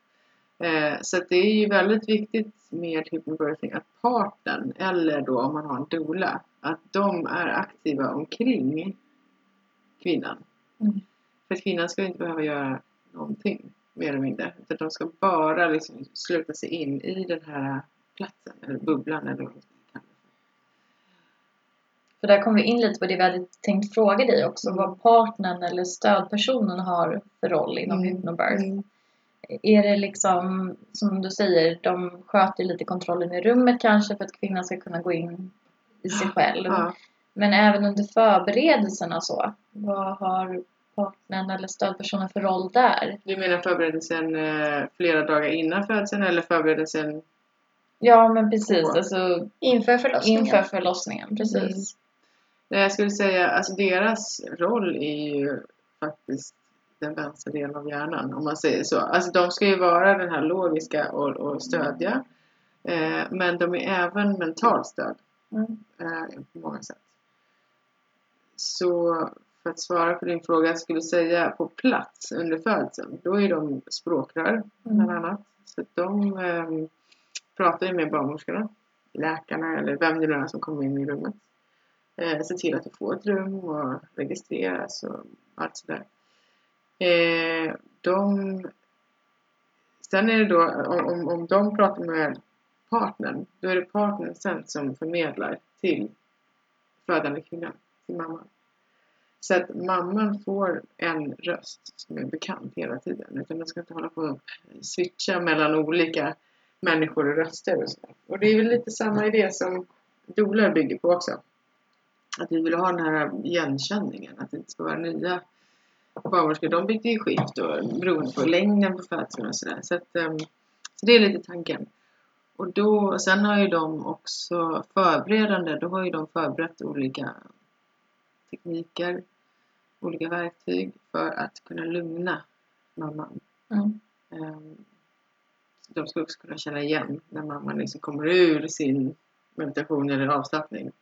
Eh, 0.65 0.99
så 1.03 1.25
det 1.29 1.37
är 1.37 1.55
ju 1.55 1.69
väldigt 1.69 2.09
viktigt 2.09 2.55
med 2.69 3.09
hypnobirthing 3.13 3.73
att 3.73 3.85
parten, 4.03 4.73
eller 4.77 5.21
då 5.21 5.41
om 5.41 5.53
man 5.53 5.67
har 5.67 5.77
en 5.77 5.87
doula, 5.91 6.41
att 6.61 6.81
de 6.91 7.27
är 7.27 7.47
aktiva 7.47 8.15
omkring 8.15 8.97
kvinnan. 10.03 10.37
Mm. 10.79 11.01
För 11.49 11.55
kvinnan 11.55 11.89
ska 11.89 12.05
inte 12.05 12.19
behöva 12.19 12.43
göra 12.43 12.81
någonting 13.13 13.73
mer 13.95 14.09
eller 14.09 14.19
mindre. 14.19 14.53
Utan 14.69 14.77
de 14.79 14.91
ska 14.91 15.11
bara 15.21 15.69
liksom 15.69 16.05
sluta 16.13 16.53
sig 16.53 16.69
in 16.69 17.01
i 17.01 17.25
den 17.25 17.41
här 17.47 17.81
platsen, 18.15 18.55
eller 18.63 18.79
bubblan 18.79 19.29
eller 19.29 19.43
vad 19.43 19.53
man 19.53 19.63
ska. 19.63 19.74
För 22.25 22.29
där 22.29 22.43
kom 22.43 22.55
vi 22.55 22.63
in 22.63 22.81
lite 22.81 22.99
på 23.01 23.07
det 23.07 23.17
vi 23.17 23.23
hade 23.23 23.45
tänkt 23.61 23.95
fråga 23.95 24.25
dig 24.25 24.47
också. 24.47 24.69
Mm. 24.69 24.77
Vad 24.77 25.03
partnern 25.03 25.63
eller 25.63 25.85
stödpersonen 25.85 26.81
har 26.81 27.21
för 27.41 27.49
roll 27.49 27.79
inom 27.79 27.99
Mm. 27.99 28.15
hypnobirth. 28.17 28.63
Mm. 28.65 28.83
Är 29.63 29.83
det 29.83 29.97
liksom, 29.97 30.77
som 30.93 31.23
du 31.23 31.31
säger, 31.31 31.79
de 31.83 32.23
sköter 32.27 32.65
lite 32.65 32.85
kontrollen 32.85 33.33
i 33.33 33.41
rummet 33.41 33.81
kanske 33.81 34.17
för 34.17 34.25
att 34.25 34.33
kvinnan 34.33 34.65
ska 34.65 34.77
kunna 34.77 35.01
gå 35.01 35.13
in 35.13 35.51
i 36.03 36.09
sig 36.09 36.29
själv. 36.29 36.67
Ja. 36.67 36.95
Men 37.33 37.53
även 37.53 37.85
under 37.85 38.05
förberedelserna 38.05 39.21
så. 39.21 39.55
Vad 39.71 40.17
har 40.17 40.63
partnern 40.95 41.51
eller 41.51 41.69
stödpersonen 41.69 42.29
för 42.29 42.41
roll 42.41 42.71
där? 42.73 43.19
Du 43.25 43.37
menar 43.37 43.59
förberedelsen 43.59 44.37
eh, 44.37 44.83
flera 44.97 45.27
dagar 45.27 45.49
innan 45.49 45.87
födseln 45.87 46.23
eller 46.23 46.43
förberedelsen 46.43 47.23
Ja 47.99 48.29
men 48.29 48.51
precis, 48.51 48.87
Så. 48.87 48.97
alltså 48.97 49.49
Inför 49.61 49.99
förlossningen. 49.99 50.41
inför 50.45 50.63
förlossningen. 50.63 51.37
Precis. 51.37 51.97
Nej, 52.75 52.83
Jag 52.83 52.93
skulle 52.93 53.11
säga 53.11 53.49
alltså 53.49 53.75
deras 53.75 54.41
roll 54.59 54.97
är 54.97 55.37
ju 55.37 55.61
faktiskt 56.01 56.55
den 56.99 57.15
vänstra 57.15 57.53
delen 57.53 57.77
av 57.77 57.89
hjärnan 57.89 58.35
om 58.35 58.45
man 58.45 58.57
säger 58.57 58.85
så. 58.85 58.99
Alltså 59.01 59.31
de 59.31 59.51
ska 59.51 59.67
ju 59.67 59.79
vara 59.79 60.19
den 60.19 60.31
här 60.31 60.43
logiska 60.43 61.13
och, 61.13 61.37
och 61.37 61.63
stödja. 61.63 62.25
Eh, 62.83 63.23
men 63.31 63.59
de 63.59 63.75
är 63.75 64.05
även 64.05 64.33
mentalt 64.39 64.87
stöd 64.87 65.17
Mm. 65.53 65.79
eh, 65.99 66.41
på 66.53 66.59
många 66.59 66.83
sätt. 66.83 66.99
Så 68.57 69.15
för 69.63 69.71
att 69.71 69.81
svara 69.81 70.15
på 70.15 70.25
din 70.25 70.41
fråga, 70.43 70.69
jag 70.69 70.79
skulle 70.79 71.03
säga 71.03 71.51
på 71.51 71.67
plats 71.69 72.33
under 72.33 72.59
födseln, 72.59 73.19
då 73.23 73.41
är 73.41 73.49
de 73.49 73.83
språkrör 73.91 74.63
bland 74.83 75.01
Mm. 75.11 75.17
annat. 75.25 75.41
Så 75.65 75.85
de 75.95 76.39
eh, 76.39 76.89
pratar 77.57 77.87
ju 77.87 77.93
med 77.93 78.11
barnmorskorna, 78.11 78.69
läkarna 79.13 79.79
eller 79.79 79.97
vem 79.97 80.21
det 80.21 80.27
nu 80.27 80.35
är 80.35 80.47
som 80.47 80.61
kommer 80.61 80.83
in 80.83 80.99
i 80.99 81.07
rummet. 81.07 81.35
Eh, 82.17 82.41
se 82.41 82.55
till 82.55 82.75
att 82.75 82.85
du 82.85 82.91
får 82.91 83.17
ett 83.17 83.27
rum 83.27 83.55
och 83.55 84.01
registreras 84.15 85.03
och 85.03 85.21
allt 85.55 85.77
sådär. 85.77 86.05
Eh, 86.99 87.75
de, 88.01 88.61
sen 90.11 90.31
är 90.31 90.39
det 90.39 90.45
då, 90.45 90.63
om, 90.87 91.29
om, 91.29 91.47
de 91.47 91.77
pratar 91.77 92.05
med 92.05 92.41
partnern, 92.91 93.47
då 93.61 93.69
är 93.69 93.77
det 93.77 93.83
partnern 93.93 94.35
sen 94.35 94.63
som 94.67 94.97
förmedlar 94.97 95.59
till 95.81 96.11
födande 97.07 97.41
kvinnan, 97.41 97.73
till 98.07 98.17
mamman. 98.17 98.49
Så 99.41 99.55
att 99.55 99.75
mamman 99.75 100.39
får 100.39 100.83
en 100.97 101.33
röst 101.33 102.01
som 102.01 102.19
är 102.19 102.25
bekant 102.25 102.73
hela 102.77 102.99
tiden. 102.99 103.39
Utan 103.39 103.59
den 103.59 103.67
ska 103.67 103.81
inte 103.81 103.95
hålla 103.95 104.09
på 104.09 104.21
och 104.21 104.41
switcha 104.83 105.41
mellan 105.41 105.75
olika 105.75 106.35
människor 106.81 107.29
och 107.29 107.37
röster 107.37 107.83
och 107.83 107.91
så. 107.91 108.01
Och 108.27 108.39
det 108.39 108.47
är 108.47 108.57
väl 108.57 108.69
lite 108.69 108.91
samma 108.91 109.27
idé 109.27 109.49
som 109.53 109.87
dolar 110.27 110.71
bygger 110.71 110.99
på 110.99 111.09
också. 111.09 111.41
Att 112.39 112.53
vi 112.53 112.63
vill 112.63 112.75
ha 112.75 112.93
den 112.93 113.07
här 113.07 113.47
igenkänningen, 113.47 114.35
att 114.39 114.51
det 114.51 114.57
inte 114.57 114.71
ska 114.71 114.85
vara 114.85 114.99
nya 114.99 115.41
barnmorskor. 116.23 116.69
De 116.69 116.87
byter 116.87 117.07
ju 117.07 117.19
skift 117.19 117.59
och 117.59 117.99
beroende 118.01 118.33
på 118.33 118.45
längden 118.47 118.97
på 118.97 119.03
födseln 119.03 119.47
och 119.47 119.57
sådär. 119.57 119.79
Så, 119.83 119.95
att, 119.95 120.17
ehm, 120.17 120.39
så 120.97 121.07
det 121.07 121.13
är 121.13 121.21
lite 121.21 121.43
tanken. 121.47 121.87
Och 122.57 122.73
då, 122.73 123.19
sen 123.19 123.45
har 123.45 123.59
ju 123.59 123.69
de 123.69 124.07
också 124.07 124.85
förberedande, 124.95 125.79
då 125.79 125.89
har 125.89 126.05
ju 126.05 126.11
de 126.11 126.27
förberett 126.27 126.83
olika 126.83 127.35
tekniker, 128.51 129.23
olika 130.01 130.29
verktyg 130.29 130.93
för 131.13 131.31
att 131.31 131.65
kunna 131.65 131.85
lugna 131.85 132.43
mamman. 132.95 133.41
Mm. 133.69 134.01
Ehm, 134.31 134.77
De 135.89 136.07
ska 136.07 136.23
också 136.23 136.39
kunna 136.39 136.59
känna 136.59 136.83
igen 136.83 137.21
när 137.29 137.43
mamman 137.43 137.79
liksom 137.79 138.01
kommer 138.01 138.27
ur 138.27 138.69
sin 138.69 139.15
meditation 139.55 140.11
eller 140.11 140.27
avslappning. 140.27 140.93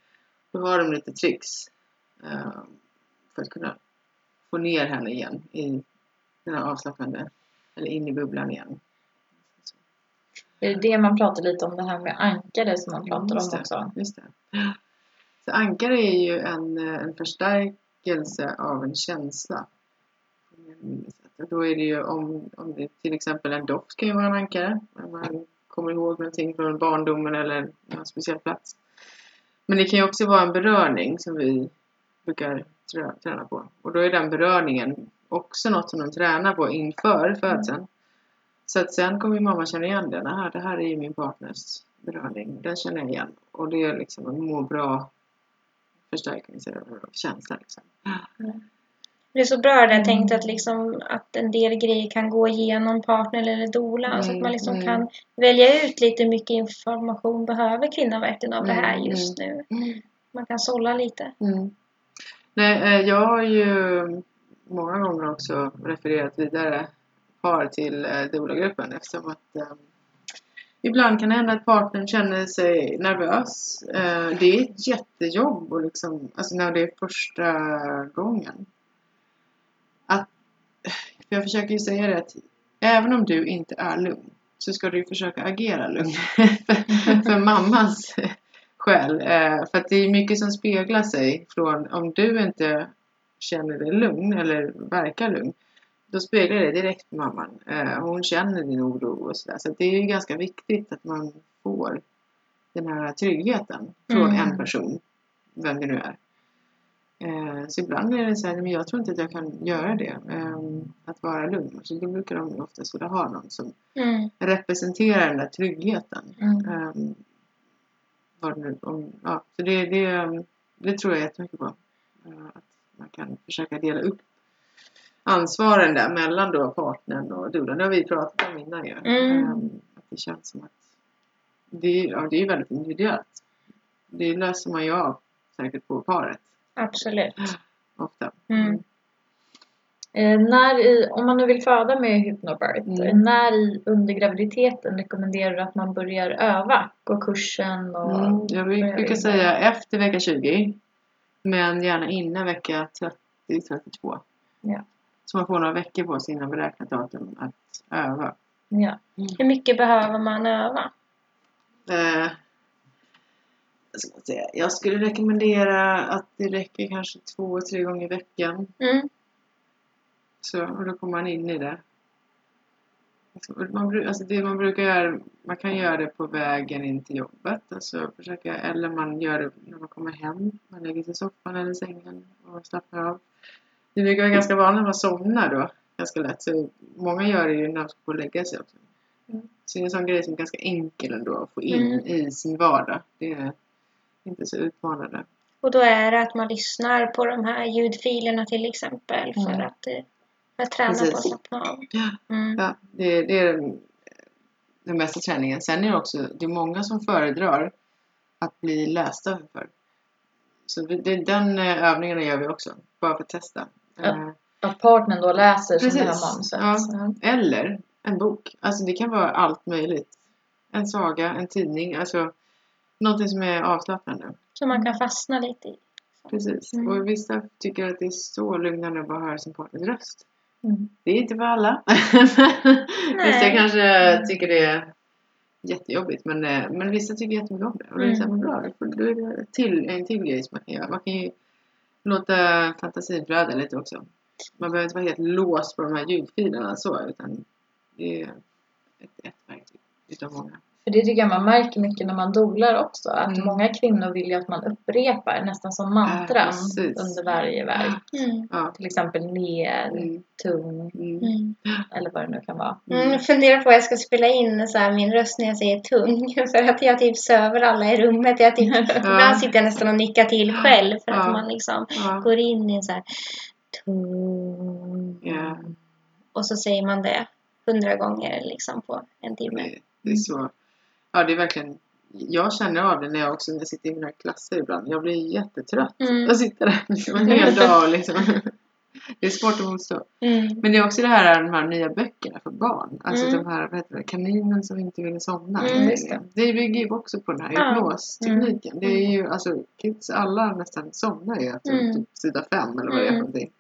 Då 0.53 0.61
har 0.61 0.79
de 0.79 0.93
lite 0.93 1.13
tricks 1.13 1.49
ehm, 2.23 2.67
för 3.35 3.43
att 3.43 3.51
kunna 3.51 3.77
få 4.51 4.59
ner 4.59 4.87
henne 4.87 5.11
igen 5.11 5.43
i 5.53 5.83
den 6.45 6.55
här 6.55 6.63
avslappnande, 6.63 7.31
eller 7.75 7.87
in 7.87 8.09
i 8.09 8.13
bubblan 8.13 8.51
igen. 8.51 8.81
Det 10.59 10.67
är 10.67 10.81
det 10.81 10.99
man 10.99 11.17
pratar 11.17 11.43
lite 11.43 11.65
om, 11.65 11.77
det 11.77 11.83
här 11.83 11.99
med 11.99 12.17
ankare 12.19 12.79
som 12.79 12.93
man 12.93 13.05
pratar 13.07 13.35
Just 13.35 13.53
om 13.53 13.59
det. 13.59 13.61
också. 13.61 13.93
Just 13.99 14.17
det. 14.17 14.23
Så 15.45 15.51
ankare 15.51 15.95
är 15.95 16.25
ju 16.25 16.39
en, 16.39 16.79
eh, 16.79 17.03
en 17.03 17.15
förstärkelse 17.15 18.55
av 18.59 18.85
en 18.85 18.95
känsla. 18.95 19.67
Och 21.37 21.49
Då 21.49 21.67
är 21.67 21.77
det 21.77 21.83
ju 21.83 22.03
om, 22.03 22.51
om 22.57 22.75
det 22.75 22.89
till 23.03 23.13
exempel 23.13 23.53
en 23.53 23.67
doft 23.67 23.97
kan 23.97 24.09
ju 24.09 24.15
vara 24.15 24.27
en 24.27 24.33
ankare. 24.33 24.81
När 24.93 25.07
man 25.07 25.47
kommer 25.69 25.93
ihåg 25.93 26.19
någonting 26.19 26.55
från 26.55 26.79
barndomen 26.79 27.35
eller 27.35 27.71
någon 27.87 28.07
speciell 28.07 28.39
plats. 28.39 28.77
Men 29.73 29.79
det 29.79 29.85
kan 29.85 29.99
ju 29.99 30.05
också 30.05 30.27
vara 30.27 30.43
en 30.43 30.53
berörning 30.53 31.19
som 31.19 31.35
vi 31.35 31.69
brukar 32.25 32.65
trä- 32.95 33.15
träna 33.23 33.45
på. 33.45 33.69
Och 33.83 33.93
då 33.93 34.01
är 34.01 34.11
den 34.11 34.31
berörningen 34.31 35.11
också 35.29 35.71
något 35.71 35.91
som 35.91 36.01
de 36.01 36.11
tränar 36.11 36.55
på 36.55 36.71
inför 36.71 37.35
födseln. 37.35 37.87
Så 38.67 38.81
att 38.81 38.95
sen 38.95 39.21
kommer 39.21 39.35
ju 39.35 39.41
mamma 39.41 39.67
känna 39.67 39.87
igen 39.87 40.11
den. 40.11 40.27
Aha, 40.27 40.51
det 40.53 40.61
här 40.61 40.79
är 40.79 40.89
ju 40.89 40.97
min 40.97 41.15
partners 41.15 41.83
berörning. 42.01 42.63
Den 42.63 42.77
känner 42.77 42.99
jag 42.99 43.11
igen. 43.11 43.33
Och 43.51 43.69
det 43.69 43.83
är 43.83 43.99
liksom 43.99 44.27
en 44.27 44.45
må 44.45 44.63
bra 44.63 45.11
förstärkningskänsla. 46.11 47.57
Liksom. 47.57 47.83
Det 48.37 48.61
är 49.41 49.45
så 49.45 49.59
bra 49.59 49.75
det 49.75 49.87
där 49.87 50.05
tänkt 50.05 50.33
att, 50.33 50.45
liksom, 50.45 51.03
att 51.09 51.37
en 51.37 51.51
del 51.51 51.75
grejer 51.75 52.11
kan 52.11 52.31
gå 52.31 52.49
igenom 52.49 53.03
partner 53.03 53.41
eller 53.41 53.67
doula. 53.67 54.23
så 54.23 54.31
att 54.33 54.41
man 54.41 54.53
liksom 54.53 54.75
Mm, 54.75 54.87
kan 54.87 55.09
välja 55.37 55.85
ut 55.87 56.01
lite 56.01 56.27
mycket 56.29 56.51
information 56.51 57.45
behöver 57.45 57.93
kvinnan 57.93 58.21
verkligen 58.21 58.53
av 58.53 58.67
det 58.67 58.73
här 58.73 58.95
Mm, 58.97 59.11
just 59.11 59.39
nu. 59.39 59.65
Man 60.33 60.47
kan 60.47 60.59
sålla 60.59 60.95
lite. 60.95 61.33
Mm. 61.41 61.71
Nej, 62.55 62.83
eh, 63.01 63.09
jag 63.09 63.27
har 63.27 63.43
ju 63.43 64.03
många 64.69 64.99
gånger 64.99 65.31
också 65.31 65.71
refererat 65.85 66.39
vidare 66.39 66.87
par 67.43 67.67
till 67.67 68.05
eh, 68.05 68.23
doula-gruppen 68.33 68.93
eftersom 68.93 69.31
att 69.31 69.57
eh, 69.57 69.77
ibland 70.83 71.21
kan 71.21 71.29
det 71.29 71.35
hända 71.35 71.53
att 71.53 71.65
partnern 71.65 72.07
känner 72.07 72.47
sig 72.47 72.97
nervös. 72.99 73.83
Eh, 73.83 74.39
det 74.41 74.59
är 74.59 74.63
ett 74.63 74.87
jättejobb 74.89 75.73
och 75.73 75.83
liksom, 75.83 76.29
alltså 76.35 76.55
när 76.55 76.73
det 76.73 76.83
är 76.83 76.91
första 77.01 77.53
gången. 78.05 78.67
För 81.33 81.37
jag 81.37 81.45
försöker 81.45 81.73
ju 81.73 81.79
säga 81.79 82.07
det 82.07 82.19
att 82.19 82.37
även 82.81 83.13
om 83.13 83.25
du 83.25 83.47
inte 83.47 83.75
är 83.79 83.97
lugn 83.97 84.31
så 84.59 84.73
ska 84.73 84.91
du 84.91 85.05
försöka 85.05 85.43
agera 85.43 85.89
lugn 85.89 86.11
för, 86.37 87.23
för 87.23 87.39
mammans 87.39 88.17
själ. 88.77 89.21
Eh, 89.21 89.65
för 89.71 89.79
att 89.79 89.89
det 89.89 89.97
är 89.97 90.11
mycket 90.11 90.39
som 90.39 90.51
speglar 90.51 91.03
sig 91.03 91.47
från 91.55 91.87
om 91.87 92.13
du 92.13 92.43
inte 92.43 92.87
känner 93.39 93.79
dig 93.79 93.93
lugn 93.93 94.33
eller 94.33 94.73
verkar 94.91 95.31
lugn. 95.31 95.53
Då 96.07 96.21
speglar 96.21 96.57
det 96.57 96.73
direkt 96.73 97.11
på 97.11 97.17
mamman. 97.17 97.59
Eh, 97.67 98.01
hon 98.01 98.23
känner 98.23 98.63
din 98.63 98.81
oro 98.81 99.29
och 99.29 99.37
sådär. 99.37 99.59
Så 99.59 99.75
det 99.79 99.85
är 99.85 99.91
ju 99.91 100.03
ganska 100.03 100.37
viktigt 100.37 100.93
att 100.93 101.05
man 101.05 101.33
får 101.63 102.01
den 102.73 102.87
här 102.87 103.13
tryggheten 103.13 103.95
från 104.11 104.31
Mm. 104.31 104.51
en 104.51 104.57
person. 104.59 105.01
Vem 105.55 105.81
det 105.81 105.87
nu 105.87 105.95
är. 105.97 106.17
Eh, 107.23 107.67
så 107.69 107.81
ibland 107.81 108.15
är 108.15 108.27
det 108.27 108.37
så 108.37 108.47
här, 108.47 108.57
men 108.57 108.71
jag 108.71 108.87
tror 108.87 109.01
inte 109.01 109.13
att 109.13 109.19
jag 109.19 109.31
kan 109.31 109.67
göra 109.67 109.95
det. 109.95 110.17
Eh, 110.29 110.59
att 111.05 111.23
vara 111.23 111.47
lugn. 111.47 111.81
Så 111.83 111.95
då 111.95 112.07
brukar 112.07 112.37
de 112.37 112.61
oftast 112.61 112.95
vilja 112.95 113.07
ha 113.07 113.29
någon 113.29 113.51
som 113.51 113.73
Mm. 113.95 114.31
representerar 114.39 115.29
den 115.29 115.37
där 115.37 115.47
tryggheten. 115.47 116.35
Mm. 116.41 117.15
Om, 118.81 119.13
ja, 119.23 119.45
så 119.57 119.63
det, 119.63 119.87
det, 119.87 120.45
det 120.77 120.99
tror 120.99 121.13
jag 121.13 121.23
jättemycket 121.23 121.59
på. 121.59 121.65
Uh, 122.27 122.47
att 122.55 122.65
man 122.97 123.09
kan 123.09 123.37
försöka 123.45 123.79
dela 123.79 124.01
upp 124.01 124.19
ansvaren 125.23 125.95
där 125.95 126.09
mellan 126.15 126.53
då 126.53 126.71
partnern 126.71 127.33
och 127.33 127.51
dolan. 127.51 127.79
Det 127.79 127.85
har 127.85 127.91
vi 127.91 128.05
pratat 128.05 128.49
om 128.51 128.59
innan 128.59 128.85
ju. 128.85 128.93
Mm. 129.05 129.53
Um, 129.53 129.71
att 129.95 130.05
det 130.09 130.17
känns 130.17 130.49
som 130.49 130.63
att 130.63 130.71
det, 131.71 132.03
ja, 132.03 132.29
det 132.31 132.43
är 132.43 132.49
väldigt 132.49 132.71
individuellt. 132.71 133.43
Det 134.07 134.37
löser 134.37 134.71
man 134.71 134.85
ju 134.85 134.93
av 134.93 135.19
säkert 135.57 135.87
på 135.87 136.01
paret 136.01 136.41
Absolut. 136.75 137.35
ofta. 137.97 138.31
Mm. 138.49 138.83
Eh, 140.15 140.41
när 140.41 140.79
i, 140.79 141.09
om 141.11 141.27
man 141.27 141.37
nu 141.37 141.47
vill 141.47 141.63
föda 141.63 142.01
med 142.01 142.21
hypnobirth, 142.21 142.89
Mm. 142.89 143.03
eh, 143.03 143.15
när 143.15 143.53
i, 143.53 143.83
under 143.87 144.15
graviditeten 144.15 144.97
rekommenderar 144.99 145.57
du 145.57 145.61
att 145.63 145.75
man 145.75 145.93
börjar 145.93 146.31
öva? 146.31 146.91
Gå 147.05 147.17
kursen 147.21 147.97
och... 147.97 148.25
Mm, 148.27 148.47
jag 148.49 148.67
bruk- 148.67 148.95
brukar 148.97 149.15
säga 149.15 149.57
efter 149.57 149.99
vecka 149.99 150.21
20. 150.21 150.73
Men 151.43 151.83
gärna 151.83 152.09
innan 152.11 152.45
vecka 152.47 152.89
30-32. 153.49 154.19
Ja. 154.61 154.85
Så 155.25 155.37
man 155.37 155.47
får 155.47 155.59
några 155.59 155.73
veckor 155.73 156.05
på 156.05 156.21
sig 156.21 156.35
innan 156.35 156.51
beräknat 156.51 156.91
datum 156.91 157.37
att 157.39 157.55
öva. 157.99 158.35
Ja. 158.69 158.99
Hur 159.39 159.45
mycket 159.45 159.77
behöver 159.77 160.19
man 160.19 160.47
öva? 160.47 160.91
Eh, 161.91 162.31
man 164.13 164.23
säga? 164.23 164.47
Jag 164.53 164.73
skulle 164.73 165.07
rekommendera 165.07 165.99
att 165.99 166.27
det 166.37 166.49
räcker 166.49 166.89
kanske 166.89 167.19
två, 167.37 167.61
tre 167.61 167.83
gånger 167.83 168.05
i 168.05 168.09
veckan. 168.09 168.67
Mm. 168.79 169.09
Så, 170.41 170.67
och 170.67 170.85
då 170.85 170.93
kommer 170.93 171.11
man 171.19 171.27
in 171.27 171.51
i 171.51 171.59
det. 171.59 171.79
Alltså, 173.35 173.53
Man, 173.73 174.09
alltså 174.09 174.25
det 174.25 174.45
man 174.45 174.57
brukar 174.59 174.83
göra, 174.83 175.21
man 175.43 175.57
kan 175.57 175.77
göra 175.77 175.97
det 175.97 176.07
på 176.07 176.27
vägen 176.27 176.85
in 176.85 177.05
till 177.05 177.17
jobbet. 177.17 177.63
Alltså 177.69 178.11
försöka, 178.17 178.55
eller 178.55 178.89
man 178.89 179.21
gör 179.21 179.39
det 179.39 179.51
när 179.67 179.79
man 179.79 179.89
kommer 179.89 180.13
hem. 180.13 180.51
Man 180.69 180.83
lägger 180.83 181.03
sig 181.03 181.11
i 181.11 181.15
soffan 181.15 181.57
eller 181.57 181.75
sängen 181.75 182.25
och 182.47 182.67
slappnar 182.67 183.05
av. 183.05 183.19
Det 183.95 184.03
brukar 184.03 184.23
vara 184.23 184.33
ganska 184.33 184.57
vanligt 184.57 184.79
att 184.79 184.85
man 184.85 184.95
somnar 184.95 185.55
då. 185.55 185.71
Ganska 185.97 186.21
lätt. 186.21 186.43
Så 186.43 186.69
många 186.97 187.29
gör 187.29 187.49
det 187.49 187.55
ju 187.55 187.69
när 187.69 187.81
de 187.81 187.89
ska 187.89 187.99
gå 188.05 188.13
och 188.13 188.19
lägga 188.19 188.45
sig 188.45 188.59
också. 188.61 188.77
Mm. 189.27 189.49
Så 189.65 189.79
det 189.79 189.83
är 189.83 189.85
en 189.85 189.91
sån 189.91 190.07
grej 190.07 190.23
som 190.23 190.33
är 190.33 190.37
ganska 190.37 190.59
enkel 190.59 191.13
ändå 191.13 191.37
att 191.37 191.51
få 191.55 191.63
in 191.63 191.93
Mm. 191.93 192.07
i 192.07 192.31
sin 192.31 192.57
vardag. 192.57 193.01
Det 193.19 193.33
är 193.33 193.53
inte 194.25 194.47
så 194.47 194.57
utmanande. 194.57 195.25
Och 195.61 195.71
då 195.71 195.79
är 195.81 196.11
det 196.11 196.21
att 196.21 196.35
man 196.35 196.49
lyssnar 196.49 197.07
på 197.07 197.27
de 197.27 197.45
här 197.45 197.65
ljudfilerna 197.65 198.47
till 198.47 198.67
exempel 198.67 199.35
för 199.35 199.53
Mm. 199.55 199.67
att, 199.67 199.87
eh, 199.87 200.05
för 200.57 200.63
att 200.63 200.71
träna 200.71 200.95
på 200.95 201.05
att 201.05 201.11
Precis. 201.11 201.23
slappna 201.31 201.61
av. 201.61 201.79
Ja. 201.91 202.11
Mm. 202.35 202.59
Ja, 202.59 202.77
det, 202.81 203.23
det 203.23 203.39
är 203.39 203.53
den, 203.53 203.81
den 204.85 204.99
bästa 204.99 205.21
träningen. 205.21 205.63
Sen 205.63 205.85
är 205.85 205.91
det 205.91 205.97
också, 205.97 206.19
det 206.19 206.45
är 206.45 206.49
många 206.49 206.83
som 206.83 207.01
föredrar 207.01 207.73
att 208.39 208.61
bli 208.61 208.87
lästa 208.87 209.39
för. 209.53 209.69
Så 210.67 210.87
det, 210.87 211.17
den 211.25 211.59
eh, 211.59 211.85
övningen 211.85 212.21
gör 212.23 212.37
vi 212.37 212.49
också, 212.49 212.71
bara 213.01 213.17
för 213.17 213.23
att 213.23 213.29
testa. 213.29 213.67
Ja. 213.97 214.05
Eh, 214.05 214.29
Att 214.61 214.79
partnern 214.79 215.21
då 215.21 215.33
läser 215.33 215.79
som 215.79 215.89
det 215.89 215.99
här 215.99 216.07
Precis. 216.07 216.53
manuset. 216.53 216.61
Ja. 217.23 217.29
Eller 217.29 217.81
en 218.03 218.19
bok. 218.19 218.57
Alltså 218.61 218.85
det 218.85 218.93
kan 218.93 219.11
vara 219.11 219.31
allt 219.31 219.67
möjligt. 219.67 220.09
En 220.73 220.87
saga, 220.87 221.31
en 221.35 221.47
tidning, 221.47 221.95
alltså 221.95 222.33
någonting 223.03 223.29
som 223.29 223.43
är 223.43 223.63
avslappnande. 223.63 224.33
Så 224.53 224.67
man 224.67 224.85
kan 224.85 224.95
fastna 224.99 225.39
lite 225.39 225.69
i. 225.69 225.77
Precis. 226.31 226.73
Mm. 226.73 226.89
Och 226.89 227.09
vissa 227.09 227.43
tycker 227.59 227.87
att 227.87 227.99
det 227.99 228.05
är 228.07 228.11
så 228.11 228.57
lugnande 228.57 229.01
att 229.01 229.09
bara 229.09 229.21
höra 229.21 229.39
sin 229.39 229.53
partners 229.55 229.83
röst. 229.83 230.27
Mm. 230.63 230.89
Det 231.03 231.11
är 231.11 231.15
inte 231.15 231.35
för 231.35 231.43
alla. 231.45 231.83
vissa 233.25 233.51
kanske 233.51 234.23
tycker 234.29 234.49
det 234.49 234.65
är 234.65 234.93
jättejobbigt 235.63 236.25
men, 236.25 236.45
eh, 236.45 236.71
men 236.71 236.91
vissa 236.91 237.15
tycker 237.15 237.35
jättemycket 237.35 237.67
om 237.67 237.77
det. 237.79 237.91
Och 237.91 237.99
det 237.99 238.05
är 238.05 238.07
Mm. 238.07 238.17
så 238.17 238.23
här, 238.23 238.31
men 238.31 238.41
bra, 238.41 238.65
då 238.79 239.05
är 239.05 239.15
det 239.15 239.47
till, 239.53 239.89
en 239.91 240.07
till 240.07 240.19
grej 240.19 240.43
som 240.43 240.49
man 240.53 240.65
kan 240.65 240.75
göra. 240.75 240.89
Man 240.89 241.01
kan 241.01 241.13
ju 241.13 241.31
låta 242.03 242.35
fantasin 242.81 243.27
flöda 243.27 243.55
lite 243.55 243.77
också. 243.77 244.05
Man 244.57 244.71
behöver 244.71 244.85
inte 244.85 244.95
vara 244.95 245.05
helt 245.05 245.19
låst 245.19 245.77
på 245.77 245.83
de 245.83 245.97
här 245.97 246.07
ljudfilerna 246.07 246.77
så 246.77 247.09
utan 247.09 247.45
det 247.97 248.23
är 248.23 248.27
ett, 248.99 249.11
ett 249.23 249.35
verktyg 249.47 249.81
utav 250.09 250.33
många. 250.33 250.57
För 250.85 250.91
det 250.91 251.01
tycker 251.01 251.23
jag 251.23 251.29
man 251.29 251.45
märker 251.45 251.81
mycket 251.81 252.07
när 252.07 252.15
man 252.15 252.33
dolar 252.33 252.85
också. 252.85 253.11
Att 253.11 253.27
Mm. 253.37 253.45
många 253.47 253.69
kvinnor 253.69 254.11
vill 254.11 254.29
ju 254.29 254.35
att 254.35 254.49
man 254.49 254.65
upprepar 254.65 255.43
nästan 255.45 255.73
som 255.73 255.95
mantran 255.95 256.47
precis. 256.53 256.77
under 257.01 257.25
varje 257.25 257.65
verk. 257.65 258.03
Mm. 258.27 258.49
Ja. 258.51 258.73
Till 258.77 258.87
exempel 258.87 259.27
ner, 259.33 259.89
Mm. 259.89 260.23
tung 260.43 260.91
Mm. 260.95 261.19
Mm. 261.19 261.55
eller 261.97 262.11
vad 262.11 262.23
det 262.25 262.29
nu 262.29 262.41
kan 262.47 262.59
vara. 262.59 262.77
Mm, 262.91 263.11
jag 263.13 263.27
funderar 263.27 263.61
på 263.61 263.69
att 263.69 263.75
jag 263.75 263.85
ska 263.85 263.97
spela 263.97 264.27
in 264.27 264.69
så 264.69 264.79
här, 264.79 264.93
min 264.93 265.13
röst 265.13 265.39
när 265.39 265.47
jag 265.47 265.57
säger 265.59 265.81
tung. 265.81 266.35
För 266.53 266.63
att 266.71 266.83
jag 266.83 266.99
typ 266.99 267.17
söver 267.17 267.61
alla 267.61 267.93
i 267.93 267.97
rummet. 267.97 268.41
Jag 268.41 268.57
typ, 268.57 268.75
Ibland 268.97 269.37
sitter 269.37 269.55
jag 269.59 269.65
nästan 269.65 269.89
och 269.89 269.95
nickar 269.95 270.25
till 270.25 270.53
själv. 270.57 270.99
För 271.05 271.13
att 271.13 271.27
Ja. 271.27 271.33
man 271.33 271.49
liksom 271.49 271.87
Ja. 272.05 272.21
går 272.25 272.39
in 272.39 272.71
i 272.71 272.75
en 272.77 272.83
så 272.83 272.93
här 272.93 273.03
tung. 273.85 275.19
Ja. 275.23 275.59
Och 276.33 276.47
så 276.47 276.57
säger 276.57 276.87
man 276.87 277.03
det 277.03 277.27
hundra 277.67 277.97
gånger 277.97 278.41
liksom 278.45 278.83
på 278.83 279.01
en 279.21 279.37
timme. 279.37 279.63
Det, 279.63 279.79
det 280.03 280.11
är 280.13 280.17
så. 280.17 280.51
Ja, 281.13 281.25
det 281.25 281.33
är 281.33 281.37
verkligen. 281.37 281.79
Jag 282.13 282.53
känner 282.53 282.83
av 282.83 283.01
det 283.01 283.09
när 283.09 283.21
jag 283.21 283.33
också 283.33 283.53
när 283.53 283.59
jag 283.59 283.69
sitter 283.69 283.91
i 283.91 283.95
mina 283.95 284.13
klasser 284.13 284.59
ibland. 284.59 284.89
Jag 284.89 285.03
blir 285.03 285.35
jättetrött. 285.35 286.01
Mm. 286.01 286.23
Jag 286.23 286.37
sitter 286.37 286.67
där 286.67 286.85
liksom 286.89 287.17
en 287.17 287.27
hel 287.29 287.55
dag 287.55 287.91
liksom. 287.91 288.15
Det 289.21 289.27
är 289.27 289.31
svårt 289.31 289.61
att 289.61 289.67
motstå. 289.67 290.05
Mm. 290.21 290.61
Men 290.63 290.73
det 290.73 290.79
är 290.79 290.85
också 290.85 291.03
det 291.03 291.09
här, 291.09 291.43
de 291.43 291.51
här 291.51 291.67
nya 291.67 291.89
böckerna 291.89 292.41
för 292.43 292.51
barn. 292.51 293.01
Alltså 293.05 293.27
Mm. 293.27 293.45
de 293.45 293.51
här, 293.51 293.69
vad 293.69 293.77
heter 293.77 293.97
det, 293.97 294.03
kaninen 294.03 294.63
som 294.63 294.79
inte 294.79 295.03
ville 295.03 295.21
somna. 295.21 295.69
Mm, 295.69 295.87
det. 295.89 296.21
det 296.35 296.53
bygger 296.53 296.81
ju 296.81 296.91
också 296.91 297.21
på 297.21 297.33
den 297.33 297.41
här 297.41 297.53
Ja. 297.53 297.75
hypnostekniken. 297.75 298.81
Det 298.81 298.87
är 298.87 299.11
ju, 299.11 299.27
alltså 299.27 299.57
kids 299.83 300.11
alla 300.11 300.57
nästan 300.57 300.89
somnar 300.93 301.41
ju 301.41 301.47
efter 301.49 301.73
Mm. 301.73 301.95
typ 301.95 302.09
sida 302.13 302.45
fem 302.51 302.79
eller 302.79 302.91
vad 302.91 302.99
det 302.99 303.03
är 303.03 303.07
för 303.07 303.09
Mm. 303.09 303.19
någonting. 303.19 303.51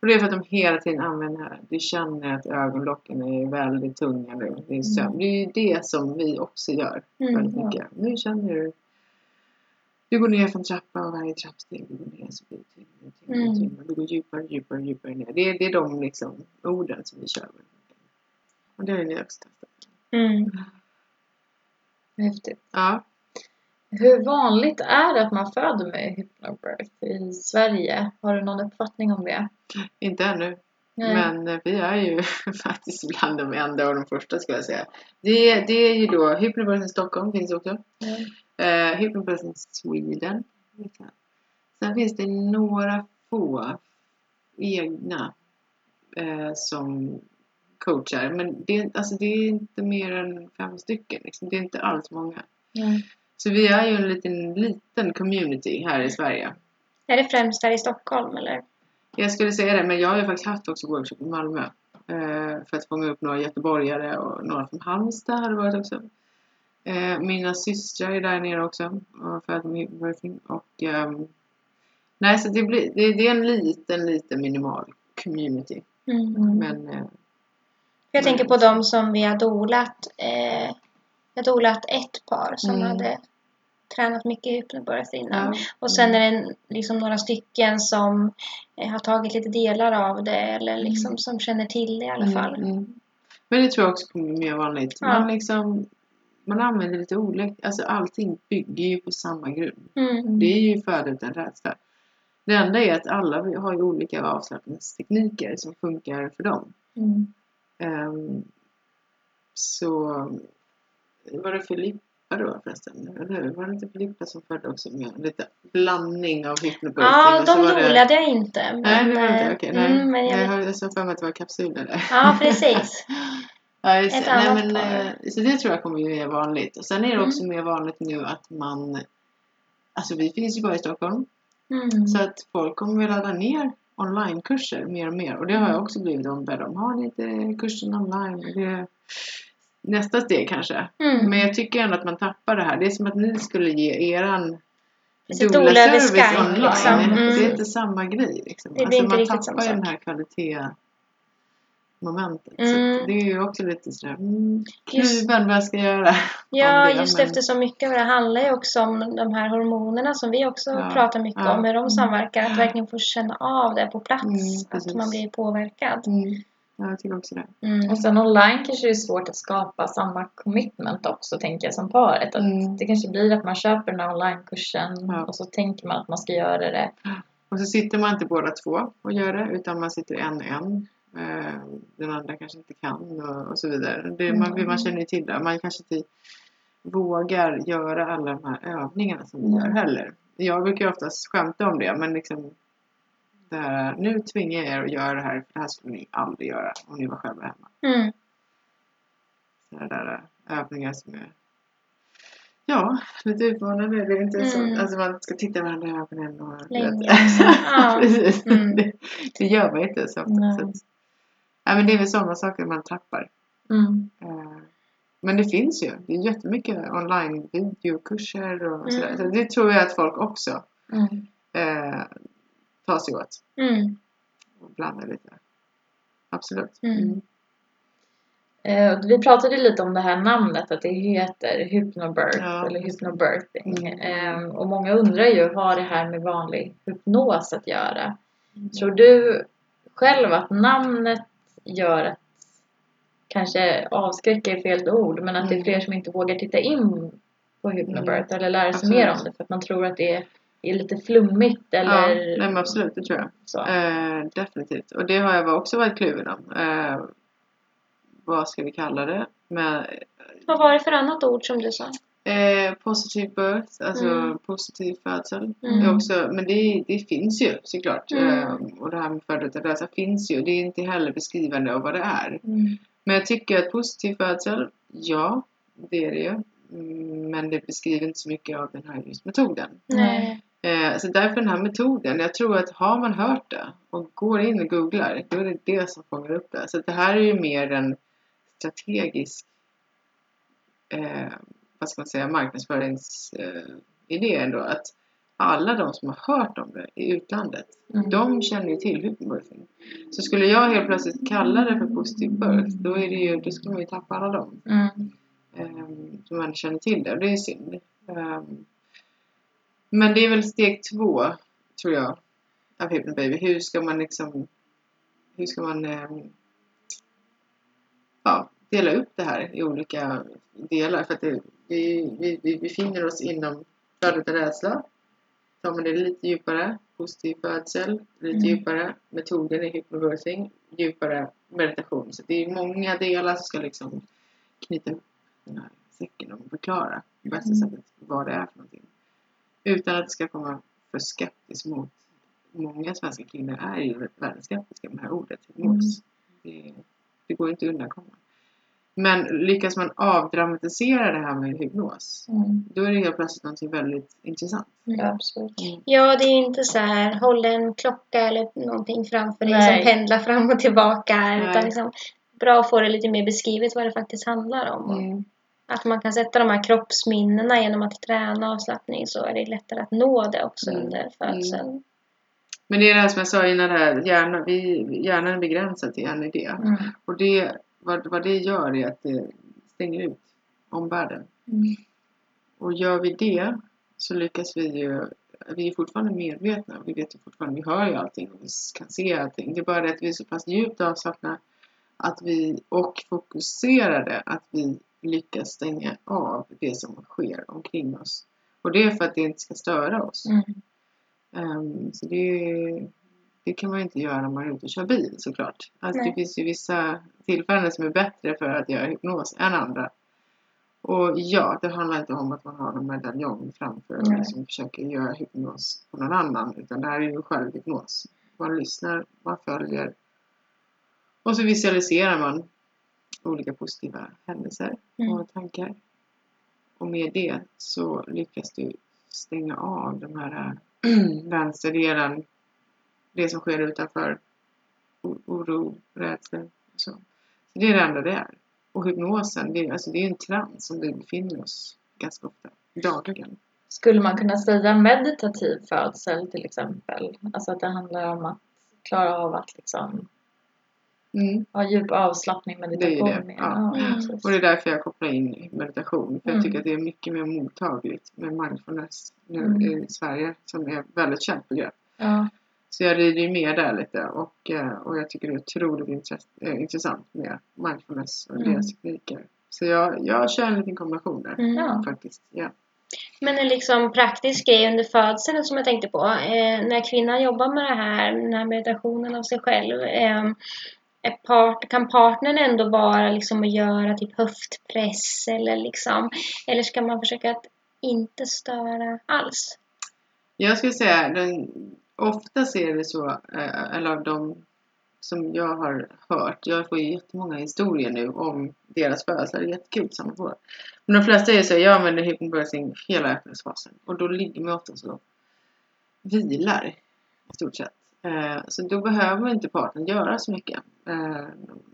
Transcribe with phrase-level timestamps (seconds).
[0.00, 1.60] Och det är för att de hela tiden använder det här.
[1.68, 4.56] Du känner att ögonlocken är väldigt tunga nu.
[4.68, 5.18] Det är, sömn.
[5.18, 7.34] det är ju det som vi också gör Mm.
[7.34, 7.86] väldigt mycket.
[7.96, 8.72] Nu känner du
[10.10, 12.64] du går ner för en trappa och varje trappsteg du går ner så blir det
[12.74, 13.54] tyngre och tyngre, Mm.
[13.54, 13.84] tyngre.
[13.88, 15.32] Du går djupare och djupare och djupare ner.
[15.32, 17.64] Det är, det är de liksom orden som vi kör med.
[18.76, 19.88] Och det har ni också testat.
[20.10, 20.50] Mm.
[22.16, 22.60] Häftigt.
[22.70, 23.04] Ja.
[23.90, 28.10] Hur vanligt är det att man föder med hypnobirth i Sverige?
[28.20, 29.48] Har du någon uppfattning om det?
[29.98, 30.56] Inte ännu.
[30.94, 31.14] Nej.
[31.14, 32.22] Men eh, vi är ju
[32.62, 34.86] faktiskt bland de enda och de första skulle jag säga.
[35.20, 37.76] Det, det är ju då Hypnobirth i Stockholm finns också.
[38.56, 38.64] Ja.
[38.64, 40.44] Eh, Hypnobirth in Sweden.
[41.82, 43.78] Sen finns det några få
[44.56, 45.34] egna
[46.16, 47.20] eh, som
[47.78, 48.30] coachar.
[48.32, 51.20] Men det, är- alltså, det är inte mer än fem stycken.
[51.24, 51.48] Liksom.
[51.48, 52.42] Det är inte alls många.
[52.78, 53.00] Mm.
[53.42, 56.54] Så vi är ju en liten, liten community här i Sverige.
[57.06, 58.62] Är det främst här i Stockholm eller?
[59.16, 61.60] Jag skulle säga det, men jag har ju faktiskt haft också workshop i Malmö.
[62.06, 66.02] Eh, för att fånga upp några göteborgare och några från Halmstad har det varit också.
[66.84, 69.00] Eh, mina systrar är där nere också
[69.46, 70.40] för att working.
[70.46, 71.28] Och, ehm,
[72.18, 74.84] nej, så det, blir, det, är en liten, liten minimal
[75.24, 75.82] community.
[76.06, 76.58] Mm.
[76.58, 77.04] Men eh,
[78.10, 80.06] Jag tänker på de som vi har dolat.
[80.16, 80.74] Eh,
[81.38, 82.86] jag har dolat ett par som Mm.
[82.88, 83.18] hade
[83.96, 85.54] tränat mycket hypnobirth innan.
[85.54, 88.32] ja, Och sen är det liksom några stycken som
[88.76, 92.30] eh, har tagit lite delar av det eller liksom som känner till det i alla
[92.30, 92.54] fall.
[92.54, 93.00] Mm, mm.
[93.48, 94.98] Men det tror jag också kommer bli mer vanligt.
[95.00, 95.06] Ja.
[95.06, 95.86] Man, liksom,
[96.44, 99.88] man använder lite olika, alltså allting bygger ju på samma grund.
[99.94, 100.38] Mm.
[100.38, 101.74] Det är ju föda utan rädsla.
[102.44, 106.72] Det enda är att alla har ju olika avslappningstekniker som funkar för dem.
[106.96, 107.32] Mm.
[107.78, 108.42] Ehm,
[109.54, 110.30] så
[111.32, 112.00] var det Filippa
[112.36, 113.08] då förresten?
[113.08, 113.50] Eller hur?
[113.50, 117.04] Var det inte Filippa som födde också med lite blandning av hypnobirthing?
[117.04, 118.62] Ja, de det- dolade jag inte.
[118.72, 119.34] Men, Nej, det var inte.
[119.44, 119.92] eh, Okej, nej.
[119.92, 122.06] mm, men jag jag, har- såg för mig att det var kapsyler där.
[122.10, 123.06] Ja, precis.
[123.82, 124.26] Ja, just.
[124.26, 124.80] Nej, men, par.
[125.24, 126.76] eh, så det tror jag kommer bli mer vanligt.
[126.76, 127.28] Och sen är det Mm.
[127.28, 129.00] också mer vanligt nu att man
[129.92, 131.26] Alltså vi finns ju bara i Stockholm.
[131.70, 132.06] Mm.
[132.06, 135.36] Så att folk kommer att ladda ner onlinekurser mer och mer.
[135.36, 136.76] Och det har jag också blivit ombedd om.
[136.76, 138.40] Har ni inte kursen online?
[138.40, 138.86] Det
[139.88, 140.88] nästa steg kanske.
[140.98, 141.30] Mm.
[141.30, 142.76] Men jag tycker ändå att man tappar det här.
[142.76, 144.58] Det är som att ni skulle ge eran
[145.40, 146.62] doula doula-service Skype, online.
[146.62, 146.94] liksom.
[146.94, 147.16] Mm.
[147.16, 148.42] Det är inte samma grej.
[148.46, 148.74] Liksom.
[148.74, 150.58] Det inte man tappar ju den här kvalitet,
[152.00, 152.54] momentet.
[152.56, 153.06] Så Mm.
[153.06, 156.14] det är ju också lite sådär, mm, kluven vad jag ska göra.
[156.50, 160.14] Ja, det, just men- eftersom mycket av det handlar ju också om de här hormonerna
[160.14, 161.54] som vi också Ja, pratar mycket ja.
[161.58, 162.42] om, hur de samverkar.
[162.44, 166.04] Att verkligen få känna av det på plats, Mm, att man blir påverkad.
[166.80, 167.66] Ja, jag tycker också det.
[167.66, 167.90] Mm.
[167.90, 171.88] Och sen online kanske det är svårt att skapa samma commitment också, tänker jag, som
[171.88, 172.34] paret.
[172.34, 172.76] Att Mm.
[172.76, 175.24] Det kanske blir att man köper den här onlinekursen Ja.
[175.24, 176.90] och så tänker man att man ska göra det.
[177.48, 180.42] Och så sitter man inte båda två och gör det utan man sitter en och
[180.44, 180.88] en.
[181.16, 181.52] Eh,
[181.96, 183.20] Den andra kanske inte kan
[183.50, 184.14] och, så vidare.
[184.18, 184.66] Det, man, Mm.
[184.66, 185.38] man känner ju till det.
[185.42, 186.08] Man kanske inte
[186.82, 189.58] vågar göra alla de här övningarna som vi Mm.
[189.58, 190.12] gör heller.
[190.36, 192.50] Jag brukar ju oftast skämta om det men liksom
[193.50, 196.06] det här, nu tvingar jag er att göra det här för det här skulle ni
[196.10, 197.94] aldrig göra om ni var själva hemma.
[197.96, 198.12] Mm.
[199.70, 201.32] Sådana där äh, övningar som är
[202.66, 204.04] ja, lite utmanande.
[204.04, 204.80] Det är inte så Mm.
[204.80, 207.08] alltså man ska titta varandra i ögonen och Länge.
[207.70, 208.46] Ja, precis.
[208.46, 208.76] Mm.
[208.76, 208.92] Det,
[209.38, 210.32] det gör man inte så ofta.
[210.32, 210.58] Nej.
[210.58, 210.74] Så att,
[211.64, 213.28] ja, men det är väl sådana saker man tappar.
[213.70, 214.10] Mm.
[214.20, 214.56] Eh,
[215.20, 215.90] Men det finns ju.
[216.06, 218.90] Det är jättemycket online videokurser och Mm.
[218.90, 219.16] sådär.
[219.16, 221.26] Så det tror jag att folk också Mm.
[221.52, 222.00] eh,
[222.92, 223.96] tar sig åt Mm.
[224.60, 225.28] och blandar lite.
[226.30, 226.78] Absolut.
[226.82, 227.20] Mm.
[228.62, 232.66] Eh, vi pratade lite om det här namnet, att det heter hypnobirth Ja.
[232.66, 233.86] eller hypnobirthing.
[233.86, 234.00] Mm.
[234.44, 238.16] Eh, och många undrar ju, har det här med vanlig hypnos att göra?
[238.56, 238.70] Mm.
[238.70, 239.44] Tror du
[239.94, 241.20] själv att namnet
[241.64, 242.18] gör att,
[243.28, 245.64] kanske avskräcker är fel ord, men att det är Mm.
[245.64, 247.10] fler som inte vågar titta in
[247.62, 248.96] på hypnobirth eller lära sig Absolut.
[248.96, 250.24] mer om det för att man tror att det är,
[250.62, 253.30] är lite flummigt Ja, eller nej, men absolut, det tror jag.
[253.44, 253.66] så.
[253.66, 254.90] Eh, definitivt.
[254.92, 256.52] Och det har jag också varit kluven om.
[256.56, 257.00] Eh,
[258.24, 259.26] vad ska vi kalla det?
[259.48, 259.86] Med,
[260.46, 261.90] Vad var det för annat ord som du sa?
[262.24, 264.38] eh, positive birth, alltså Mm.
[264.38, 265.54] positiv födsel.
[265.62, 265.94] Mm.
[265.94, 268.12] Också, men det, det finns ju såklart.
[268.12, 268.38] Mm.
[268.38, 270.42] Eh, och det här med födelsedöda finns ju.
[270.42, 272.28] Det är inte heller beskrivande av vad det är.
[272.44, 272.66] Mm.
[273.04, 275.42] Men jag tycker att positiv födsel, ja,
[275.90, 276.42] det är det ju.
[276.72, 279.68] Mm, Men det beskriver inte så mycket av den här just metoden.
[279.86, 280.40] Nej.
[280.62, 284.40] Eh, så därför den här metoden, jag tror att har man hört det och går
[284.40, 286.68] in och googlar, då är det det som fångar upp det.
[286.68, 287.96] Så det här är ju mer en
[288.58, 289.46] strategisk,
[290.88, 291.32] eh,
[291.78, 294.58] vad ska man säga, marknadsföringsidé eh, idé ändå.
[294.58, 294.82] Att
[295.36, 298.10] alla de som har hört om det i utlandet, Mm.
[298.10, 299.66] de känner ju till hypnobirthing.
[300.10, 303.50] Så skulle jag helt plötsligt kalla det för positiv birth, då, är det ju, då
[303.50, 304.88] skulle man ju tappa alla dem Mm.
[305.76, 307.74] um, som man känner till det och det är synd.
[308.08, 308.64] Ehm,
[309.90, 311.24] men det är väl steg två,
[311.82, 312.18] tror jag,
[312.76, 313.36] av Hypnobaby.
[313.36, 314.46] Hur ska man liksom,
[315.36, 316.30] hur ska man ehm,
[318.22, 321.04] ja, dela upp det här i olika delar?
[321.04, 323.64] För att det, vi, vi, vi befinner oss inom
[324.00, 324.82] flödet av rädsla.
[325.60, 328.48] Tar man det lite djupare, positiv födsel, lite Mm.
[328.48, 332.12] djupare, metoden i hypnobirthing, djupare meditation.
[332.12, 334.00] Så det är många delar som ska liksom
[334.66, 335.04] knyta upp
[335.44, 337.70] den här säcken och förklara på bästa Mm.
[337.70, 338.86] sättet vad det är för någonting.
[339.68, 340.58] Utan att det ska komma
[340.90, 341.88] för skeptiskt mot
[342.52, 346.02] många svenska kvinnor är ju väldigt skeptiska med det här ordet hypnos.
[346.42, 346.74] Det,
[347.26, 348.06] det går inte att undankomma.
[348.94, 352.64] Men lyckas man avdramatisera det här med hypnos Mm.
[352.74, 354.66] då är det helt plötsligt någonting väldigt intressant.
[354.84, 355.52] Ja, absolut.
[355.84, 359.82] Ja, det är inte så här, håll en klocka eller någonting framför dig Nej.
[359.82, 361.16] som pendlar fram och tillbaka.
[361.16, 361.50] Nej.
[361.50, 361.92] Utan liksom,
[362.40, 365.24] bra att få det lite mer beskrivet vad det faktiskt handlar om.
[365.68, 365.74] Mm.
[365.74, 369.80] Att man kan sätta de här kroppsminnena genom att träna avslappning så är det lättare
[369.80, 370.82] att nå det också Mm.
[370.82, 371.82] under födseln.
[372.68, 375.38] Men det är det här som jag sa innan, det här, hjärnan, vi, hjärnan är
[375.38, 376.44] begränsad till en idé.
[376.46, 376.76] Mm.
[377.04, 379.26] Och det, vad, vad det gör är att det
[379.74, 380.20] stänger ut
[380.70, 381.26] omvärlden.
[381.46, 381.76] Mm.
[382.58, 383.58] Och gör vi det
[383.96, 385.06] så lyckas vi ju,
[385.56, 388.90] vi är fortfarande medvetna, vi vet ju fortfarande, vi hör ju allting och vi kan
[388.90, 389.54] se allting.
[389.54, 391.38] Det är bara det att vi är så pass djupt avslappnade
[391.96, 398.26] att vi, och fokuserade att vi lyckas stänga av det som sker omkring oss.
[398.62, 400.26] Och det är för att det inte ska störa oss.
[400.26, 400.42] Mm.
[401.36, 402.88] Ehm, så det,
[403.44, 405.72] det kan man ju inte göra när man är ute och kör bil såklart.
[405.80, 409.90] Alltså, det finns ju vissa tillfällen som är bättre för att göra hypnos än andra.
[410.80, 414.18] Och ja, det handlar inte om att man har en medaljong framför och Nej.
[414.18, 416.54] liksom försöker göra hypnos på någon annan.
[416.56, 418.06] Utan det här är ju självhypnos.
[418.36, 419.94] Man lyssnar, man följer.
[421.22, 422.48] Och så visualiserar man
[423.22, 425.12] olika positiva händelser Mm.
[425.12, 425.74] och tankar.
[426.78, 428.72] Och med det så lyckas du
[429.08, 430.58] stänga av den här
[431.28, 432.24] vänsterdelen.
[433.12, 434.18] Det som sker utanför.
[435.02, 436.90] Oro, rädsla och så.
[436.92, 436.98] så.
[437.52, 438.34] Det är det enda det är.
[438.72, 442.48] Och hypnosen, det är, alltså det är en trans som vi befinner oss ganska ofta.
[442.74, 443.36] Dagligen.
[443.68, 447.18] Skulle man kunna säga meditativ födsel till exempel?
[447.32, 448.38] Alltså att det handlar om att
[448.82, 450.08] klara av att liksom
[451.14, 451.44] Mm.
[451.52, 453.08] Ja, djup avslappning, meditation.
[453.08, 453.76] Det är det, ja.
[453.94, 454.24] Precis.
[454.24, 456.20] Och det är därför jag kopplar in meditation.
[456.22, 456.42] För jag Mm.
[456.44, 459.62] tycker att det är mycket mer mottagligt med mindfulness nu Mm.
[459.62, 461.74] i Sverige som är ett väldigt känt begrepp.
[461.96, 462.28] Ja.
[462.70, 465.88] Så jag rider ju med där lite och, eh, och jag tycker det är otroligt
[465.88, 468.52] intress- eh, intressant med mindfulness och Mm.
[468.52, 469.24] deras tekniker.
[469.50, 471.54] Så jag, jag kör en liten kombination där Mm.
[471.54, 471.82] Ja.
[471.86, 472.22] faktiskt.
[472.30, 472.50] Ja.
[473.20, 475.98] Men en liksom praktisk grej under födseln som jag tänkte på.
[476.06, 479.80] Eh, när kvinnan jobbar med det här, den här meditationen av sig själv.
[479.82, 480.24] Eh,
[481.26, 486.10] part, kan partnern ändå vara liksom att göra typ höftpress eller liksom.
[486.46, 487.46] Eller ska man försöka att
[487.80, 489.58] inte störa alls?
[490.36, 491.50] Jag skulle säga, den,
[491.96, 494.44] oftast är det så, eh, eller av de
[495.00, 499.48] som jag har hört, jag får ju jättemånga historier nu om deras födelser, det är
[499.48, 500.34] jättekul som får.
[500.86, 504.76] Men de flesta är så, jag använder hypnobirthing hela öppningsfasen och då ligger man ofta
[504.76, 504.98] så
[506.02, 506.66] vilar
[507.32, 507.77] i stort sett.
[508.02, 510.60] Eh, Så då behöver inte partnern göra så mycket.
[510.86, 511.24] Eh,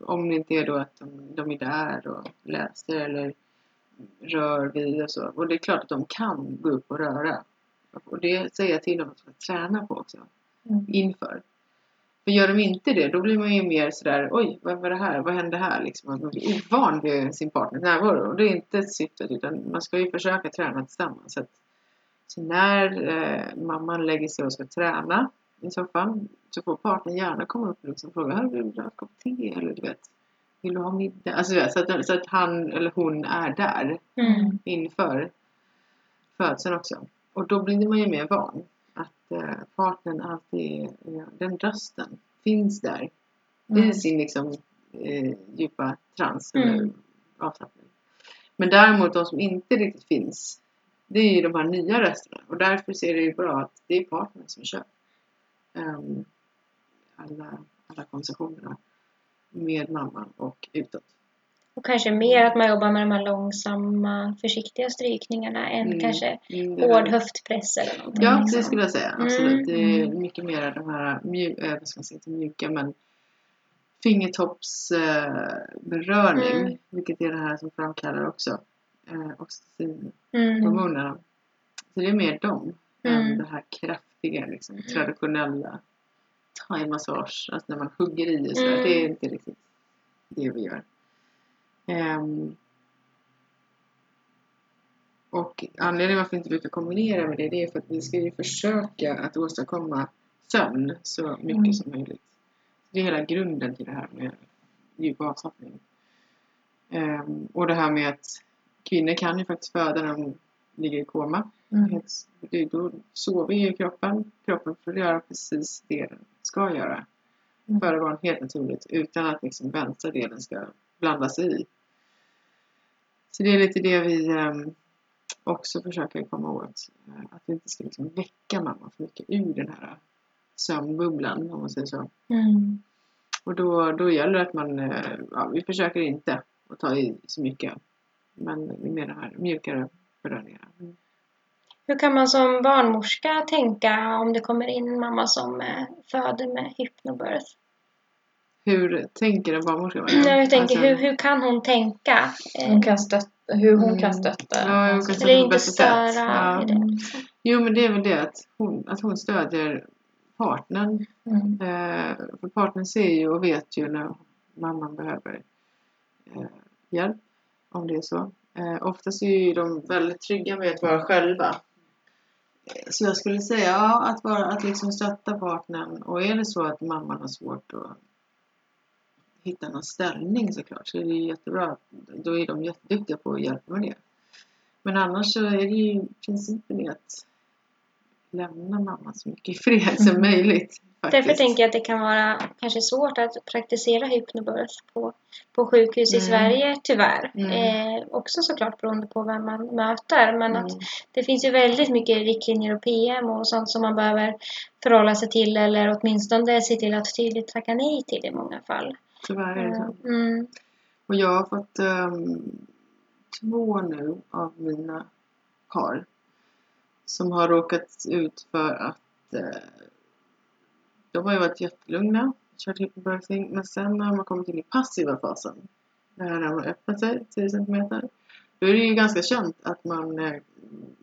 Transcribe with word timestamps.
Om 0.01 0.29
det 0.29 0.35
inte 0.35 0.55
är 0.55 0.67
då 0.67 0.77
att 0.77 0.99
de, 0.99 1.35
de 1.35 1.51
är 1.51 1.59
där 1.59 2.09
och 2.09 2.31
läser 2.43 2.97
eller 3.01 3.33
rör 4.21 4.67
vid 4.67 5.03
och 5.03 5.11
så. 5.11 5.27
Och 5.35 5.49
det 5.49 5.55
är 5.55 5.59
klart 5.59 5.83
att 5.83 5.89
de 5.89 6.05
kan 6.09 6.57
gå 6.61 6.71
upp 6.71 6.91
och 6.91 6.99
röra. 6.99 7.37
Och 8.05 8.21
det 8.21 8.55
säger 8.55 8.73
jag 8.73 8.83
till 8.83 8.99
dem 8.99 9.09
att 9.11 9.17
de 9.17 9.33
ska 9.33 9.53
träna 9.55 9.87
på 9.87 9.95
också 9.97 10.19
Mm. 10.71 10.85
inför. 10.89 11.43
För 12.25 12.31
gör 12.31 12.49
de 12.49 12.59
inte 12.61 12.93
det, 12.93 13.09
då 13.09 13.21
blir 13.21 13.39
man 13.39 13.55
ju 13.55 13.63
mer 13.63 13.91
sådär, 13.91 14.29
oj, 14.33 14.59
vad 14.63 14.79
var 14.79 14.91
det 14.91 14.97
här? 14.97 15.19
Vad 15.21 15.35
hände 15.35 15.57
här? 15.57 15.83
Liksom, 15.85 16.11
man 16.21 16.31
blir 16.31 16.63
ovan 16.73 17.01
vid 17.01 17.35
sin 17.35 17.51
partners 17.51 17.83
närvaro. 17.83 18.29
Och 18.31 18.37
det 18.37 18.45
är 18.45 18.57
inte 18.57 18.83
syftet, 18.83 19.31
utan 19.31 19.71
man 19.71 19.83
ska 19.83 19.99
ju 19.99 20.11
försöka 20.11 20.49
träna 20.51 20.85
tillsammans. 20.85 21.33
Så, 21.35 21.41
att, 21.41 21.51
så 22.27 22.43
när 22.43 23.09
eh, 23.09 23.57
mamman 23.57 24.07
lägger 24.07 24.29
sig 24.29 24.45
och 24.45 24.53
ska 24.53 24.67
träna 24.67 25.31
i 25.67 25.71
soffan, 25.71 26.29
så 26.51 26.63
får 26.63 26.77
partnern 26.77 27.17
gärna 27.17 27.47
komma 27.47 27.69
upp 27.71 27.79
och 27.83 27.89
liksom 27.89 28.11
fråga, 28.13 28.35
"Hör, 28.35 28.49
vill 28.49 28.73
du 28.73 28.81
ha 28.81 28.85
en 28.85 28.91
kopp 28.97 29.11
te? 29.25 29.53
Eller 29.57 29.75
du 29.75 29.83
vet, 29.83 30.01
vill 30.61 30.75
du 30.75 30.81
ha 30.81 30.93
middag? 30.93 31.35
Alltså, 31.35 31.55
så, 31.71 31.81
att, 31.81 32.07
så 32.07 32.15
att 32.15 32.27
han 32.27 32.73
eller 32.73 32.93
hon 32.95 33.25
är 33.25 33.57
där 33.57 33.99
Mm. 34.17 34.59
inför 34.65 35.31
födseln 36.37 36.75
också. 36.75 37.07
Och 37.33 37.47
då 37.47 37.63
blir 37.63 37.89
man 37.89 37.99
ju 37.99 38.07
mer 38.09 38.27
van 38.29 38.63
att 38.95 39.31
eh, 39.33 39.55
partnern 39.77 40.21
alltid, 40.21 40.83
är- 40.85 41.39
den 41.39 41.59
rösten 41.59 42.19
finns 42.45 42.81
där 42.81 43.11
Mm. 43.69 43.91
i 43.91 43.95
sin 43.95 44.19
liksom 44.19 44.57
eh, 44.93 45.35
djupa 45.55 45.97
trans 46.17 46.55
Mm. 46.55 46.69
eller 46.69 46.91
avslappning. 47.39 47.85
Men 48.57 48.71
däremot 48.71 49.13
de 49.13 49.25
som 49.25 49.41
inte 49.41 49.77
riktigt 49.77 50.05
finns, 50.05 50.61
det 51.07 51.21
är 51.21 51.35
ju 51.37 51.43
de 51.43 51.55
här 51.55 51.65
nya 51.65 52.01
rösterna 52.01 52.41
och 52.49 52.57
därför 52.57 52.93
ser 52.93 53.15
det 53.15 53.21
ju 53.21 53.35
bra 53.35 53.61
att 53.61 53.83
det 53.87 53.95
är 53.99 54.05
partnern 54.05 54.45
som 54.47 54.65
kör 54.65 54.85
alla, 57.17 57.59
alla 57.87 58.05
konversationerna 58.05 58.77
med 59.51 59.91
mamman 59.91 60.33
och 60.37 60.69
utåt. 60.73 61.03
Och 61.75 61.85
kanske 61.85 62.11
mer 62.13 62.45
att 62.45 62.57
man 62.57 62.69
jobbar 62.69 62.93
med 62.93 63.03
de 63.03 63.11
här 63.11 63.23
långsamma, 63.23 64.37
försiktiga 64.41 64.91
strykningarna 64.91 65.69
än 65.71 65.87
Mm. 65.87 66.01
kanske 66.01 66.39
Mm, 66.49 66.83
hård 66.83 67.09
höftpress 67.09 67.77
eller 67.77 67.99
någonting. 67.99 68.25
Ja, 68.25 68.39
liksom. 68.41 68.59
det 68.59 68.65
skulle 68.65 68.83
jag 68.83 68.91
säga. 68.91 69.11
Mm, 69.11 69.27
Absolut. 69.27 69.67
Det 69.67 69.73
är 70.01 70.05
mm. 70.05 70.19
mycket 70.19 70.45
mer 70.45 70.71
de 70.75 70.89
här 70.91 71.21
mju- 71.25 71.65
äh, 71.65 71.73
vad 71.79 71.89
ska 71.89 71.99
man 71.99 72.05
säga, 72.05 72.17
inte 72.17 72.31
mjuka 72.31 72.71
men 72.71 72.95
fingertoppsberörning. 74.03 76.61
Mm. 76.61 76.79
Vilket 76.91 77.21
är 77.21 77.33
det 77.33 77.39
här 77.39 77.57
som 77.57 77.71
framkallar 77.71 78.27
också 78.29 78.59
eh, 79.07 79.31
oxytocin 79.39 80.13
Mm. 80.33 80.63
Så 80.63 80.71
det 82.01 82.07
är 82.07 82.13
mer 82.13 82.39
dem 82.39 82.73
Mm. 83.03 83.21
än 83.33 83.39
det 83.39 83.47
här 83.51 83.65
kraftiga, 83.69 84.14
liksom, 84.31 84.83
traditionella 84.83 85.81
thaimassage, 86.69 87.49
alltså 87.53 87.73
när 87.73 87.79
man 87.79 87.91
hugger 87.99 88.27
i 88.27 88.53
och 88.53 88.57
sådär. 88.57 88.73
Mm. 88.73 88.83
Det 88.85 89.05
är 89.05 89.09
inte 89.09 89.29
riktigt 89.29 89.59
det 90.29 90.51
vi 90.51 90.61
gör. 90.61 90.83
Ehm, 91.87 92.57
och 95.31 95.65
anledningen 95.79 96.19
varför 96.19 96.31
vi 96.31 96.37
inte 96.37 96.49
brukar 96.49 96.69
kombinera 96.69 97.29
med 97.29 97.37
det, 97.37 97.49
det 97.49 97.63
är 97.63 97.71
för 97.71 97.79
att 97.79 97.91
vi 97.91 98.03
ska 98.03 98.17
ju 98.21 98.31
försöka 98.31 99.15
att 99.15 99.37
åstadkomma 99.37 100.09
sömn 100.53 100.97
så 101.03 101.37
mycket 101.37 101.57
Mm. 101.57 101.73
som 101.73 101.91
möjligt. 101.91 102.23
Det 102.91 103.01
är 103.01 103.05
hela 103.05 103.25
grunden 103.25 103.77
till 103.77 103.85
det 103.87 103.93
här 103.93 104.09
med 104.13 104.31
djup 104.97 105.21
avslappning. 105.21 105.79
Ehm, 106.91 107.49
och 107.53 107.67
det 107.67 107.75
här 107.75 107.91
med 107.93 108.09
att 108.09 108.27
kvinnor 108.83 109.15
kan 109.17 109.39
ju 109.39 109.45
faktiskt 109.45 109.73
föda 109.73 110.03
när 110.03 110.13
de 110.13 110.35
ligger 110.75 110.99
i 110.99 111.05
koma. 111.05 111.51
Mm. 111.75 112.03
Det- 112.41 112.65
Då 112.65 112.91
sover 113.13 113.55
ju 113.55 113.73
kroppen. 113.73 114.33
Kroppen 114.45 114.75
får 114.85 114.99
göra 114.99 115.21
precis 115.21 115.85
det 115.89 116.07
den 116.07 116.25
ska 116.43 116.75
göra. 116.77 117.07
Mm. 117.67 117.81
Föda 117.81 118.01
barn 118.01 118.19
helt 118.23 118.41
naturligt 118.41 118.87
utan 118.91 119.27
att 119.27 119.43
liksom 119.43 119.71
vänstra 119.71 120.11
delen 120.11 120.41
ska 120.41 120.67
blanda 120.99 121.29
sig 121.29 121.61
i. 121.61 121.67
Så 123.31 123.43
det 123.43 123.49
är 123.55 123.59
lite 123.59 123.81
det 123.81 124.01
vi 124.01 124.27
ehm, 124.29 124.75
också 125.45 125.83
försöker 125.83 126.23
komma 126.25 126.51
åt. 126.53 126.89
Att 127.31 127.43
vi 127.47 127.53
inte 127.53 127.69
ska 127.69 127.85
liksom 127.85 128.09
väcka 128.09 128.61
mamman 128.63 128.91
för 128.97 129.03
mycket 129.03 129.27
ur 129.29 129.55
den 129.55 129.69
här 129.69 129.97
sömnbubblan 130.57 131.51
om 131.51 131.61
man 131.61 131.71
säger 131.71 131.87
så. 131.87 132.11
Mm. 132.29 132.83
Och 133.45 133.55
då, 133.55 133.93
då 133.93 134.11
gäller 134.11 134.33
det 134.33 134.43
att 134.43 134.55
man, 134.55 134.79
eh, 134.79 135.19
ja, 135.31 135.49
vi 135.49 135.63
försöker 135.63 136.01
inte 136.01 136.43
att 136.69 136.79
ta 136.79 136.97
i 136.97 137.17
så 137.27 137.43
mycket. 137.43 137.73
Men 138.35 138.65
med 138.67 139.09
det 139.09 139.15
här 139.15 139.33
mjukare 139.39 139.89
beröringar. 140.23 140.69
Mm. 140.81 140.97
Hur 141.87 141.99
kan 141.99 142.15
man 142.15 142.29
som 142.29 142.63
barnmorska 142.63 143.45
tänka 143.49 144.19
om 144.19 144.33
det 144.33 144.41
kommer 144.41 144.67
in 144.67 144.89
en 144.89 145.01
mamma 145.01 145.27
som 145.27 145.61
eh, 145.61 145.85
föder 146.11 146.47
med 146.55 146.73
hypnobirth? 146.79 147.47
Hur 148.65 149.07
tänker 149.13 149.55
en 149.55 149.65
barnmorska? 149.65 149.99
Jag 149.99 150.51
tänker, 150.51 150.61
Alltså, 150.61 150.79
hur, 150.79 150.97
hur 150.97 151.17
kan 151.17 151.43
hon 151.43 151.63
tänka? 151.63 152.19
Eh, 152.61 152.69
Hon 152.71 152.83
kan 152.83 152.99
stötta, 152.99 153.55
hur 153.55 153.77
hon 153.77 153.85
Mm. 153.89 153.99
kan 153.99 154.15
stötta. 154.15 154.61
Ja, 154.61 154.87
hon 154.87 154.95
Alltså, 154.95 155.09
kan 155.13 155.15
stötta 155.15 155.31
eller 155.33 155.41
på 155.41 155.45
inte 155.45 155.59
störa 155.59 156.15
Ja. 156.15 156.65
det. 156.67 156.99
Jo, 157.43 157.61
men 157.61 157.75
det 157.75 157.87
är 157.87 157.93
väl 157.93 158.03
det 158.03 158.21
att 158.23 158.37
hon, 158.59 158.85
att 158.89 159.01
hon 159.03 159.17
stödjer 159.17 159.87
partnern. 160.37 161.07
Mm. 161.27 161.61
Eh, 161.61 162.17
för 162.41 162.49
partnern 162.49 162.87
ser 162.87 163.11
ju 163.11 163.29
och 163.29 163.45
vet 163.45 163.77
ju 163.79 163.89
när 163.93 164.11
mamman 164.55 164.97
behöver 164.97 165.43
eh, 166.35 166.43
hjälp, 166.91 167.17
om 167.73 167.87
det 167.87 167.95
är 167.95 168.03
så. 168.03 168.33
Eh, 168.59 168.87
oftast 168.87 169.23
är 169.23 169.27
ju 169.27 169.53
de 169.55 169.81
väldigt 169.89 170.21
trygga 170.21 170.57
med 170.57 170.71
att 170.75 170.83
vara 170.83 171.03
själva. 171.03 171.57
Så 172.91 173.05
jag 173.05 173.17
skulle 173.17 173.41
säga 173.41 173.71
ja, 173.71 174.07
att, 174.09 174.25
vara, 174.25 174.47
att 174.47 174.65
liksom 174.65 174.93
stötta 174.93 175.39
partnern. 175.39 176.03
Och 176.03 176.23
är 176.23 176.35
det 176.35 176.45
så 176.45 176.63
att 176.63 176.81
mamman 176.81 177.21
har 177.21 177.29
svårt 177.29 177.73
att 177.75 177.99
hitta 179.43 179.69
någon 179.69 179.83
ställning 179.83 180.53
såklart 180.53 180.89
så 180.89 180.99
är 180.99 181.05
det 181.05 181.15
jättebra. 181.15 181.77
Då 182.25 182.39
är 182.39 182.47
de 182.47 182.65
jätteduktiga 182.65 183.17
på 183.17 183.33
att 183.33 183.41
hjälpa 183.41 183.73
med 183.73 183.83
det. 183.83 183.95
Men 184.83 184.97
annars 184.97 185.33
så 185.33 185.47
är 185.47 185.57
det 185.57 185.77
ju 185.77 186.03
principen 186.27 186.81
i 186.81 186.89
att 186.89 187.27
lämna 188.35 188.81
mamman 188.81 189.15
så 189.15 189.29
mycket 189.29 189.57
i 189.57 189.59
fred 189.59 189.97
som 189.97 190.09
Mm. 190.17 190.21
möjligt. 190.21 190.81
Faktiskt. 191.03 191.27
Därför 191.27 191.45
tänker 191.45 191.63
jag 191.63 191.69
att 191.69 191.73
det 191.73 191.81
kan 191.81 192.01
vara 192.01 192.41
kanske 192.61 192.81
svårt 192.81 193.19
att 193.19 193.45
praktisera 193.53 194.07
hypnobirth 194.07 194.75
på, 194.95 195.13
på 195.55 195.67
sjukhus 195.67 196.15
i 196.15 196.17
Mm. 196.17 196.27
Sverige 196.29 196.77
tyvärr. 196.83 197.31
Mm. 197.35 197.51
Eh, 197.51 198.03
också 198.11 198.43
såklart 198.43 198.81
beroende 198.81 199.07
på 199.07 199.23
vem 199.23 199.45
man 199.45 199.67
möter. 199.67 200.39
Men 200.39 200.51
Mm. 200.57 200.65
att 200.65 200.73
det 201.13 201.23
finns 201.23 201.45
ju 201.45 201.51
väldigt 201.51 201.89
mycket 201.89 202.17
riktlinjer 202.17 202.75
och 202.75 202.83
PM 202.83 203.31
och 203.31 203.49
sånt 203.49 203.71
som 203.71 203.83
man 203.83 203.95
behöver 203.97 204.35
förhålla 204.83 205.15
sig 205.15 205.29
till 205.29 205.57
eller 205.57 205.99
åtminstone 206.01 206.61
se 206.63 206.77
till 206.77 206.95
att 206.95 207.17
tydligt 207.17 207.49
tacka 207.49 207.75
nej 207.75 208.03
till 208.07 208.25
i 208.25 208.31
många 208.31 208.61
fall. 208.61 208.97
Tyvärr 209.27 209.57
är 209.57 209.69
det 209.69 209.77
så. 209.77 210.09
Mm. 210.09 210.47
Och 211.07 211.15
jag 211.15 211.29
har 211.29 211.45
fått 211.45 211.79
ehm, 211.79 212.43
två 213.41 213.81
nu 213.81 214.17
av 214.31 214.53
mina 214.57 215.07
par 215.73 216.05
som 217.05 217.33
har 217.33 217.49
råkat 217.49 218.05
ut 218.09 218.47
för 218.51 218.71
att 218.75 219.35
eh, 219.35 219.61
de 221.13 221.25
har 221.25 221.33
ju 221.33 221.39
varit 221.39 221.61
jättelugna, 221.61 222.33
kört 222.59 222.81
hypnobirthing, 222.81 223.51
men 223.55 223.65
sen 223.65 223.99
när 223.99 224.17
man 224.17 224.25
kommit 224.25 224.49
in 224.49 224.59
i 224.59 224.63
passiva 224.63 225.19
fasen, 225.19 225.69
när 226.15 226.41
den 226.41 226.43
har 226.53 226.67
öppnat 226.67 227.01
sig 227.01 227.25
10 227.31 227.51
cm, 227.51 227.89
då 228.59 228.67
är 228.67 228.73
det 228.73 228.79
ju 228.79 228.95
ganska 228.95 229.23
känt 229.23 229.57
att 229.63 229.85
man 229.85 230.19
eh, 230.19 230.41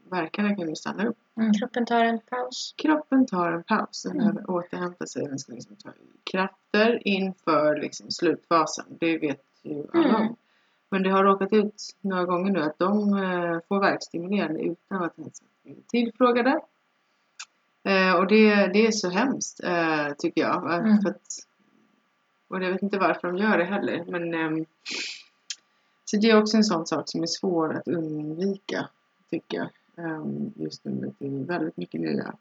verkarna 0.09 0.55
kan 0.55 0.69
ju 0.69 0.75
stanna 0.75 1.05
upp. 1.07 1.17
Mm. 1.37 1.53
Kroppen 1.53 1.85
tar 1.85 2.03
en 2.05 2.19
paus. 2.19 2.73
Kroppen 2.77 3.25
tar 3.25 3.51
en 3.51 3.63
paus, 3.63 4.03
den 4.03 4.11
Mm. 4.11 4.25
behöver 4.35 4.49
återhämta 4.51 5.05
sig, 5.05 5.27
den 5.27 5.39
ska 5.39 5.53
liksom 5.53 5.75
ta 5.75 5.89
motkrafter 6.13 7.07
inför 7.07 7.77
liksom 7.81 8.11
slutfasen. 8.11 8.85
Det 8.89 9.17
vet 9.17 9.45
ju 9.61 9.87
alla 9.93 10.03
Mm. 10.09 10.21
om. 10.21 10.35
Men 10.89 11.03
det 11.03 11.09
har 11.09 11.23
råkat 11.23 11.53
ut 11.53 11.95
några 12.01 12.25
gånger 12.25 12.51
nu 12.51 12.59
att 12.61 12.79
de 12.79 13.13
eh, 13.17 13.59
får 13.67 13.79
värkstimulerande 13.79 14.59
utan 14.61 15.03
att 15.03 15.19
ens 15.19 15.41
tillfrågade. 15.87 16.59
Eh, 17.83 18.13
och 18.13 18.27
det, 18.27 18.67
det 18.67 18.87
är 18.87 18.91
så 18.91 19.09
hemskt 19.09 19.63
eh, 19.63 20.07
tycker 20.17 20.41
jag. 20.41 20.71
Eh, 20.71 20.79
Mm. 20.79 21.01
För 21.01 21.09
att, 21.09 21.47
och 22.47 22.63
jag 22.63 22.71
vet 22.71 22.81
inte 22.81 22.97
varför 22.97 23.27
de 23.27 23.37
gör 23.37 23.57
det 23.57 23.63
heller. 23.63 24.05
Men, 24.07 24.33
ehm, 24.33 24.65
så 26.05 26.17
det 26.17 26.29
är 26.29 26.41
också 26.41 26.57
en 26.57 26.63
sån 26.63 26.87
sak 26.87 27.09
som 27.09 27.23
är 27.23 27.27
svår 27.27 27.73
att 27.73 27.87
undvika 27.87 28.89
tycker 29.29 29.57
jag. 29.57 29.69
Ehm, 30.05 30.51
just 30.55 30.85
nu 30.85 31.13
det 31.19 31.25
är 31.25 31.45
väldigt 31.45 31.77
mycket 31.77 32.01
nya. 32.01 32.33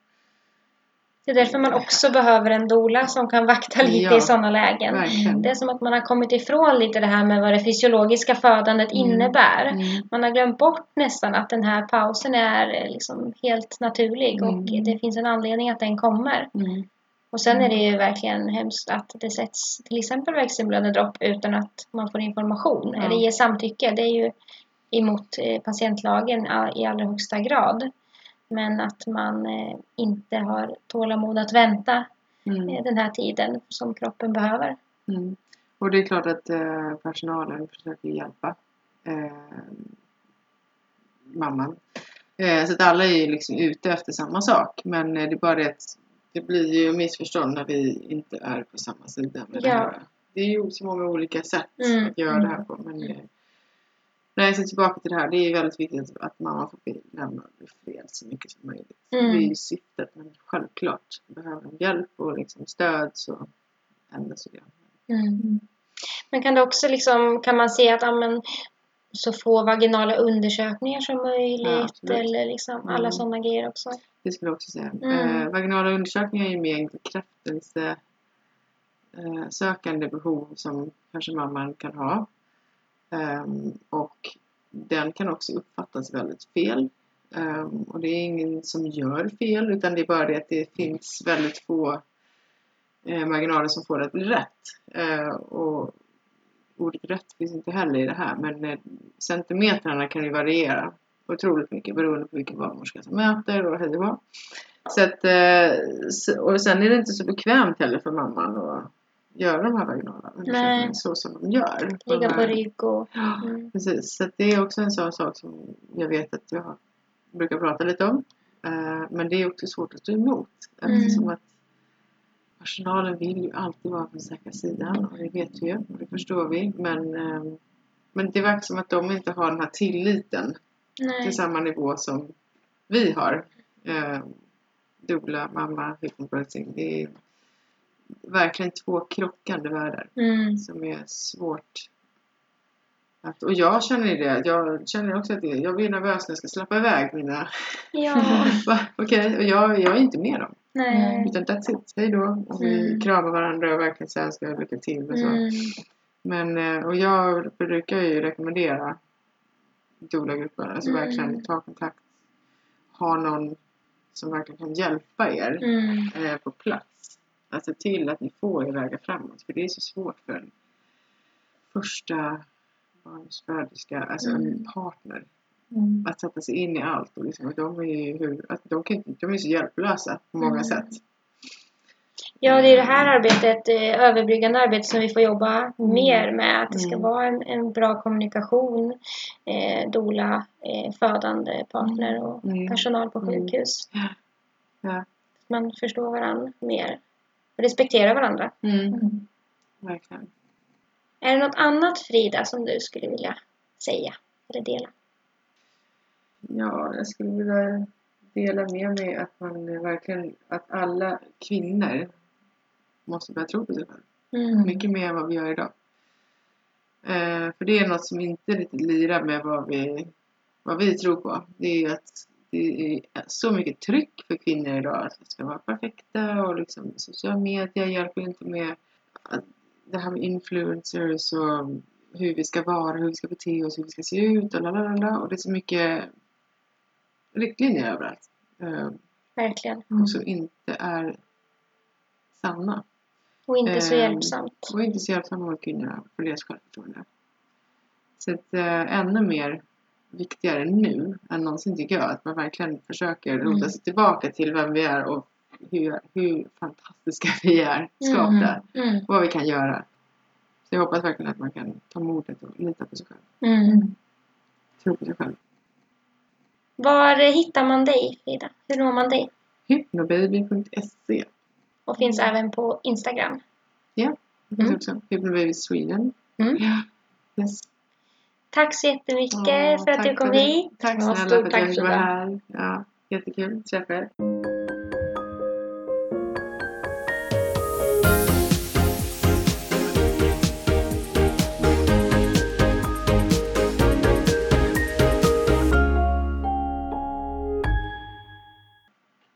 Det 1.30 1.40
är 1.40 1.44
därför 1.44 1.58
man 1.58 1.74
också 1.74 2.10
behöver 2.10 2.50
en 2.50 2.68
doula 2.68 3.06
som 3.06 3.28
kan 3.28 3.46
vakta 3.46 3.82
lite 3.82 3.98
Ja, 3.98 4.16
i 4.16 4.20
sådana 4.20 4.50
lägen. 4.50 4.94
Verkligen. 4.94 5.42
Det 5.42 5.48
är 5.50 5.54
som 5.54 5.68
att 5.68 5.80
man 5.80 5.92
har 5.92 6.00
kommit 6.00 6.32
ifrån 6.32 6.78
lite 6.78 7.00
det 7.00 7.06
här 7.06 7.24
med 7.24 7.40
vad 7.40 7.52
det 7.52 7.64
fysiologiska 7.64 8.34
födandet 8.34 8.92
Mm. 8.92 9.04
innebär. 9.10 9.66
Mm. 9.66 9.82
Man 10.10 10.22
har 10.22 10.30
glömt 10.30 10.58
bort 10.58 10.86
nästan 10.96 11.34
att 11.34 11.48
den 11.50 11.62
här 11.64 11.82
pausen 11.82 12.34
är 12.34 12.74
eh, 12.74 12.90
liksom 12.90 13.32
helt 13.42 13.76
naturlig 13.80 14.42
och 14.42 14.48
Mm. 14.52 14.84
det 14.84 14.98
finns 14.98 15.16
en 15.16 15.26
anledning 15.26 15.70
att 15.70 15.80
den 15.80 15.96
kommer. 15.96 16.48
Mm. 16.54 16.84
Och 17.32 17.40
sen 17.40 17.60
är 17.60 17.68
det 17.68 17.74
ju 17.74 17.96
verkligen 17.96 18.48
hemskt 18.48 18.90
att 18.90 19.10
det 19.14 19.30
sätts 19.30 19.78
till 19.84 19.98
exempel 19.98 20.34
verkstimulerande 20.34 20.92
dropp 20.92 21.16
utan 21.20 21.54
att 21.54 21.74
man 21.92 22.10
får 22.10 22.20
information 22.20 22.94
Ja. 22.96 23.02
eller 23.04 23.16
ger 23.16 23.30
samtycke. 23.30 23.92
Det 23.96 24.02
är 24.02 24.14
ju 24.24 24.30
emot 24.90 25.26
eh, 25.42 25.60
patientlagen 25.60 26.46
i 26.76 26.86
allra 26.86 27.04
högsta 27.06 27.38
grad. 27.38 27.90
Men 28.50 28.80
att 28.80 29.06
man 29.06 29.46
eh, 29.46 29.76
inte 29.96 30.36
har 30.36 30.76
tålamod 30.86 31.38
att 31.38 31.52
vänta 31.52 32.04
Mm. 32.44 32.68
eh, 32.68 32.82
den 32.84 32.98
här 32.98 33.10
tiden 33.10 33.60
som 33.68 33.94
kroppen 33.94 34.32
behöver. 34.32 34.76
Mm. 35.08 35.36
Och 35.78 35.90
det 35.90 35.98
är 35.98 36.06
klart 36.06 36.26
att 36.26 36.50
eh, 36.50 36.94
personalen 36.94 37.68
försöker 37.68 38.08
hjälpa 38.08 38.54
eh, 39.04 39.32
mamman. 41.24 41.76
Eh, 42.36 42.66
så 42.66 42.72
att 42.72 42.80
alla 42.80 43.04
är 43.04 43.26
liksom 43.26 43.56
ute 43.58 43.92
efter 43.92 44.12
samma 44.12 44.40
sak. 44.42 44.80
Men 44.84 45.14
det 45.14 45.20
är 45.22 45.36
bara 45.36 45.54
det 45.54 45.68
att 45.70 45.98
det 46.32 46.40
blir 46.40 46.66
ju 46.74 46.92
missförstånd 46.92 47.54
när 47.54 47.64
vi 47.64 48.04
inte 48.08 48.38
är 48.42 48.62
på 48.62 48.78
samma 48.78 49.06
sida 49.06 49.40
med 49.48 49.62
det 49.62 49.68
Ja. 49.68 49.74
här. 49.74 50.00
Det 50.32 50.40
är 50.40 50.44
ju 50.46 50.70
så 50.70 50.84
många 50.86 51.04
olika 51.04 51.42
sätt 51.42 51.66
Mm, 51.84 52.06
att 52.10 52.18
göra 52.18 52.38
det 52.38 52.48
här 52.48 52.64
på. 52.64 52.76
Men 52.84 53.00
nej, 54.34 54.54
så 54.54 54.62
tillbaka 54.62 55.00
till 55.00 55.10
det 55.10 55.16
här. 55.16 55.30
Det 55.30 55.36
är 55.36 55.54
väldigt 55.54 55.80
viktigt 55.80 56.16
att 56.20 56.38
mamma 56.38 56.70
får 56.70 56.78
bli 56.84 57.02
lämnad 57.12 57.50
i 57.60 57.66
fred 57.84 58.04
så 58.06 58.26
mycket 58.26 58.50
som 58.50 58.60
möjligt. 58.62 58.98
Mm. 59.10 59.32
Det 59.32 59.38
är 59.38 59.48
ju 59.48 59.54
syftet. 59.54 60.10
Men 60.14 60.34
självklart 60.38 61.22
behöver 61.26 61.62
de 61.62 61.76
hjälp 61.80 62.10
och 62.16 62.38
liksom 62.38 62.66
stöd 62.66 63.10
så 63.14 63.48
ändras 64.14 64.46
ju 64.46 64.50
det. 64.50 65.12
Mm. 65.14 65.60
Men 66.30 66.42
kan 66.42 66.54
det 66.54 66.62
också 66.62 66.88
liksom, 66.88 67.40
kan 67.42 67.56
man 67.56 67.70
se 67.70 67.90
att 67.90 68.02
ja, 68.02 68.12
men, 68.12 68.42
så 69.12 69.32
få 69.32 69.64
vaginala 69.64 70.16
undersökningar 70.16 71.00
som 71.00 71.16
möjligt 71.16 71.98
Ja, 72.00 72.14
eller 72.14 72.46
liksom 72.46 72.88
alla 72.88 72.98
Mm. 72.98 73.12
sådana 73.12 73.38
grejer 73.38 73.68
också? 73.68 73.90
Det 74.22 74.32
skulle 74.32 74.48
jag 74.48 74.54
också 74.54 74.70
säga. 74.70 74.90
Mm. 75.02 75.42
Eh, 75.42 75.52
vaginala 75.52 75.90
undersökningar 75.90 76.46
är 76.46 76.50
ju 76.50 76.60
mer 76.60 76.78
en 76.78 76.86
bekräftelse 76.86 77.96
eh, 79.12 79.48
sökande 79.50 80.08
behov 80.08 80.52
som 80.56 80.90
kanske 81.12 81.32
mamman 81.32 81.74
kan 81.74 81.96
ha. 81.96 82.26
Ehm, 83.10 83.72
och 83.90 84.36
den 84.70 85.12
kan 85.12 85.28
också 85.28 85.52
uppfattas 85.52 86.14
väldigt 86.14 86.44
fel. 86.44 86.88
Ehm, 87.34 87.82
och 87.82 88.00
det 88.00 88.08
är 88.08 88.24
ingen 88.24 88.62
som 88.62 88.86
gör 88.86 89.28
fel 89.38 89.70
utan 89.70 89.94
det 89.94 90.00
är 90.00 90.06
bara 90.06 90.26
det 90.26 90.36
att 90.36 90.48
det 90.48 90.74
finns 90.74 91.22
väldigt 91.26 91.58
få 91.66 92.02
eh, 93.06 93.26
marginaler 93.26 93.68
som 93.68 93.84
får 93.84 93.98
det 93.98 94.06
att 94.06 94.12
bli 94.12 94.24
rätt. 94.24 94.60
Ehm, 94.94 95.36
och 95.36 95.94
ordet 96.76 97.04
rätt 97.04 97.32
finns 97.38 97.54
inte 97.54 97.70
heller 97.70 97.98
i 97.98 98.06
det 98.06 98.14
här 98.14 98.36
men 98.36 98.64
eh, 98.64 98.78
centimetrarna 99.18 100.08
kan 100.08 100.24
ju 100.24 100.30
variera 100.30 100.92
otroligt 101.28 101.70
mycket 101.70 101.94
beroende 101.94 102.26
på 102.26 102.36
vilken 102.36 102.58
barnmorska 102.58 103.02
som 103.02 103.16
mäter 103.16 103.66
och 103.66 103.78
hej 103.78 103.96
och 103.96 104.04
hå. 104.04 104.20
Så 104.88 105.04
att, 105.04 105.24
eh, 105.24 106.40
och 106.40 106.62
sen 106.62 106.82
är 106.82 106.90
det 106.90 106.96
inte 106.96 107.12
så 107.12 107.24
bekvämt 107.24 107.78
heller 107.78 107.98
för 107.98 108.10
mamman 108.10 108.56
att 108.56 108.92
göra 109.40 109.62
de 109.62 109.76
här 109.76 109.86
vaginala 109.86 110.32
undersökningarna 110.34 110.94
så 110.94 111.14
som 111.14 111.32
de 111.34 111.50
gör. 111.50 111.98
Ligga 112.06 112.30
på 112.30 112.40
rygg 112.40 112.84
och... 112.84 113.08
Mm. 113.16 113.70
precis. 113.70 114.16
Så 114.16 114.30
det 114.36 114.52
är 114.52 114.62
också 114.62 114.80
en 114.80 114.90
sån 114.90 115.12
sak 115.12 115.38
som 115.38 115.74
jag 115.96 116.08
vet 116.08 116.34
att 116.34 116.52
jag 116.52 116.76
brukar 117.30 117.58
prata 117.58 117.84
lite 117.84 118.04
om. 118.04 118.24
Eh, 118.62 119.06
men 119.10 119.28
det 119.28 119.42
är 119.42 119.46
också 119.46 119.66
svårt 119.66 119.94
att 119.94 120.00
stå 120.00 120.12
emot. 120.12 120.48
Mm. 120.82 120.96
Eftersom 120.96 121.28
att 121.28 121.40
personalen 122.58 123.18
vill 123.18 123.36
ju 123.44 123.52
alltid 123.52 123.90
vara 123.90 124.04
på 124.04 124.10
den 124.12 124.20
säkra 124.20 124.52
sidan. 124.52 125.04
Och 125.04 125.18
det 125.18 125.28
vet 125.28 125.62
vi 125.62 125.66
ju. 125.66 125.76
Och 125.76 125.98
det 125.98 126.06
förstår 126.06 126.48
vi. 126.48 126.72
Men, 126.76 127.14
eh, 127.14 127.44
men 128.12 128.30
det 128.30 128.40
verkar 128.40 128.60
som 128.60 128.78
att 128.78 128.88
de 128.88 129.10
inte 129.10 129.32
har 129.32 129.50
den 129.50 129.60
här 129.60 129.70
tilliten 129.72 130.54
Nej. 131.00 131.22
till 131.22 131.36
samma 131.36 131.60
nivå 131.60 131.96
som 131.96 132.32
vi 132.88 133.12
har. 133.12 133.44
Eh, 133.84 134.18
dubbla, 135.00 135.50
mamma, 135.54 135.96
hypnobirthing. 136.00 136.72
Det 136.76 137.02
är 137.02 137.10
verkligen 138.22 138.70
två 138.70 139.00
krockande 139.00 139.68
världar 139.68 140.08
Mm. 140.16 140.56
som 140.58 140.84
är 140.84 141.02
svårt 141.06 141.88
att, 143.22 143.42
och 143.42 143.52
jag 143.52 143.84
känner 143.84 144.06
det, 144.18 144.42
jag 144.44 144.88
känner 144.88 145.14
också 145.14 145.32
att 145.32 145.40
det, 145.40 145.46
jag 145.48 145.76
blir 145.76 145.88
nervös 145.90 146.28
när 146.28 146.32
jag 146.32 146.38
ska 146.38 146.48
släppa 146.48 146.76
iväg 146.76 147.14
mina 147.14 147.48
Ja? 147.92 148.44
Okej, 148.96 149.36
och 149.36 149.42
jag, 149.44 149.80
jag 149.80 149.96
är 149.96 150.00
inte 150.00 150.18
med 150.18 150.40
dem. 150.40 150.54
nej. 150.72 151.26
Utan 151.30 151.44
that's 151.44 151.70
it, 151.70 151.92
hej 151.96 152.08
då. 152.10 152.44
Och 152.48 152.62
vi 152.62 152.86
Mm. 152.88 153.00
kramar 153.00 153.30
varandra 153.30 153.74
och 153.74 153.80
verkligen 153.80 154.10
så 154.10 154.20
här 154.20 154.30
ska 154.30 154.48
jag 154.48 154.60
lycka 154.60 154.76
till 154.76 155.10
och 155.10 155.18
så. 155.18 155.26
Mm. 155.26 155.50
Men, 156.22 156.58
eh, 156.58 156.86
och 156.86 156.96
jag 156.96 157.50
brukar 157.58 157.98
ju 158.00 158.20
rekommendera 158.20 158.96
doula-grupper, 159.98 160.62
alltså 160.68 160.90
Mm. 160.90 161.00
verkligen 161.04 161.42
ta 161.44 161.60
kontakt. 161.60 161.98
Ha 162.92 163.16
någon 163.16 163.56
som 164.12 164.30
verkligen 164.30 164.58
kan 164.58 164.74
hjälpa 164.74 165.30
er 165.32 165.58
Mm. 165.62 166.24
eh, 166.26 166.36
på 166.36 166.50
plats. 166.50 166.86
Att 167.50 167.64
se 167.64 167.74
till 167.74 168.08
att 168.08 168.20
ni 168.20 168.32
får 168.40 168.68
er 168.68 168.72
vägar 168.72 168.98
framåt. 169.02 169.42
För 169.46 169.52
det 169.52 169.64
är 169.64 169.68
så 169.68 169.80
svårt 169.80 170.20
för 170.26 170.32
en 170.32 170.50
första 171.72 172.40
barnsföderska, 173.02 174.02
alltså 174.02 174.30
en 174.30 174.46
Mm. 174.46 174.64
partner, 174.64 175.24
Mm. 175.72 176.06
att 176.08 176.20
sätta 176.20 176.40
sig 176.40 176.54
in 176.56 176.76
i 176.76 176.82
allt. 176.82 177.18
Och 177.18 177.24
liksom, 177.24 177.52
de, 177.56 177.80
är 177.80 178.18
hur, 178.18 178.46
att 178.48 178.60
de, 178.64 178.82
kan, 178.82 179.02
de 179.06 179.34
är 179.34 179.38
så 179.38 179.48
hjälplösa 179.48 180.18
på 180.32 180.38
många 180.38 180.50
Mm. 180.50 180.64
sätt. 180.64 180.88
Ja, 182.42 182.62
det 182.62 182.68
är 182.68 182.76
det 182.76 182.82
här 182.82 183.06
arbetet, 183.06 183.68
eh, 183.68 184.00
överbryggande 184.08 184.60
arbete 184.60 184.82
som 184.88 185.00
vi 185.00 185.08
får 185.08 185.22
jobba 185.22 185.72
mer 185.76 186.32
med. 186.32 186.62
Att 186.62 186.72
det 186.72 186.78
ska 186.78 186.90
Mm. 186.94 187.02
vara 187.02 187.26
en, 187.26 187.42
en 187.42 187.72
bra 187.72 188.02
kommunikation, 188.02 188.98
eh, 189.44 189.90
dola, 189.90 190.46
eh, 190.60 190.92
födande 190.92 191.64
partner 191.70 192.22
och 192.22 192.44
Mm. 192.44 192.68
personal 192.68 193.10
på 193.10 193.18
Mm. 193.18 193.30
sjukhus. 193.40 193.88
Ja. 194.80 195.04
Man 195.48 195.72
förstår 195.80 196.10
varandra 196.10 196.52
mer. 196.60 196.98
Och 197.60 197.64
respekterar 197.64 198.14
varandra. 198.14 198.50
Mm. 198.60 199.26
Verkligen. 199.80 200.26
Är 201.20 201.36
det 201.36 201.46
något 201.46 201.56
annat 201.56 201.98
Frida 201.98 202.44
som 202.44 202.64
du 202.64 202.80
skulle 202.80 203.08
vilja 203.08 203.38
säga 203.78 204.14
eller 204.48 204.64
dela? 204.64 204.88
Ja, 206.40 206.94
jag 206.94 207.06
skulle 207.06 207.30
vilja 207.30 207.86
dela 208.32 208.62
med 208.62 208.98
mig 208.98 209.16
att 209.16 209.40
man 209.40 209.82
verkligen, 209.82 210.34
att 210.48 210.70
alla 210.70 211.20
kvinnor 211.38 212.08
måste 213.04 213.32
börja 213.32 213.48
tro 213.48 213.66
på 213.66 213.74
sig 213.74 213.86
själv. 213.86 214.02
Mm. 214.32 214.62
Mycket 214.62 214.90
mer 214.90 215.08
än 215.08 215.14
vad 215.14 215.28
vi 215.28 215.34
gör 215.34 215.52
idag. 215.52 215.72
Eh, 217.02 217.52
för 217.58 217.64
det 217.64 217.78
är 217.78 217.88
något 217.88 218.06
som 218.06 218.20
inte 218.20 218.52
riktigt 218.52 218.80
lirar 218.80 219.22
med 219.22 219.42
vad 219.42 219.68
vi, 219.68 220.08
vad 220.62 220.78
vi 220.78 220.98
tror 220.98 221.16
på. 221.16 221.44
Det 221.56 221.68
är 221.68 221.78
ju 221.78 221.92
att 221.92 222.28
det 222.50 222.94
är 222.94 223.24
så 223.26 223.52
mycket 223.52 223.80
tryck 223.80 224.24
för 224.26 224.36
kvinnor 224.36 224.78
idag 224.78 225.06
att 225.06 225.16
vi 225.20 225.26
ska 225.26 225.44
vara 225.44 225.58
perfekta 225.58 226.46
och 226.46 226.56
liksom 226.56 226.92
sociala 226.96 227.36
medier 227.36 227.86
hjälper 227.86 228.20
inte 228.20 228.44
med 228.44 228.76
det 229.84 229.98
här 229.98 230.10
med 230.10 230.22
influencers 230.22 231.32
och 231.32 231.70
hur 232.12 232.34
vi 232.34 232.44
ska 232.44 232.62
vara, 232.62 232.96
hur 232.96 233.06
vi 233.06 233.14
ska 233.14 233.28
bete 233.28 233.64
oss, 233.64 233.78
hur 233.78 233.84
vi 233.84 233.90
ska 233.90 234.02
se 234.02 234.24
ut 234.24 234.54
och 234.54 234.62
lalala. 234.62 235.18
Och 235.18 235.28
det 235.28 235.34
är 235.34 235.36
så 235.36 235.50
mycket 235.50 236.04
riktlinjer 237.32 237.92
överallt. 237.92 238.30
Eh, 238.58 238.90
Verkligen. 239.34 239.82
och 240.02 240.10
som 240.10 240.26
inte 240.26 240.76
är 240.78 241.16
sanna. 242.40 242.84
Och 243.46 243.58
inte 243.58 243.80
så 243.80 243.94
Ehm, 243.94 244.00
hjälpsamt. 244.00 244.70
Och 244.72 244.82
inte 244.82 244.98
så 244.98 245.12
hjälpsamma 245.12 245.50
mot 245.50 245.60
kvinnorna 245.60 246.04
för 246.16 246.22
deras 246.22 246.44
självförtroende. 246.44 247.04
Så 248.18 248.34
att, 248.34 248.54
eh, 248.54 248.98
ännu 248.98 249.20
mer 249.20 249.62
viktigare 250.10 250.64
nu 250.64 251.18
än 251.30 251.44
någonsin 251.44 251.76
tycker 251.76 251.94
jag 251.98 252.10
att 252.10 252.24
man 252.24 252.34
verkligen 252.36 252.80
försöker 252.86 253.38
rota 253.38 253.56
Mm. 253.56 253.70
sig 253.70 253.80
tillbaka 253.80 254.30
till 254.30 254.52
vem 254.52 254.72
vi 254.72 254.82
är 254.84 255.04
och 255.04 255.26
hur, 255.70 256.00
hur 256.14 256.48
fantastiska 256.60 257.28
vi 257.42 257.60
är 257.60 257.88
skapta. 258.04 258.62
Mm. 258.74 259.04
Vad 259.08 259.22
vi 259.22 259.28
kan 259.28 259.46
göra. 259.46 259.84
Så 260.68 260.74
jag 260.74 260.80
hoppas 260.80 261.04
verkligen 261.04 261.30
att 261.30 261.38
man 261.38 261.50
kan 261.50 261.80
ta 261.88 262.00
modet 262.00 262.42
och 262.42 262.60
lita 262.60 262.84
på 262.84 262.96
sig 262.96 263.06
själv. 263.06 263.52
Mm. 263.54 263.94
Tro 264.82 264.96
på 264.96 265.04
sig 265.04 265.14
själv. 265.14 265.36
Var 266.76 267.32
hittar 267.32 267.64
man 267.64 267.84
dig 267.84 268.20
Frida? 268.24 268.50
Hur 268.68 268.76
når 268.76 268.92
man 268.92 269.08
dig? 269.08 269.28
Hypnobaby.se 269.68 271.24
Och 271.84 271.96
finns 271.96 272.18
även 272.18 272.50
på 272.50 272.80
Instagram. 272.82 273.40
Ja, 273.94 274.16
det 274.48 274.56
finns 274.56 274.68
Mm. 274.68 274.76
också. 274.76 275.00
Hypnobaby 275.10 275.54
Sweden. 275.54 276.12
Mm. 276.36 276.56
Ja. 276.60 276.82
Yes. 277.42 277.60
Tack 278.50 278.74
så 278.74 278.86
jättemycket 278.86 279.46
Ja, 279.46 279.78
för 279.84 279.90
att 279.90 280.02
du 280.02 280.14
kom 280.14 280.32
hit. 280.32 280.70
Tack 280.78 281.02
snälla 281.02 281.14
för 281.14 281.46
att 281.46 281.52
jag 281.52 281.68
fick 281.68 281.80
vara 281.80 281.96
här. 281.96 282.40
Ja, 282.46 282.84
jättekul 283.08 283.58
att 283.58 283.66
träffa 283.66 283.94
er. 283.94 284.08